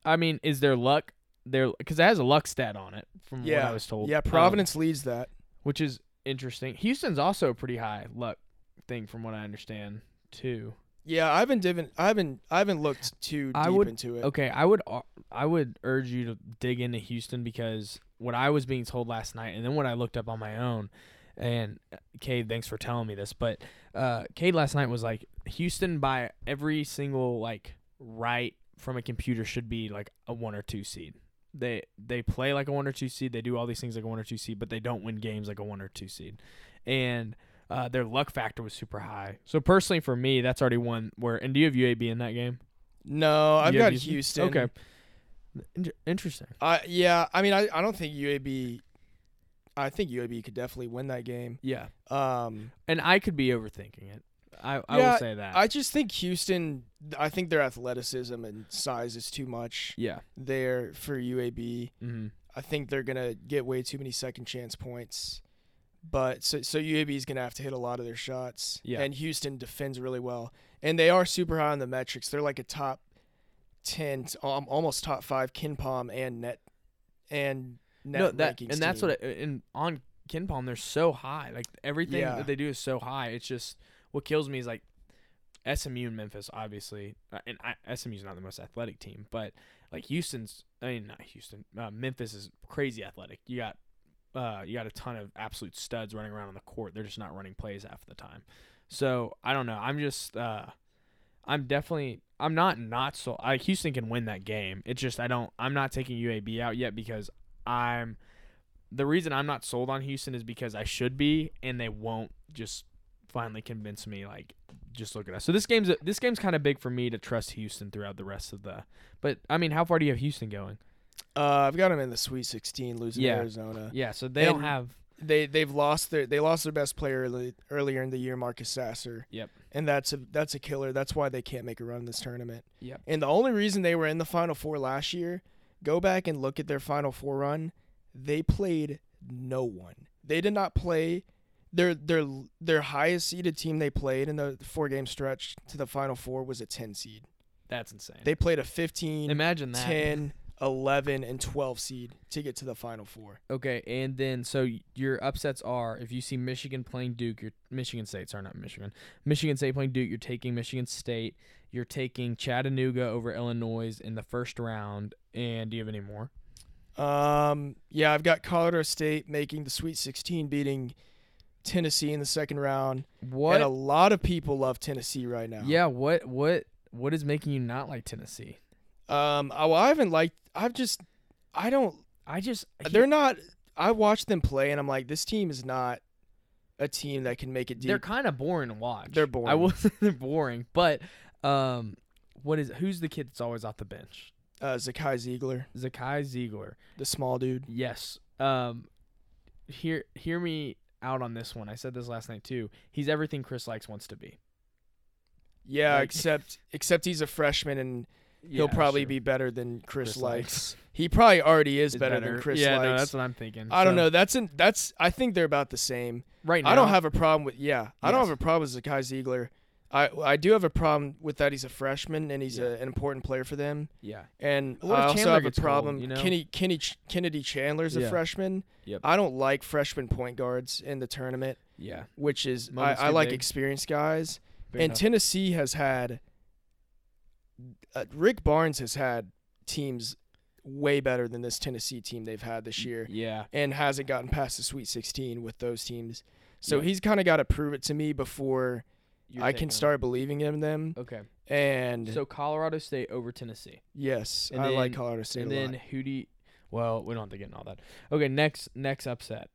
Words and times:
I 0.04 0.16
mean, 0.16 0.40
is 0.42 0.60
there 0.60 0.76
luck 0.76 1.12
there? 1.46 1.70
Because 1.78 1.98
it 1.98 2.02
has 2.02 2.18
a 2.18 2.24
luck 2.24 2.46
stat 2.46 2.76
on 2.76 2.92
it, 2.94 3.06
from 3.22 3.42
what 3.42 3.52
I 3.52 3.72
was 3.72 3.86
told. 3.86 4.08
Yeah, 4.10 4.18
Um, 4.18 4.22
Providence 4.24 4.76
leads 4.76 5.04
that. 5.04 5.28
which 5.62 5.80
is 5.80 6.00
interesting. 6.24 6.74
Houston's 6.74 7.18
also 7.18 7.48
a 7.50 7.54
pretty 7.54 7.76
high 7.78 8.06
luck 8.14 8.38
thing, 8.86 9.06
from 9.06 9.22
what 9.22 9.32
I 9.34 9.44
understand, 9.44 10.02
too. 10.30 10.74
Yeah, 11.04 11.30
I 11.32 11.40
haven't 11.40 11.62
divin- 11.62 11.90
I 11.98 12.06
haven't 12.06 12.40
I 12.50 12.58
haven't 12.58 12.80
looked 12.80 13.20
too 13.20 13.52
I 13.54 13.66
deep 13.66 13.74
would- 13.74 13.88
into 13.88 14.16
it. 14.16 14.24
Okay, 14.24 14.48
I 14.48 14.64
would 14.64 14.82
I 15.30 15.46
would 15.46 15.78
urge 15.82 16.08
you 16.08 16.24
to 16.26 16.38
dig 16.60 16.80
into 16.80 16.98
Houston 16.98 17.42
because 17.44 18.00
what 18.18 18.34
I 18.34 18.50
was 18.50 18.64
being 18.66 18.84
told 18.84 19.08
last 19.08 19.34
night, 19.34 19.50
and 19.50 19.64
then 19.64 19.74
what 19.74 19.86
I 19.86 19.94
looked 19.94 20.16
up 20.16 20.28
on 20.28 20.38
my 20.38 20.56
own, 20.56 20.88
and 21.36 21.78
uh, 21.92 21.96
Cade, 22.20 22.48
thanks 22.48 22.66
for 22.66 22.78
telling 22.78 23.06
me 23.06 23.14
this, 23.14 23.32
but 23.32 23.60
uh, 23.94 24.24
Cade 24.34 24.54
last 24.54 24.74
night 24.74 24.88
was 24.88 25.02
like 25.02 25.26
Houston 25.46 25.98
by 25.98 26.30
every 26.46 26.84
single 26.84 27.38
like 27.40 27.74
right 27.98 28.54
from 28.78 28.96
a 28.96 29.02
computer 29.02 29.44
should 29.44 29.68
be 29.68 29.88
like 29.88 30.10
a 30.26 30.32
one 30.32 30.54
or 30.54 30.62
two 30.62 30.84
seed. 30.84 31.14
They 31.52 31.82
they 31.98 32.22
play 32.22 32.54
like 32.54 32.68
a 32.68 32.72
one 32.72 32.86
or 32.88 32.92
two 32.92 33.08
seed. 33.10 33.32
They 33.32 33.42
do 33.42 33.56
all 33.58 33.66
these 33.66 33.80
things 33.80 33.94
like 33.94 34.04
a 34.04 34.08
one 34.08 34.18
or 34.18 34.24
two 34.24 34.38
seed, 34.38 34.58
but 34.58 34.70
they 34.70 34.80
don't 34.80 35.04
win 35.04 35.16
games 35.16 35.48
like 35.48 35.58
a 35.58 35.64
one 35.64 35.82
or 35.82 35.88
two 35.88 36.08
seed, 36.08 36.40
and. 36.86 37.36
Uh, 37.70 37.88
their 37.88 38.04
luck 38.04 38.30
factor 38.30 38.62
was 38.62 38.72
super 38.74 39.00
high. 39.00 39.38
So 39.44 39.60
personally, 39.60 40.00
for 40.00 40.14
me, 40.14 40.40
that's 40.42 40.60
already 40.60 40.76
one 40.76 41.12
where. 41.16 41.36
And 41.36 41.54
do 41.54 41.60
you 41.60 41.66
have 41.66 41.74
UAB 41.74 42.10
in 42.10 42.18
that 42.18 42.32
game? 42.32 42.58
No, 43.04 43.56
I've 43.56 43.74
have 43.74 43.92
got 43.92 43.92
Houston. 43.92 44.48
Okay. 44.48 44.68
In- 45.76 45.92
interesting. 46.06 46.48
I 46.60 46.80
yeah, 46.86 47.26
I 47.32 47.42
mean 47.42 47.52
I, 47.52 47.68
I 47.72 47.80
don't 47.80 47.96
think 47.96 48.14
UAB 48.14 48.80
I 49.76 49.90
think 49.90 50.10
UAB 50.10 50.42
could 50.44 50.54
definitely 50.54 50.88
win 50.88 51.08
that 51.08 51.24
game. 51.24 51.58
Yeah. 51.62 51.86
Um 52.10 52.72
And 52.88 53.00
I 53.00 53.18
could 53.18 53.36
be 53.36 53.48
overthinking 53.48 54.14
it. 54.14 54.22
I, 54.62 54.82
I 54.88 54.98
Yeah, 54.98 55.12
will 55.12 55.18
say 55.18 55.34
that. 55.34 55.56
I 55.56 55.66
just 55.66 55.92
think 55.92 56.10
Houston. 56.12 56.84
I 57.18 57.28
think 57.28 57.50
their 57.50 57.60
athleticism 57.60 58.44
and 58.44 58.64
size 58.68 59.14
is 59.16 59.30
too 59.30 59.46
much 59.46 59.94
yeah. 59.96 60.20
there 60.36 60.92
for 60.94 61.18
UAB. 61.18 61.90
hmm 62.00 62.28
I 62.56 62.60
think 62.60 62.88
they're 62.88 63.02
gonna 63.02 63.34
get 63.34 63.66
way 63.66 63.82
too 63.82 63.98
many 63.98 64.12
second 64.12 64.44
chance 64.46 64.74
points. 64.76 65.42
But 66.10 66.44
so 66.44 66.60
so 66.62 66.78
UAB 66.78 67.10
is 67.16 67.24
gonna 67.24 67.40
have 67.42 67.54
to 67.54 67.62
hit 67.62 67.72
a 67.72 67.78
lot 67.78 67.98
of 67.98 68.04
their 68.06 68.16
shots. 68.16 68.80
Yeah. 68.84 69.00
And 69.00 69.14
Houston 69.14 69.56
defends 69.58 69.98
really 69.98 70.20
well, 70.20 70.52
and 70.82 70.98
they 70.98 71.08
are 71.10 71.24
super 71.24 71.58
high 71.58 71.72
on 71.72 71.78
the 71.78 71.86
metrics. 71.86 72.28
They're 72.28 72.42
like 72.42 72.58
a 72.58 72.62
top 72.64 73.00
ten, 73.84 74.26
um, 74.42 74.66
almost 74.68 75.04
top 75.04 75.22
five 75.24 75.52
KenPom 75.52 76.10
and 76.14 76.40
net 76.40 76.60
and 77.30 77.78
net 78.04 78.20
no, 78.20 78.30
that 78.32 78.58
rankings 78.58 78.72
and 78.72 78.80
that's 78.82 79.00
team. 79.00 79.10
what 79.10 79.20
it, 79.22 79.38
and 79.38 79.62
on 79.74 80.02
KenPom 80.28 80.66
they're 80.66 80.76
so 80.76 81.12
high. 81.12 81.50
Like 81.54 81.66
everything 81.82 82.20
Yeah. 82.20 82.36
that 82.36 82.46
they 82.46 82.56
do 82.56 82.68
is 82.68 82.78
so 82.78 82.98
high. 82.98 83.28
It's 83.28 83.46
just 83.46 83.78
what 84.12 84.24
kills 84.24 84.48
me 84.48 84.58
is 84.58 84.66
like 84.66 84.82
SMU 85.66 86.08
and 86.08 86.16
Memphis, 86.16 86.50
obviously, 86.52 87.14
uh, 87.32 87.38
and 87.46 87.56
I, 87.64 87.94
SMU's 87.94 88.22
not 88.22 88.34
the 88.34 88.42
most 88.42 88.58
athletic 88.60 88.98
team, 88.98 89.26
but 89.30 89.52
like 89.90 90.04
Houston's, 90.06 90.64
I 90.82 90.86
mean 90.86 91.06
not 91.06 91.22
Houston, 91.22 91.64
uh, 91.78 91.90
Memphis 91.90 92.34
is 92.34 92.50
crazy 92.68 93.02
athletic. 93.02 93.40
You 93.46 93.56
got 93.58 93.76
uh, 94.34 94.62
you 94.64 94.74
got 94.74 94.86
a 94.86 94.90
ton 94.90 95.16
of 95.16 95.30
absolute 95.36 95.76
studs 95.76 96.14
running 96.14 96.32
around 96.32 96.48
on 96.48 96.54
the 96.54 96.60
court. 96.60 96.94
They're 96.94 97.04
just 97.04 97.18
not 97.18 97.34
running 97.34 97.54
plays 97.54 97.84
half 97.84 98.04
the 98.06 98.14
time. 98.14 98.42
So 98.88 99.36
I 99.42 99.52
don't 99.52 99.66
know. 99.66 99.78
I'm 99.80 99.98
just 99.98 100.36
uh, 100.36 100.66
I'm 101.46 101.64
definitely 101.64 102.20
I'm 102.38 102.54
not 102.54 102.78
not 102.78 103.16
so. 103.16 103.36
I 103.40 103.56
Houston 103.56 103.92
can 103.92 104.08
win 104.08 104.24
that 104.26 104.44
game. 104.44 104.82
It's 104.84 105.00
just 105.00 105.20
I 105.20 105.26
don't. 105.26 105.50
I'm 105.58 105.74
not 105.74 105.92
taking 105.92 106.18
UAB 106.18 106.60
out 106.60 106.76
yet 106.76 106.94
because 106.94 107.30
I'm. 107.66 108.16
The 108.92 109.06
reason 109.06 109.32
I'm 109.32 109.46
not 109.46 109.64
sold 109.64 109.90
on 109.90 110.02
Houston 110.02 110.34
is 110.34 110.44
because 110.44 110.74
I 110.74 110.84
should 110.84 111.16
be, 111.16 111.50
and 111.62 111.80
they 111.80 111.88
won't 111.88 112.30
just 112.52 112.84
finally 113.28 113.60
convince 113.60 114.06
me. 114.06 114.24
Like, 114.24 114.54
just 114.92 115.16
look 115.16 115.28
at 115.28 115.34
us. 115.34 115.44
So 115.44 115.52
this 115.52 115.66
game's 115.66 115.90
this 116.02 116.18
game's 116.18 116.38
kind 116.38 116.54
of 116.54 116.62
big 116.62 116.78
for 116.78 116.90
me 116.90 117.10
to 117.10 117.18
trust 117.18 117.52
Houston 117.52 117.90
throughout 117.90 118.16
the 118.16 118.24
rest 118.24 118.52
of 118.52 118.62
the. 118.62 118.84
But 119.20 119.38
I 119.48 119.58
mean, 119.58 119.72
how 119.72 119.84
far 119.84 119.98
do 119.98 120.06
you 120.06 120.12
have 120.12 120.20
Houston 120.20 120.48
going? 120.48 120.78
Uh, 121.36 121.40
I've 121.68 121.76
got 121.76 121.88
them 121.88 122.00
in 122.00 122.10
the 122.10 122.16
Sweet 122.16 122.44
16, 122.46 122.98
losing 122.98 123.22
Yeah. 123.24 123.36
Arizona. 123.36 123.90
Yeah, 123.92 124.12
so 124.12 124.28
they 124.28 124.44
don't 124.44 124.62
have. 124.62 124.88
They 125.20 125.46
they've 125.46 125.70
lost 125.70 126.10
their 126.10 126.26
they 126.26 126.40
lost 126.40 126.64
their 126.64 126.72
best 126.72 126.96
player 126.96 127.22
early, 127.22 127.54
earlier 127.70 128.02
in 128.02 128.10
the 128.10 128.18
year, 128.18 128.36
Marcus 128.36 128.68
Sasser. 128.68 129.26
Yep. 129.30 129.48
And 129.72 129.86
that's 129.88 130.12
a 130.12 130.16
that's 130.32 130.54
a 130.54 130.58
killer. 130.58 130.92
That's 130.92 131.14
why 131.14 131.28
they 131.28 131.40
can't 131.42 131.64
make 131.64 131.80
a 131.80 131.84
run 131.84 132.00
in 132.00 132.04
this 132.04 132.20
tournament. 132.20 132.64
Yep. 132.80 133.00
And 133.06 133.22
the 133.22 133.26
only 133.26 133.52
reason 133.52 133.82
they 133.82 133.94
were 133.94 134.06
in 134.08 134.18
the 134.18 134.24
Final 134.24 134.54
Four 134.54 134.78
last 134.78 135.12
year, 135.12 135.42
go 135.82 136.00
back 136.00 136.26
and 136.26 136.42
look 136.42 136.58
at 136.60 136.66
their 136.66 136.80
Final 136.80 137.12
Four 137.12 137.38
run. 137.38 137.72
They 138.14 138.42
played 138.42 138.98
no 139.30 139.62
one. 139.64 139.94
They 140.24 140.40
did 140.40 140.52
not 140.52 140.74
play. 140.74 141.22
Their 141.72 141.94
their 141.94 142.26
their 142.60 142.82
highest 142.82 143.28
seeded 143.28 143.56
team 143.56 143.78
they 143.78 143.90
played 143.90 144.28
in 144.28 144.36
the 144.36 144.58
four 144.62 144.88
game 144.88 145.06
stretch 145.06 145.56
to 145.68 145.76
the 145.76 145.86
Final 145.86 146.16
Four 146.16 146.42
was 146.44 146.60
a 146.60 146.66
10 146.66 146.94
seed. 146.94 147.22
That's 147.68 147.90
insane. 147.92 148.18
They 148.24 148.34
played 148.34 148.58
a 148.58 148.64
15, 148.64 149.30
Imagine 149.30 149.72
that. 149.72 149.84
10, 149.86 150.32
11, 150.64 151.22
and 151.22 151.40
12 151.40 151.78
seed 151.78 152.12
to 152.30 152.42
get 152.42 152.56
to 152.56 152.64
the 152.64 152.74
Final 152.74 153.04
Four. 153.04 153.40
Okay, 153.50 153.82
and 153.86 154.16
then 154.16 154.44
so 154.44 154.66
your 154.94 155.22
upsets 155.22 155.60
are 155.62 155.96
if 155.98 156.10
you 156.10 156.20
see 156.20 156.36
Michigan 156.36 156.84
playing 156.84 157.14
Duke, 157.14 157.42
you're 157.42 157.52
Michigan 157.70 158.06
State, 158.06 158.30
sorry, 158.30 158.44
not 158.44 158.56
Michigan. 158.56 158.92
Michigan 159.24 159.56
State 159.56 159.74
playing 159.74 159.92
Duke, 159.92 160.08
you're 160.08 160.18
taking 160.18 160.54
Michigan 160.54 160.86
State. 160.86 161.36
You're 161.70 161.84
taking 161.84 162.36
Chattanooga 162.36 163.08
over 163.08 163.34
Illinois 163.34 164.00
in 164.00 164.14
the 164.14 164.22
first 164.22 164.60
round. 164.60 165.14
And 165.34 165.70
do 165.70 165.76
you 165.76 165.82
have 165.82 165.88
any 165.88 166.00
more? 166.00 166.30
Um, 166.96 167.74
yeah, 167.90 168.12
I've 168.12 168.22
got 168.22 168.44
Colorado 168.44 168.82
State 168.82 169.28
making 169.28 169.64
the 169.64 169.70
Sweet 169.70 169.98
16, 169.98 170.46
beating 170.46 170.94
Tennessee 171.64 172.12
in 172.12 172.20
the 172.20 172.26
second 172.26 172.60
round. 172.60 173.04
What? 173.28 173.56
And 173.56 173.64
a 173.64 173.68
lot 173.68 174.12
of 174.12 174.22
people 174.22 174.58
love 174.58 174.78
Tennessee 174.78 175.26
right 175.26 175.50
now. 175.50 175.62
yeah, 175.66 175.86
what 175.86 176.26
what 176.26 176.64
what 176.92 177.12
is 177.12 177.24
making 177.24 177.52
you 177.52 177.58
not 177.58 177.88
like 177.88 178.04
Tennessee? 178.04 178.58
Um, 179.08 179.52
I, 179.52 179.66
well, 179.66 179.74
I 179.74 179.88
haven't 179.88 180.10
liked. 180.10 180.36
I've 180.54 180.72
just, 180.72 181.00
I 181.54 181.70
don't. 181.70 181.94
I 182.26 182.40
just 182.40 182.64
They're 182.90 183.06
not. 183.06 183.36
I 183.76 183.90
watched 183.90 184.28
them 184.28 184.40
play, 184.40 184.70
and 184.70 184.78
I'm 184.80 184.86
like, 184.88 185.08
this 185.08 185.24
team 185.24 185.50
is 185.50 185.64
not 185.64 185.98
a 186.78 186.88
team 186.88 187.24
that 187.24 187.38
can 187.38 187.52
make 187.52 187.70
it 187.70 187.80
deep. 187.80 187.88
they're 187.88 187.98
kind 187.98 188.26
of 188.26 188.36
boring 188.38 188.68
to 188.68 188.74
watch. 188.74 189.08
They're 189.12 189.26
boring. 189.26 189.48
I 189.48 189.54
will 189.54 189.70
say 189.72 189.90
they're 190.00 190.12
boring, 190.12 190.66
but 190.72 191.00
um, 191.42 191.96
what 192.42 192.58
is 192.58 192.70
who's 192.78 193.00
the 193.00 193.08
kid 193.08 193.28
that's 193.28 193.40
always 193.40 193.64
off 193.64 193.76
the 193.76 193.84
bench? 193.84 194.32
uh, 194.62 194.74
Zakai 194.76 195.14
Zeigler, 195.16 195.66
Zakai 195.76 196.22
Zeigler. 196.24 196.74
the 196.96 197.04
small 197.04 197.38
dude. 197.38 197.64
Yes. 197.68 198.18
Um, 198.40 198.84
hear 199.68 200.04
hear 200.14 200.38
me 200.40 200.76
out 201.02 201.20
on 201.20 201.34
this 201.34 201.54
one. 201.54 201.68
I 201.68 201.74
said 201.74 201.92
this 201.94 202.08
last 202.08 202.28
night 202.30 202.44
too. 202.44 202.70
He's 202.90 203.08
everything 203.08 203.42
Chris 203.42 203.66
Lykes 203.66 203.88
wants 203.88 204.06
to 204.08 204.16
be. 204.16 204.38
Yeah, 205.66 205.96
Like- 205.96 206.04
except 206.04 206.58
except 206.72 207.04
he's 207.04 207.20
a 207.20 207.26
freshman, 207.26 207.78
and 207.78 208.06
he'll 208.50 208.68
probably 208.68 209.02
sure. 209.02 209.08
be 209.08 209.18
better 209.18 209.50
than 209.50 209.80
Chris, 209.86 210.12
Chris 210.14 210.22
Lykes. 210.22 210.76
He 210.92 211.08
probably 211.08 211.42
already 211.42 211.80
is 211.80 211.94
Is 211.94 212.00
better, 212.00 212.20
than 212.20 212.40
Chris 212.40 212.60
yeah, 212.60 212.78
Lykes. 212.78 212.82
no, 212.82 212.96
that's 212.96 213.12
what 213.12 213.20
I'm 213.20 213.34
thinking. 213.34 213.66
I 213.70 213.82
don't 213.84 213.96
know. 213.96 214.10
That's 214.10 214.36
that's. 214.56 214.92
I 214.98 215.10
think 215.10 215.34
they're 215.34 215.44
about 215.44 215.70
the 215.70 215.76
same. 215.76 216.24
Right 216.44 216.62
now, 216.62 216.70
I 216.70 216.74
don't 216.74 216.88
have 216.88 217.04
a 217.04 217.10
problem 217.10 217.44
with. 217.44 217.56
Yeah, 217.58 217.88
I 218.02 218.10
don't 218.10 218.20
have 218.20 218.30
a 218.30 218.36
problem 218.36 218.60
with 218.60 218.70
Zakai 218.82 219.00
Zeigler. 219.00 219.48
I 219.90 220.08
I 220.24 220.36
do 220.36 220.52
have 220.52 220.64
a 220.64 220.70
problem 220.70 221.16
with 221.20 221.36
that 221.38 221.52
he's 221.52 221.64
a 221.64 221.68
freshman 221.68 222.30
and 222.30 222.42
he's 222.42 222.58
Yeah. 222.58 222.64
a, 222.66 222.72
an 222.74 222.82
important 222.88 223.24
player 223.24 223.44
for 223.44 223.54
them. 223.56 223.88
Yeah. 224.00 224.24
And 224.40 224.76
What 224.80 224.98
I 224.98 225.04
also 225.06 225.30
have 225.32 225.44
a 225.44 225.50
problem. 225.52 225.98
you 225.98 226.08
know? 226.08 226.16
Kenny 226.20 226.48
Kenny 226.50 226.78
Ch- 226.78 226.98
Kennedy 227.08 227.42
Chandler's 227.42 227.96
a 227.96 228.00
Yeah. 228.02 228.10
freshman. 228.10 228.64
Yep. 228.86 229.00
I 229.04 229.16
don't 229.16 229.34
like 229.36 229.62
freshman 229.62 230.08
point 230.08 230.36
guards 230.36 230.80
in 230.84 230.98
the 230.98 231.06
tournament, 231.06 231.58
Yeah. 231.78 232.04
which 232.16 232.44
is 232.44 232.70
I, 232.70 232.72
Moment's 232.74 233.00
I 233.02 233.08
like 233.10 233.28
big. 233.28 233.34
experienced 233.36 233.86
guys. 233.88 234.40
Fair 234.72 234.80
and 234.82 234.90
enough. 234.90 234.98
Tennessee 234.98 235.52
has 235.52 235.74
had. 235.74 236.18
Uh, 237.94 238.04
Rick 238.14 238.42
Barnes 238.44 238.78
has 238.80 238.94
had 238.94 239.30
teams 239.66 240.16
way 240.64 241.00
better 241.00 241.28
than 241.28 241.42
this 241.42 241.58
Tennessee 241.58 242.00
team 242.00 242.24
they've 242.24 242.40
had 242.42 242.64
this 242.64 242.84
year 242.84 243.06
yeah. 243.10 243.44
and 243.52 243.74
hasn't 243.74 244.08
gotten 244.08 244.28
past 244.28 244.56
the 244.56 244.62
Sweet 244.62 244.88
16 244.88 245.42
with 245.42 245.58
those 245.58 245.84
teams. 245.84 246.22
So 246.60 246.76
Yeah. 246.78 246.82
he's 246.84 247.00
kind 247.00 247.20
of 247.20 247.26
got 247.26 247.36
to 247.36 247.44
prove 247.44 247.74
it 247.74 247.82
to 247.84 247.94
me 247.94 248.12
before 248.14 248.84
You're 249.28 249.44
I 249.44 249.52
can 249.52 249.64
him. 249.64 249.70
start 249.70 250.00
believing 250.00 250.40
in 250.40 250.60
them. 250.60 250.94
Okay. 250.96 251.20
And 251.48 252.08
So 252.08 252.24
Colorado 252.24 252.78
State 252.78 253.10
over 253.10 253.30
Tennessee. 253.30 253.80
yes, 253.94 254.50
and 254.52 254.62
I 254.62 254.68
like 254.68 254.92
then- 254.92 254.96
Colorado 254.98 255.22
State 255.24 255.42
and 255.42 255.50
then 255.52 255.72
lot. 255.72 255.80
who 255.90 256.02
do 256.02 256.10
you, 256.10 256.26
well, 256.70 257.04
we 257.04 257.12
don't 257.14 257.24
have 257.24 257.30
to 257.30 257.38
get 257.38 257.44
into 257.48 257.58
all 257.58 257.64
that. 257.64 257.80
Okay, 258.10 258.28
next 258.28 258.70
next 258.74 259.06
upset. 259.06 259.50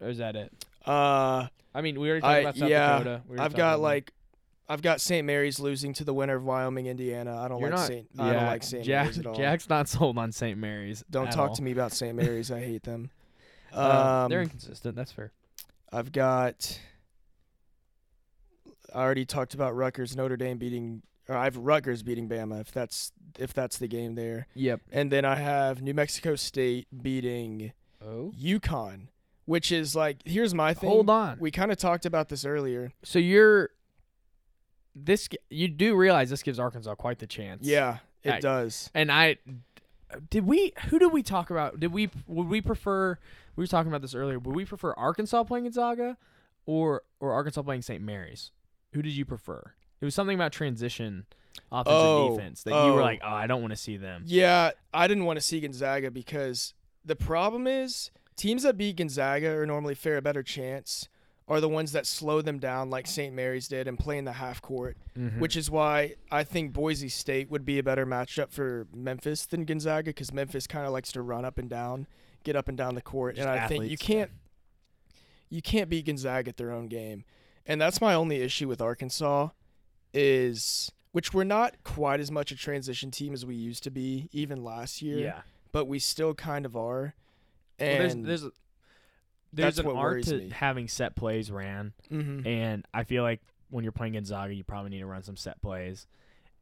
Or 0.00 0.08
is 0.08 0.18
that 0.18 0.34
it? 0.34 0.52
Uh, 0.84 1.46
I 1.72 1.80
mean, 1.80 2.00
we 2.00 2.10
already 2.10 2.22
talked 2.22 2.32
I- 2.34 2.38
about 2.40 2.56
South 2.56 2.68
yeah, 2.68 2.98
Dakota. 2.98 3.22
We 3.28 3.38
I've 3.38 3.54
got 3.54 3.74
about 3.74 3.80
like, 3.82 4.12
I've 4.72 4.80
got 4.80 5.02
St. 5.02 5.26
Mary's 5.26 5.60
losing 5.60 5.92
to 5.94 6.04
the 6.04 6.14
winner 6.14 6.36
of 6.36 6.44
Wyoming, 6.44 6.86
Indiana. 6.86 7.36
I 7.36 7.46
don't 7.48 7.60
You're 7.60 7.68
like 7.68 7.78
not, 7.78 7.86
St. 7.88 8.06
Yeah, 8.14 8.24
I 8.24 8.32
don't 8.32 8.46
like 8.46 8.62
St. 8.62 8.84
Jack, 8.84 9.04
Mary's 9.04 9.18
at 9.18 9.26
all. 9.26 9.34
Jack's 9.34 9.68
not 9.68 9.88
sold 9.88 10.16
on 10.16 10.32
St. 10.32 10.58
Mary's. 10.58 11.04
don't 11.10 11.30
talk 11.30 11.50
all. 11.50 11.56
to 11.56 11.62
me 11.62 11.72
about 11.72 11.92
St. 11.92 12.16
Mary's. 12.16 12.50
I 12.50 12.60
hate 12.60 12.84
them. 12.84 13.10
Uh, 13.74 14.22
Um, 14.24 14.30
they're 14.30 14.42
inconsistent. 14.42 14.94
That's 14.96 15.12
fair. 15.12 15.32
I've 15.92 16.12
got. 16.12 16.78
I 18.94 19.00
already 19.00 19.24
talked 19.24 19.54
about 19.54 19.74
Rutgers, 19.74 20.14
Notre 20.16 20.36
Dame 20.36 20.58
beating. 20.58 21.02
Or 21.28 21.36
I've 21.36 21.56
Rutgers 21.56 22.02
beating 22.02 22.28
Bama 22.28 22.60
if 22.60 22.70
that's 22.72 23.12
if 23.38 23.54
that's 23.54 23.78
the 23.78 23.88
game 23.88 24.14
there. 24.14 24.46
Yep. 24.54 24.80
And 24.90 25.10
then 25.12 25.24
I 25.24 25.36
have 25.36 25.80
New 25.80 25.94
Mexico 25.94 26.34
State 26.36 26.86
beating 27.02 27.72
Oh. 28.04 28.32
UConn, 28.38 29.06
which 29.46 29.70
is 29.72 29.94
like 29.96 30.18
here's 30.26 30.52
my 30.52 30.74
thing. 30.74 30.90
Hold 30.90 31.08
on. 31.08 31.38
We 31.40 31.50
kind 31.50 31.70
of 31.72 31.78
talked 31.78 32.04
about 32.04 32.28
this 32.28 32.44
earlier. 32.44 32.92
So 33.04 33.18
you're 33.18 33.70
this. 34.94 35.28
You 35.50 35.68
do 35.68 35.96
realize 35.96 36.30
this 36.30 36.42
gives 36.42 36.58
Arkansas 36.58 36.94
quite 36.94 37.18
the 37.18 37.26
chance. 37.26 37.66
Yeah, 37.66 37.98
it 38.22 38.32
I- 38.34 38.40
does. 38.40 38.90
And 38.94 39.10
I 39.10 39.36
did 40.30 40.46
we 40.46 40.72
who 40.88 40.98
did 40.98 41.12
we 41.12 41.22
talk 41.22 41.50
about? 41.50 41.80
Did 41.80 41.92
we 41.92 42.10
would 42.26 42.48
we 42.48 42.60
prefer? 42.60 43.18
We 43.56 43.62
were 43.62 43.68
talking 43.68 43.90
about 43.90 44.02
this 44.02 44.14
earlier. 44.14 44.38
Would 44.38 44.54
we 44.54 44.64
prefer 44.64 44.92
Arkansas 44.94 45.44
playing 45.44 45.64
Gonzaga, 45.64 46.16
or 46.66 47.02
or 47.20 47.32
Arkansas 47.32 47.62
playing 47.62 47.82
St. 47.82 48.02
Mary's? 48.02 48.50
Who 48.92 49.02
did 49.02 49.12
you 49.12 49.24
prefer? 49.24 49.72
It 50.00 50.04
was 50.04 50.14
something 50.14 50.34
about 50.34 50.52
transition, 50.52 51.26
offense 51.70 51.94
Oh, 51.94 52.26
and 52.26 52.36
defense 52.36 52.62
that 52.64 52.70
you 52.70 52.92
were 52.92 53.00
oh. 53.00 53.04
like, 53.04 53.20
oh, 53.24 53.28
I 53.28 53.46
don't 53.46 53.60
want 53.60 53.72
to 53.72 53.76
see 53.76 53.96
them. 53.96 54.24
Yeah, 54.26 54.72
I 54.92 55.06
didn't 55.06 55.24
want 55.24 55.38
to 55.38 55.44
see 55.44 55.60
Gonzaga 55.60 56.10
because 56.10 56.74
the 57.04 57.16
problem 57.16 57.66
is 57.66 58.10
teams 58.36 58.64
that 58.64 58.76
beat 58.76 58.96
Gonzaga 58.96 59.50
are 59.56 59.66
normally 59.66 59.94
fare 59.94 60.16
a 60.16 60.22
better 60.22 60.42
chance 60.42 61.08
are 61.52 61.60
the 61.60 61.68
ones 61.68 61.92
that 61.92 62.06
slow 62.06 62.40
them 62.40 62.58
down 62.58 62.88
like 62.88 63.06
St. 63.06 63.34
Mary's 63.34 63.68
did 63.68 63.86
and 63.86 63.98
play 63.98 64.16
in 64.16 64.24
the 64.24 64.32
half 64.32 64.62
court, 64.62 64.96
Mhm. 65.16 65.38
which 65.38 65.56
is 65.56 65.70
why 65.70 66.14
I 66.30 66.44
think 66.44 66.72
Boise 66.72 67.08
State 67.10 67.50
would 67.50 67.64
be 67.64 67.78
a 67.78 67.82
better 67.82 68.06
matchup 68.06 68.50
for 68.50 68.86
Memphis 68.94 69.44
than 69.46 69.64
Gonzaga 69.64 70.10
because 70.10 70.32
Memphis 70.32 70.66
kind 70.66 70.86
of 70.86 70.92
likes 70.92 71.12
to 71.12 71.20
run 71.22 71.44
up 71.44 71.58
and 71.58 71.68
down, 71.68 72.06
get 72.42 72.56
up 72.56 72.68
and 72.68 72.76
down 72.78 72.94
the 72.94 73.02
court, 73.02 73.36
Just 73.36 73.46
and 73.46 73.60
I 73.60 73.66
think 73.68 73.90
you 73.90 73.98
can't 73.98 74.30
you 75.50 75.60
can't 75.60 75.90
beat 75.90 76.06
Gonzaga 76.06 76.48
at 76.48 76.56
their 76.56 76.70
own 76.70 76.86
game. 76.88 77.24
And 77.66 77.78
that's 77.80 78.00
my 78.00 78.14
only 78.14 78.40
issue 78.40 78.66
with 78.68 78.80
Arkansas 78.80 79.50
is 80.14 80.90
which 81.12 81.34
we're 81.34 81.44
not 81.44 81.74
quite 81.84 82.20
as 82.20 82.30
much 82.30 82.50
a 82.50 82.56
transition 82.56 83.10
team 83.10 83.34
as 83.34 83.44
we 83.44 83.54
used 83.54 83.82
to 83.82 83.90
be 83.90 84.30
even 84.32 84.64
last 84.64 85.02
year, 85.02 85.18
yeah. 85.18 85.42
but 85.70 85.84
we 85.84 85.98
still 85.98 86.32
kind 86.34 86.64
of 86.64 86.74
are. 86.74 87.14
Well, 87.78 87.88
And 87.90 88.24
there's 88.24 88.40
there's 88.40 88.44
a- 88.44 88.52
there's 89.52 89.78
an 89.78 89.86
art 89.86 90.24
to 90.24 90.36
me. 90.38 90.50
having 90.50 90.88
set 90.88 91.14
plays 91.16 91.50
ran, 91.50 91.92
Mhm. 92.10 92.46
and 92.46 92.86
I 92.94 93.04
feel 93.04 93.22
like 93.22 93.40
when 93.70 93.84
you're 93.84 93.92
playing 93.92 94.14
Gonzaga, 94.14 94.54
you 94.54 94.64
probably 94.64 94.90
need 94.90 95.00
to 95.00 95.06
run 95.06 95.22
some 95.22 95.36
set 95.36 95.60
plays. 95.62 96.06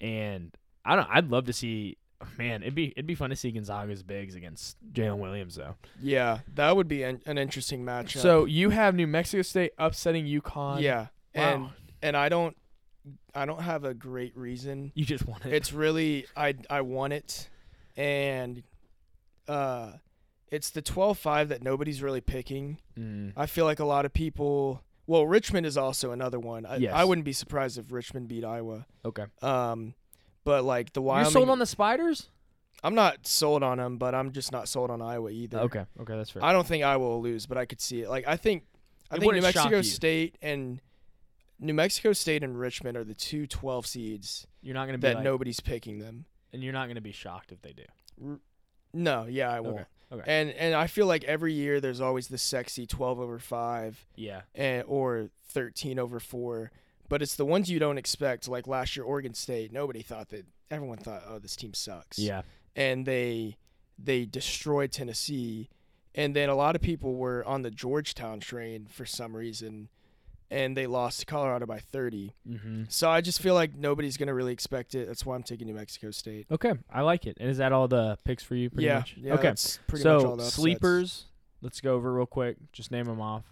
And 0.00 0.56
I 0.84 0.96
don't. 0.96 1.08
I'd 1.10 1.28
love 1.30 1.46
to 1.46 1.52
see. 1.52 1.96
Man, 2.36 2.62
it'd 2.62 2.74
be 2.74 2.88
it'd 2.88 3.06
be 3.06 3.14
fun 3.14 3.30
to 3.30 3.36
see 3.36 3.50
Gonzaga's 3.50 4.02
bigs 4.02 4.34
against 4.34 4.76
Jalen 4.92 5.18
Williams 5.18 5.54
though. 5.56 5.76
yeah, 6.00 6.40
that 6.54 6.76
would 6.76 6.86
be 6.88 7.02
an, 7.02 7.20
an 7.26 7.38
interesting 7.38 7.82
matchup. 7.84 8.18
So 8.20 8.44
you 8.44 8.70
have 8.70 8.94
New 8.94 9.06
Mexico 9.06 9.40
State 9.42 9.72
upsetting 9.78 10.26
UConn. 10.26 10.82
yeah, 10.82 11.06
and 11.34 11.70
and 12.02 12.16
I 12.16 12.28
don't 12.28 12.56
I 13.34 13.46
don't 13.46 13.62
have 13.62 13.84
a 13.84 13.94
great 13.94 14.36
reason. 14.36 14.92
you 14.94 15.04
just 15.06 15.24
want 15.26 15.46
it. 15.46 15.54
It's 15.54 15.72
really 15.72 16.26
I 16.36 16.54
I 16.68 16.82
want 16.82 17.14
it, 17.14 17.48
and 17.96 18.62
uh, 19.48 19.92
it's 20.50 20.70
the 20.70 20.82
12-5 20.82 21.48
that 21.48 21.62
nobody's 21.62 22.02
really 22.02 22.20
picking. 22.20 22.78
Mm. 22.98 23.32
I 23.36 23.46
feel 23.46 23.64
like 23.64 23.78
a 23.80 23.84
lot 23.84 24.04
of 24.04 24.12
people. 24.12 24.82
Well, 25.06 25.26
Richmond 25.26 25.66
is 25.66 25.76
also 25.76 26.12
another 26.12 26.38
one. 26.38 26.66
I, 26.66 26.76
Yes. 26.76 26.92
I 26.94 27.04
wouldn't 27.04 27.24
be 27.24 27.32
surprised 27.32 27.78
if 27.78 27.90
Richmond 27.92 28.28
beat 28.28 28.44
Iowa. 28.44 28.86
Okay. 29.04 29.24
Um, 29.42 29.94
but 30.44 30.64
like 30.64 30.92
the 30.92 31.02
You're 31.02 31.24
sold 31.26 31.50
on 31.50 31.58
the 31.58 31.66
Spiders? 31.66 32.28
I'm 32.82 32.94
not 32.94 33.26
sold 33.26 33.62
on 33.62 33.78
them, 33.78 33.98
but 33.98 34.14
I'm 34.14 34.32
just 34.32 34.52
not 34.52 34.68
sold 34.68 34.90
on 34.90 35.02
Iowa 35.02 35.30
either. 35.30 35.58
Okay. 35.60 35.84
Okay, 36.00 36.16
that's 36.16 36.30
fair. 36.30 36.42
I 36.44 36.52
don't 36.52 36.66
think 36.66 36.82
Iowa 36.84 37.06
will 37.06 37.22
lose, 37.22 37.46
but 37.46 37.58
I 37.58 37.66
could 37.66 37.80
see 37.80 38.00
it. 38.02 38.08
Like 38.08 38.26
I 38.26 38.36
think, 38.36 38.64
I 39.10 39.16
It 39.16 39.20
think 39.20 39.34
New 39.34 39.42
Mexico. 39.42 39.82
State 39.82 40.36
and 40.40 40.80
New 41.58 41.74
Mexico 41.74 42.12
State 42.14 42.42
and 42.42 42.58
Richmond 42.58 42.96
are 42.96 43.04
the 43.04 43.14
two 43.14 43.46
12 43.46 43.86
seeds 43.86 44.46
you're 44.62 44.74
not 44.74 44.86
gonna 44.86 44.96
be 44.98 45.08
that 45.08 45.16
like, 45.16 45.24
nobody's 45.24 45.60
picking 45.60 45.98
them. 45.98 46.24
and 46.52 46.62
you're 46.62 46.72
not 46.72 46.88
gonna 46.88 47.00
be 47.02 47.12
shocked 47.12 47.52
if 47.52 47.60
they 47.60 47.72
do. 47.74 48.38
No, 48.94 49.26
yeah, 49.26 49.50
I 49.50 49.60
won't. 49.60 49.74
Okay. 49.76 49.84
Okay. 50.12 50.22
And 50.26 50.50
and 50.50 50.74
I 50.74 50.86
feel 50.86 51.06
like 51.06 51.24
every 51.24 51.52
year 51.52 51.80
there's 51.80 52.00
always 52.00 52.28
the 52.28 52.38
sexy 52.38 52.86
12 52.86 53.20
over 53.20 53.38
five 53.38 54.06
Yeah. 54.16 54.42
and 54.54 54.84
or 54.88 55.30
13 55.48 55.98
over 55.98 56.18
four, 56.20 56.72
but 57.08 57.22
it's 57.22 57.36
the 57.36 57.44
ones 57.46 57.70
you 57.70 57.78
don't 57.78 57.98
expect. 57.98 58.48
Like 58.48 58.66
last 58.66 58.96
year, 58.96 59.04
Oregon 59.04 59.34
State. 59.34 59.72
Nobody 59.72 60.02
thought 60.02 60.28
that. 60.30 60.46
Everyone 60.70 60.98
thought, 60.98 61.24
oh, 61.28 61.40
this 61.40 61.56
team 61.56 61.74
sucks. 61.74 62.18
Yeah. 62.18 62.42
and 62.76 63.04
they 63.04 63.56
they 63.98 64.24
destroyed 64.24 64.92
Tennessee, 64.92 65.68
and 66.14 66.34
then 66.34 66.48
a 66.48 66.54
lot 66.54 66.74
of 66.76 66.80
people 66.82 67.14
were 67.16 67.44
on 67.44 67.62
the 67.62 67.70
Georgetown 67.70 68.38
train 68.40 68.86
for 68.88 69.04
some 69.04 69.36
reason, 69.36 69.88
and 70.50 70.76
they 70.76 70.86
lost 70.86 71.20
to 71.20 71.26
Colorado 71.26 71.66
by 71.66 71.78
30. 71.78 72.34
Mm-hmm. 72.48 72.82
So 72.88 73.08
I 73.08 73.20
just 73.20 73.40
feel 73.40 73.54
like 73.54 73.74
nobody's 73.76 74.16
gonna 74.16 74.34
really 74.34 74.52
expect 74.52 74.94
it. 74.94 75.06
That's 75.06 75.24
why 75.24 75.36
I'm 75.36 75.42
taking 75.42 75.66
New 75.66 75.74
Mexico 75.74 76.10
State. 76.10 76.46
Okay, 76.50 76.72
I 76.92 77.02
like 77.02 77.26
it. 77.26 77.36
And 77.40 77.48
is 77.48 77.58
that 77.58 77.72
all 77.72 77.88
the 77.88 78.18
picks 78.24 78.42
for 78.42 78.54
you? 78.54 78.70
Pretty 78.70 78.86
yeah, 78.86 78.98
much. 78.98 79.16
yeah. 79.18 79.34
okay. 79.34 79.42
that's 79.44 79.78
pretty 79.86 80.04
much 80.04 80.24
all 80.24 80.38
So 80.38 80.44
sleepers. 80.44 81.26
Let's 81.62 81.80
go 81.80 81.94
over 81.94 82.12
real 82.12 82.26
quick. 82.26 82.56
Just 82.72 82.90
name 82.90 83.04
them 83.04 83.20
off. 83.20 83.44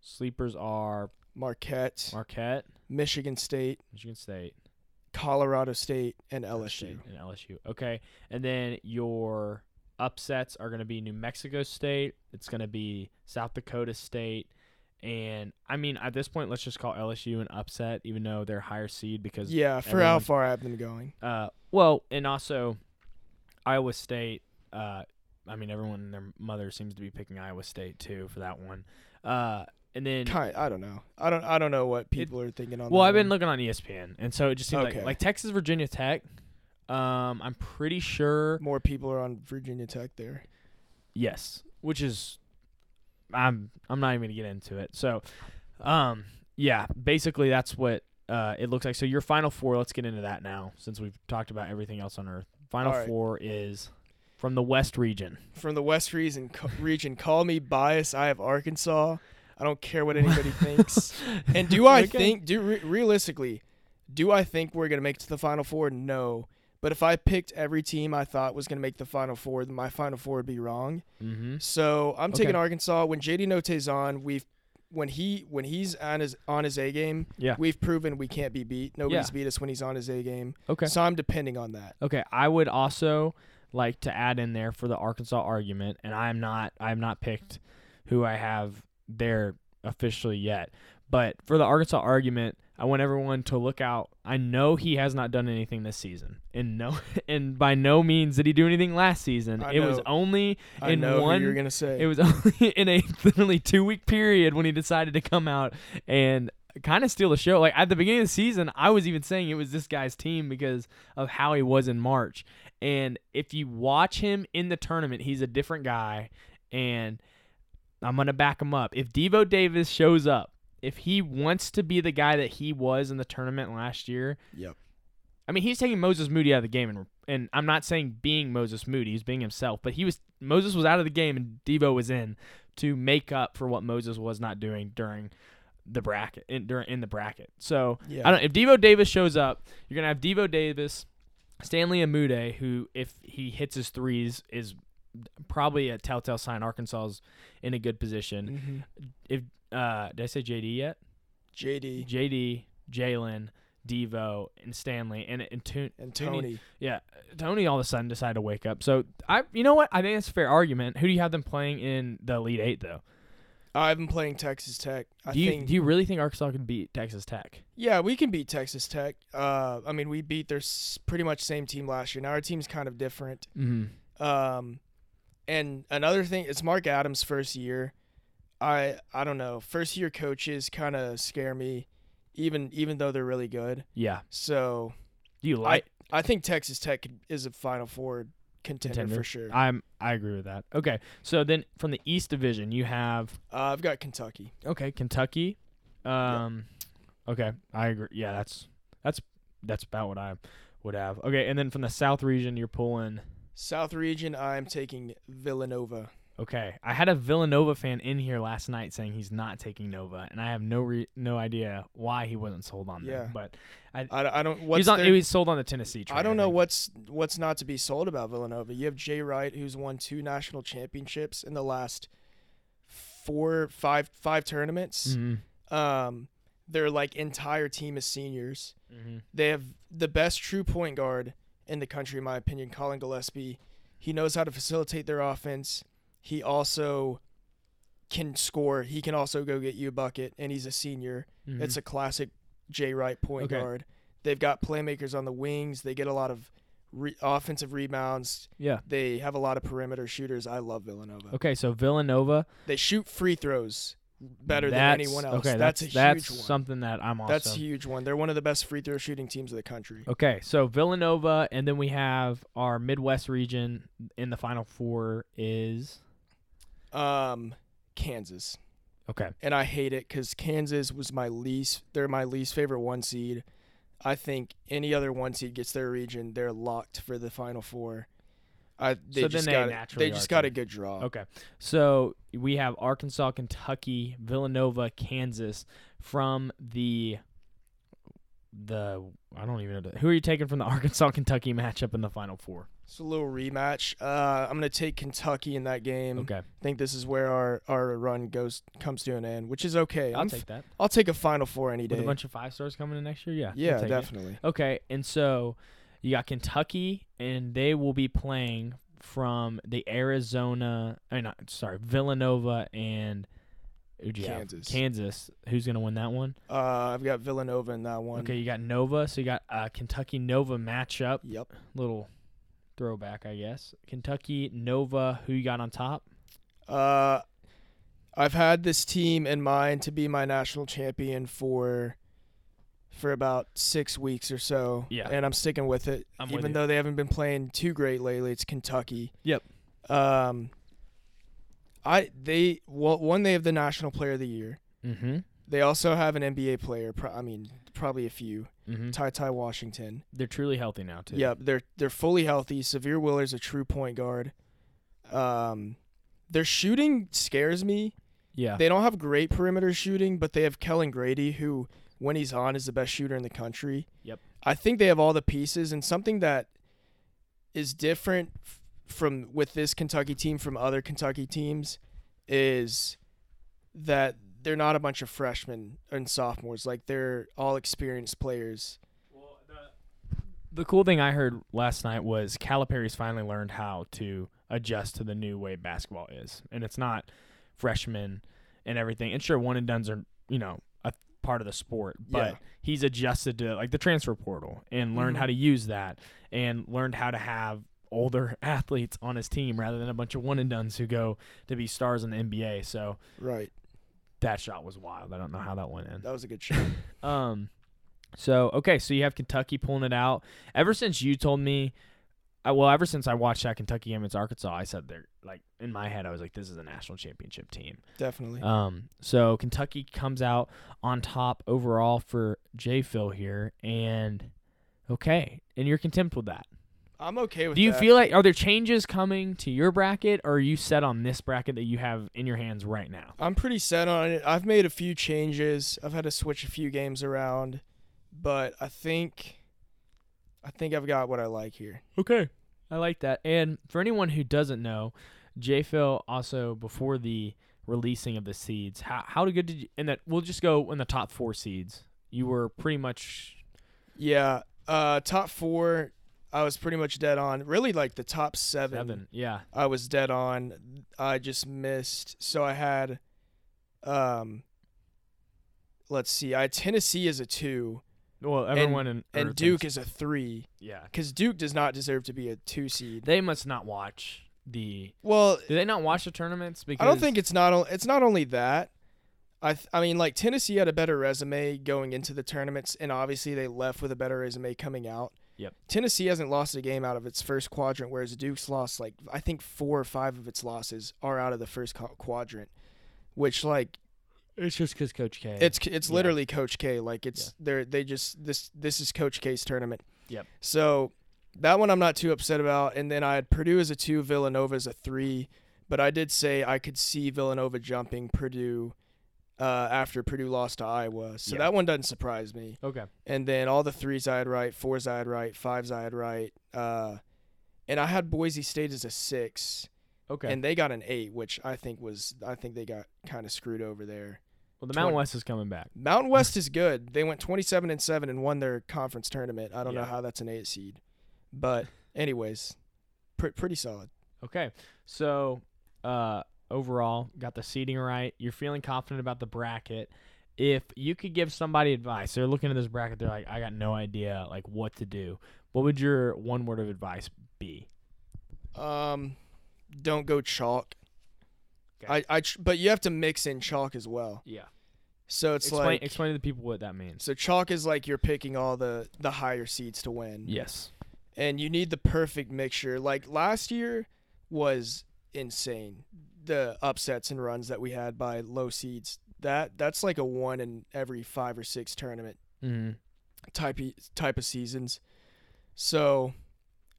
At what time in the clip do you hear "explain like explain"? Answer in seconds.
555.46-556.08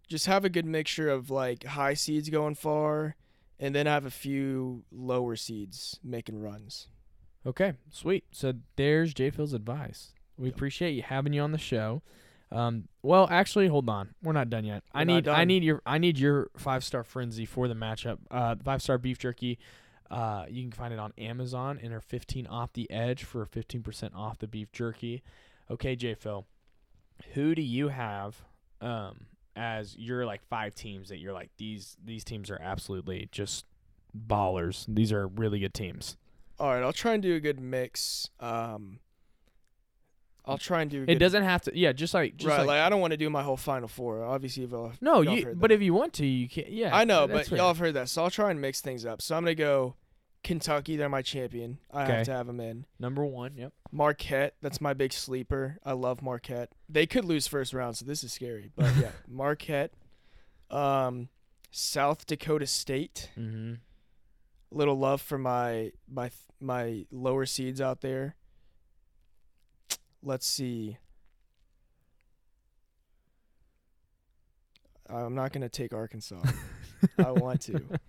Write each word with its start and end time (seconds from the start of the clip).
just 0.08 0.28
have 0.28 0.46
a 0.46 0.50
good 0.50 0.66
mixture 0.66 1.10
of 1.10 1.30
like 1.30 1.64
high 1.66 1.96
seeds 1.96 2.30
going 2.30 2.56
far 2.56 3.16
and 3.60 3.74
then 3.74 3.88
have 3.88 4.06
a 4.06 4.12
few 4.12 4.84
lower 4.92 5.36
seeds 5.36 6.00
making 6.04 6.40
runs. 6.40 6.88
Okay, 7.46 7.74
sweet. 7.92 8.26
So 8.32 8.54
there's 8.76 9.14
J 9.14 9.30
Phil's 9.32 9.54
advice. 9.54 10.14
We 10.38 10.48
Yep. 10.50 10.56
appreciate 10.56 10.92
you 10.92 11.02
having 11.02 11.34
you 11.34 11.42
on 11.42 11.52
the 11.54 11.58
show. 11.58 12.04
Um, 12.52 12.88
well, 13.02 13.28
actually, 13.30 13.68
hold 13.68 13.90
on. 13.90 14.16
We're 14.24 14.34
not 14.34 14.50
done 14.50 14.66
yet. 14.66 14.84
I 14.94 15.00
We're 15.00 15.06
not 15.06 15.14
need 15.16 15.28
I 15.28 15.46
need 15.46 15.64
your 15.64 15.82
I 15.86 15.98
need 15.98 16.18
your 16.18 16.50
five 16.58 16.84
star 16.84 17.04
frenzy 17.04 17.46
for 17.46 17.68
the 17.68 17.74
matchup. 17.74 18.20
Uh, 18.32 18.56
five 18.64 18.82
star 18.82 18.98
beef 18.98 19.20
jerky. 19.20 19.60
Uh, 20.10 20.46
you 20.50 20.64
can 20.64 20.72
find 20.72 20.94
it 20.94 21.00
on 21.00 21.14
Amazon 21.18 21.78
and 21.84 21.94
are 21.94 22.00
15 22.00 22.48
off 22.48 22.72
the 22.72 22.90
edge 22.90 23.26
for 23.26 23.46
15% 23.46 24.16
off 24.16 24.38
the 24.38 24.48
beef 24.48 24.72
jerky. 24.72 25.22
Okay, 25.70 25.98
J 25.98 26.14
Phil, 26.14 26.46
who 27.34 27.54
do 27.54 27.62
you 27.62 27.90
have 27.90 28.38
um 28.80 29.26
as 29.56 29.98
your 29.98 30.26
like 30.26 30.42
five 30.50 30.76
teams 30.76 31.10
that 31.10 31.18
you're 31.18 31.34
like 31.34 31.50
these 31.58 31.98
these 32.06 32.24
teams 32.24 32.50
are 32.50 32.60
absolutely 32.62 33.28
just 33.32 33.66
ballers. 34.16 34.86
These 34.88 35.12
are 35.12 35.28
really 35.28 35.60
good 35.60 35.74
teams. 35.74 36.16
All 36.60 36.74
right, 36.74 36.84
I'll 36.84 36.94
try 36.94 37.14
and 37.14 37.24
do 37.24 37.36
a 37.36 37.40
good 37.40 37.60
mix. 37.60 38.30
Um 38.40 39.00
I'll 40.48 40.58
try 40.58 40.82
and 40.82 40.90
do 40.92 41.06
It 41.08 41.16
doesn't 41.16 41.44
have 41.44 41.62
to. 41.64 41.78
Yeah, 41.78 41.92
just 41.92 42.14
like 42.14 42.38
just 42.38 42.48
right, 42.50 42.60
like, 42.60 42.68
like, 42.68 42.80
I 42.82 42.90
don't 42.90 43.02
want 43.02 43.12
to 43.12 43.18
do 43.18 43.30
my 43.30 43.44
whole 43.44 43.58
final 43.58 43.88
four. 43.88 44.24
Obviously, 44.24 44.64
if 44.64 44.72
y'all, 44.72 44.94
No, 45.02 45.22
y'all 45.22 45.36
you. 45.38 45.54
But 45.56 45.72
if 45.72 45.82
you 45.82 45.94
want 45.94 46.14
to, 46.14 46.26
you 46.26 46.48
can. 46.48 46.66
Yeah, 46.70 46.96
I 46.96 47.04
know, 47.04 47.28
but 47.28 47.48
fair. 47.48 47.58
y'all 47.58 47.68
have 47.68 47.78
heard 47.80 47.94
that, 47.96 48.10
so 48.10 48.24
I'll 48.24 48.30
try 48.32 48.52
and 48.52 48.60
mix 48.62 48.82
things 48.82 49.06
up. 49.06 49.22
So 49.22 49.36
I'm 49.36 49.44
gonna 49.44 49.56
go 49.56 49.96
Kentucky. 50.44 50.96
They're 50.96 51.10
my 51.10 51.22
champion. 51.22 51.80
I 51.92 52.04
Okay. 52.04 52.14
have 52.14 52.26
to 52.28 52.32
have 52.34 52.48
them 52.48 52.60
in. 52.60 52.86
number 53.00 53.26
one. 53.26 53.54
Yep. 53.58 53.74
Marquette. 53.92 54.56
That's 54.62 54.80
my 54.80 54.94
big 54.94 55.12
sleeper. 55.14 55.78
I 55.84 55.94
love 55.94 56.22
Marquette. 56.22 56.72
They 56.88 57.06
could 57.06 57.26
lose 57.26 57.48
first 57.48 57.74
round, 57.74 57.98
so 57.98 58.06
this 58.06 58.24
is 58.24 58.32
scary. 58.34 58.72
But 58.76 58.96
yeah, 58.98 59.12
Marquette. 59.28 59.92
Um, 60.72 61.30
South 61.72 62.26
Dakota 62.26 62.66
State. 62.68 63.30
Mm-hmm. 63.38 63.74
Little 64.72 64.98
love 64.98 65.22
for 65.22 65.38
my 65.38 65.92
my 66.10 66.30
my 66.60 67.06
lower 67.12 67.46
seeds 67.46 67.80
out 67.80 68.02
there. 68.02 68.36
Let's 70.24 70.46
see. 70.48 70.98
I'm 75.10 75.36
not 75.36 75.54
gonna 75.54 75.70
take 75.70 75.94
Arkansas. 75.94 76.42
I 77.18 77.32
want 77.32 77.62
to. 77.64 77.82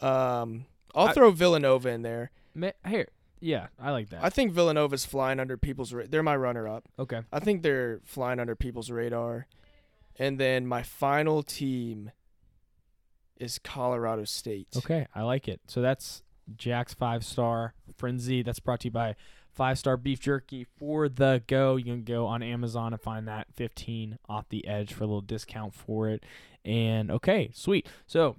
Um, 0.00 0.64
I'll 0.96 1.06
I- 1.06 1.12
throw 1.12 1.30
Villanova 1.30 1.88
in 1.90 2.02
there. 2.02 2.32
Ma- 2.56 2.72
here. 2.84 3.06
Yeah, 3.38 3.68
I 3.80 3.92
like 3.92 4.08
that. 4.10 4.24
I 4.24 4.30
think 4.30 4.52
Villanova's 4.52 5.04
flying 5.06 5.38
under 5.38 5.56
people's. 5.56 5.92
Ra- 5.92 6.06
they're 6.10 6.24
my 6.24 6.34
runner-up. 6.34 6.82
okay. 6.98 7.20
I 7.32 7.38
think 7.38 7.62
they're 7.62 8.00
flying 8.04 8.40
under 8.40 8.56
people's 8.56 8.90
radar. 8.90 9.46
And 10.18 10.40
then 10.40 10.66
my 10.66 10.82
final 10.82 11.44
team 11.44 12.10
is 13.36 13.60
Colorado 13.60 14.24
State. 14.24 14.66
Okay, 14.76 15.06
I 15.14 15.22
like 15.22 15.46
it. 15.46 15.60
So 15.68 15.80
that's 15.80 16.24
Jack's 16.56 16.94
five 16.94 17.24
star 17.24 17.74
frenzy. 17.96 18.42
That's 18.42 18.58
brought 18.58 18.80
to 18.80 18.88
you 18.88 18.92
by 18.92 19.14
Five 19.52 19.78
Star 19.78 19.96
Beef 19.96 20.18
Jerky 20.20 20.64
for 20.64 21.08
the 21.08 21.42
go. 21.46 21.76
You 21.76 21.84
can 21.84 22.04
go 22.04 22.26
on 22.26 22.42
Amazon 22.42 22.92
and 22.92 23.00
find 23.00 23.28
that 23.28 23.48
15 23.54 24.18
off 24.28 24.48
the 24.48 24.66
edge 24.66 24.92
for 24.92 25.04
a 25.04 25.06
little 25.06 25.20
discount 25.20 25.74
for 25.74 26.08
it. 26.08 26.24
And 26.64 27.10
okay, 27.10 27.50
sweet. 27.52 27.86
So 28.06 28.36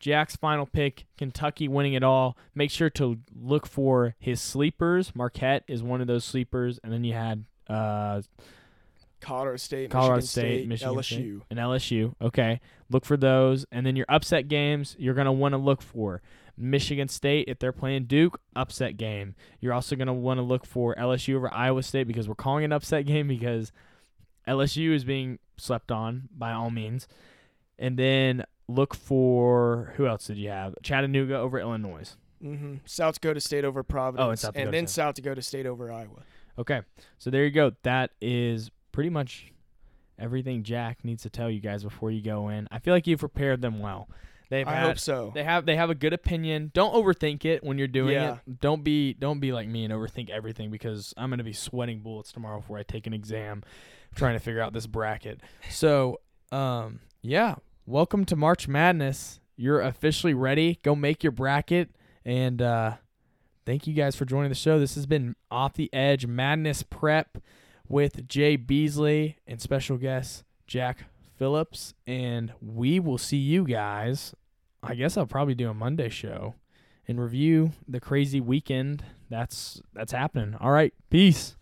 Jack's 0.00 0.34
final 0.34 0.66
pick, 0.66 1.06
Kentucky 1.16 1.68
winning 1.68 1.92
it 1.94 2.02
all. 2.02 2.36
Make 2.56 2.70
sure 2.72 2.90
to 2.90 3.18
look 3.32 3.66
for 3.66 4.16
his 4.18 4.40
sleepers. 4.40 5.14
Marquette 5.14 5.62
is 5.68 5.82
one 5.82 6.00
of 6.00 6.08
those 6.08 6.24
sleepers, 6.24 6.80
and 6.82 6.92
then 6.92 7.04
you 7.04 7.12
had 7.12 7.44
uh, 7.68 8.22
Colorado 9.20 9.56
State, 9.58 9.90
Colorado 9.90 10.16
Michigan 10.16 10.28
State, 10.28 10.58
State, 10.58 10.68
Michigan 10.68 10.94
LSU. 10.94 11.04
State. 11.04 11.42
and 11.50 11.58
LSU. 11.60 12.14
Okay, 12.20 12.60
look 12.90 13.04
for 13.04 13.16
those, 13.16 13.64
and 13.70 13.86
then 13.86 13.94
your 13.94 14.06
upset 14.08 14.48
games 14.48 14.96
you're 14.98 15.14
gonna 15.14 15.32
want 15.32 15.52
to 15.52 15.58
look 15.58 15.80
for 15.80 16.20
Michigan 16.56 17.08
State 17.08 17.48
if 17.48 17.58
they're 17.58 17.72
playing 17.72 18.04
Duke, 18.04 18.40
upset 18.54 18.96
game. 18.96 19.34
You're 19.60 19.72
also 19.72 19.96
gonna 19.96 20.14
want 20.14 20.38
to 20.38 20.42
look 20.42 20.66
for 20.66 20.94
LSU 20.96 21.36
over 21.36 21.52
Iowa 21.52 21.82
State 21.82 22.06
because 22.06 22.28
we're 22.28 22.34
calling 22.34 22.64
an 22.64 22.72
upset 22.72 23.06
game 23.06 23.28
because 23.28 23.72
LSU 24.46 24.92
is 24.92 25.04
being 25.04 25.38
slept 25.56 25.90
on 25.90 26.28
by 26.36 26.52
all 26.52 26.70
means, 26.70 27.08
and 27.78 27.98
then 27.98 28.44
look 28.68 28.94
for 28.94 29.92
who 29.96 30.06
else 30.06 30.26
did 30.26 30.36
you 30.36 30.50
have? 30.50 30.74
Chattanooga 30.82 31.36
over 31.36 31.58
Illinois. 31.58 32.16
Mm-hmm. 32.42 32.76
South 32.84 33.20
Dakota 33.20 33.40
State 33.40 33.64
over 33.64 33.82
Providence. 33.82 34.26
Oh, 34.26 34.30
and 34.30 34.38
South 34.38 34.54
Dakota 34.54 34.66
and 34.66 34.74
then 34.74 34.86
State. 34.86 34.94
South 34.94 35.14
Dakota 35.14 35.42
State 35.42 35.66
over 35.66 35.92
Iowa. 35.92 36.22
Okay, 36.58 36.82
so 37.18 37.30
there 37.30 37.44
you 37.44 37.50
go. 37.50 37.72
That 37.82 38.10
is 38.20 38.70
pretty 38.90 39.10
much 39.10 39.52
everything 40.18 40.62
Jack 40.62 41.04
needs 41.04 41.22
to 41.22 41.30
tell 41.30 41.50
you 41.50 41.60
guys 41.60 41.82
before 41.82 42.10
you 42.10 42.20
go 42.20 42.48
in. 42.48 42.68
I 42.70 42.78
feel 42.78 42.94
like 42.94 43.06
you've 43.06 43.20
prepared 43.20 43.62
them 43.62 43.80
well. 43.80 44.08
They've 44.52 44.68
I 44.68 44.72
had, 44.74 44.86
hope 44.86 44.98
so. 44.98 45.32
They 45.34 45.44
have 45.44 45.64
they 45.64 45.76
have 45.76 45.88
a 45.88 45.94
good 45.94 46.12
opinion. 46.12 46.72
Don't 46.74 46.92
overthink 46.92 47.46
it 47.46 47.64
when 47.64 47.78
you're 47.78 47.88
doing 47.88 48.12
Yeah. 48.12 48.34
it. 48.46 48.60
Don't 48.60 48.84
be 48.84 49.14
don't 49.14 49.40
be 49.40 49.50
like 49.50 49.66
me 49.66 49.82
and 49.82 49.94
overthink 49.94 50.28
everything 50.28 50.70
because 50.70 51.14
I'm 51.16 51.30
gonna 51.30 51.42
be 51.42 51.54
sweating 51.54 52.00
bullets 52.00 52.32
tomorrow 52.32 52.60
before 52.60 52.76
I 52.76 52.82
take 52.82 53.06
an 53.06 53.14
exam, 53.14 53.62
trying 54.14 54.34
to 54.34 54.40
figure 54.40 54.60
out 54.60 54.74
this 54.74 54.86
bracket. 54.86 55.40
So, 55.70 56.20
um, 56.50 57.00
yeah, 57.22 57.54
welcome 57.86 58.26
to 58.26 58.36
March 58.36 58.68
Madness. 58.68 59.40
You're 59.56 59.80
officially 59.80 60.34
ready. 60.34 60.78
Go 60.82 60.94
make 60.94 61.24
your 61.24 61.32
bracket 61.32 61.88
and 62.22 62.60
uh, 62.60 62.96
thank 63.64 63.86
you 63.86 63.94
guys 63.94 64.16
for 64.16 64.26
joining 64.26 64.50
the 64.50 64.54
show. 64.54 64.78
This 64.78 64.96
has 64.96 65.06
been 65.06 65.34
Off 65.50 65.72
the 65.72 65.88
Edge 65.94 66.26
Madness 66.26 66.82
Prep 66.82 67.38
with 67.88 68.28
Jay 68.28 68.56
Beasley 68.56 69.38
and 69.46 69.62
special 69.62 69.96
guest 69.96 70.44
Jack 70.66 71.06
Phillips, 71.38 71.94
and 72.06 72.52
we 72.60 73.00
will 73.00 73.16
see 73.18 73.38
you 73.38 73.64
guys. 73.64 74.34
I 74.82 74.94
guess 74.94 75.16
I'll 75.16 75.26
probably 75.26 75.54
do 75.54 75.70
a 75.70 75.74
Monday 75.74 76.08
show 76.08 76.54
and 77.06 77.20
review 77.20 77.72
the 77.86 78.00
crazy 78.00 78.40
weekend 78.40 79.04
that's 79.30 79.80
that's 79.94 80.12
happening. 80.12 80.56
All 80.60 80.70
right, 80.72 80.92
peace. 81.10 81.56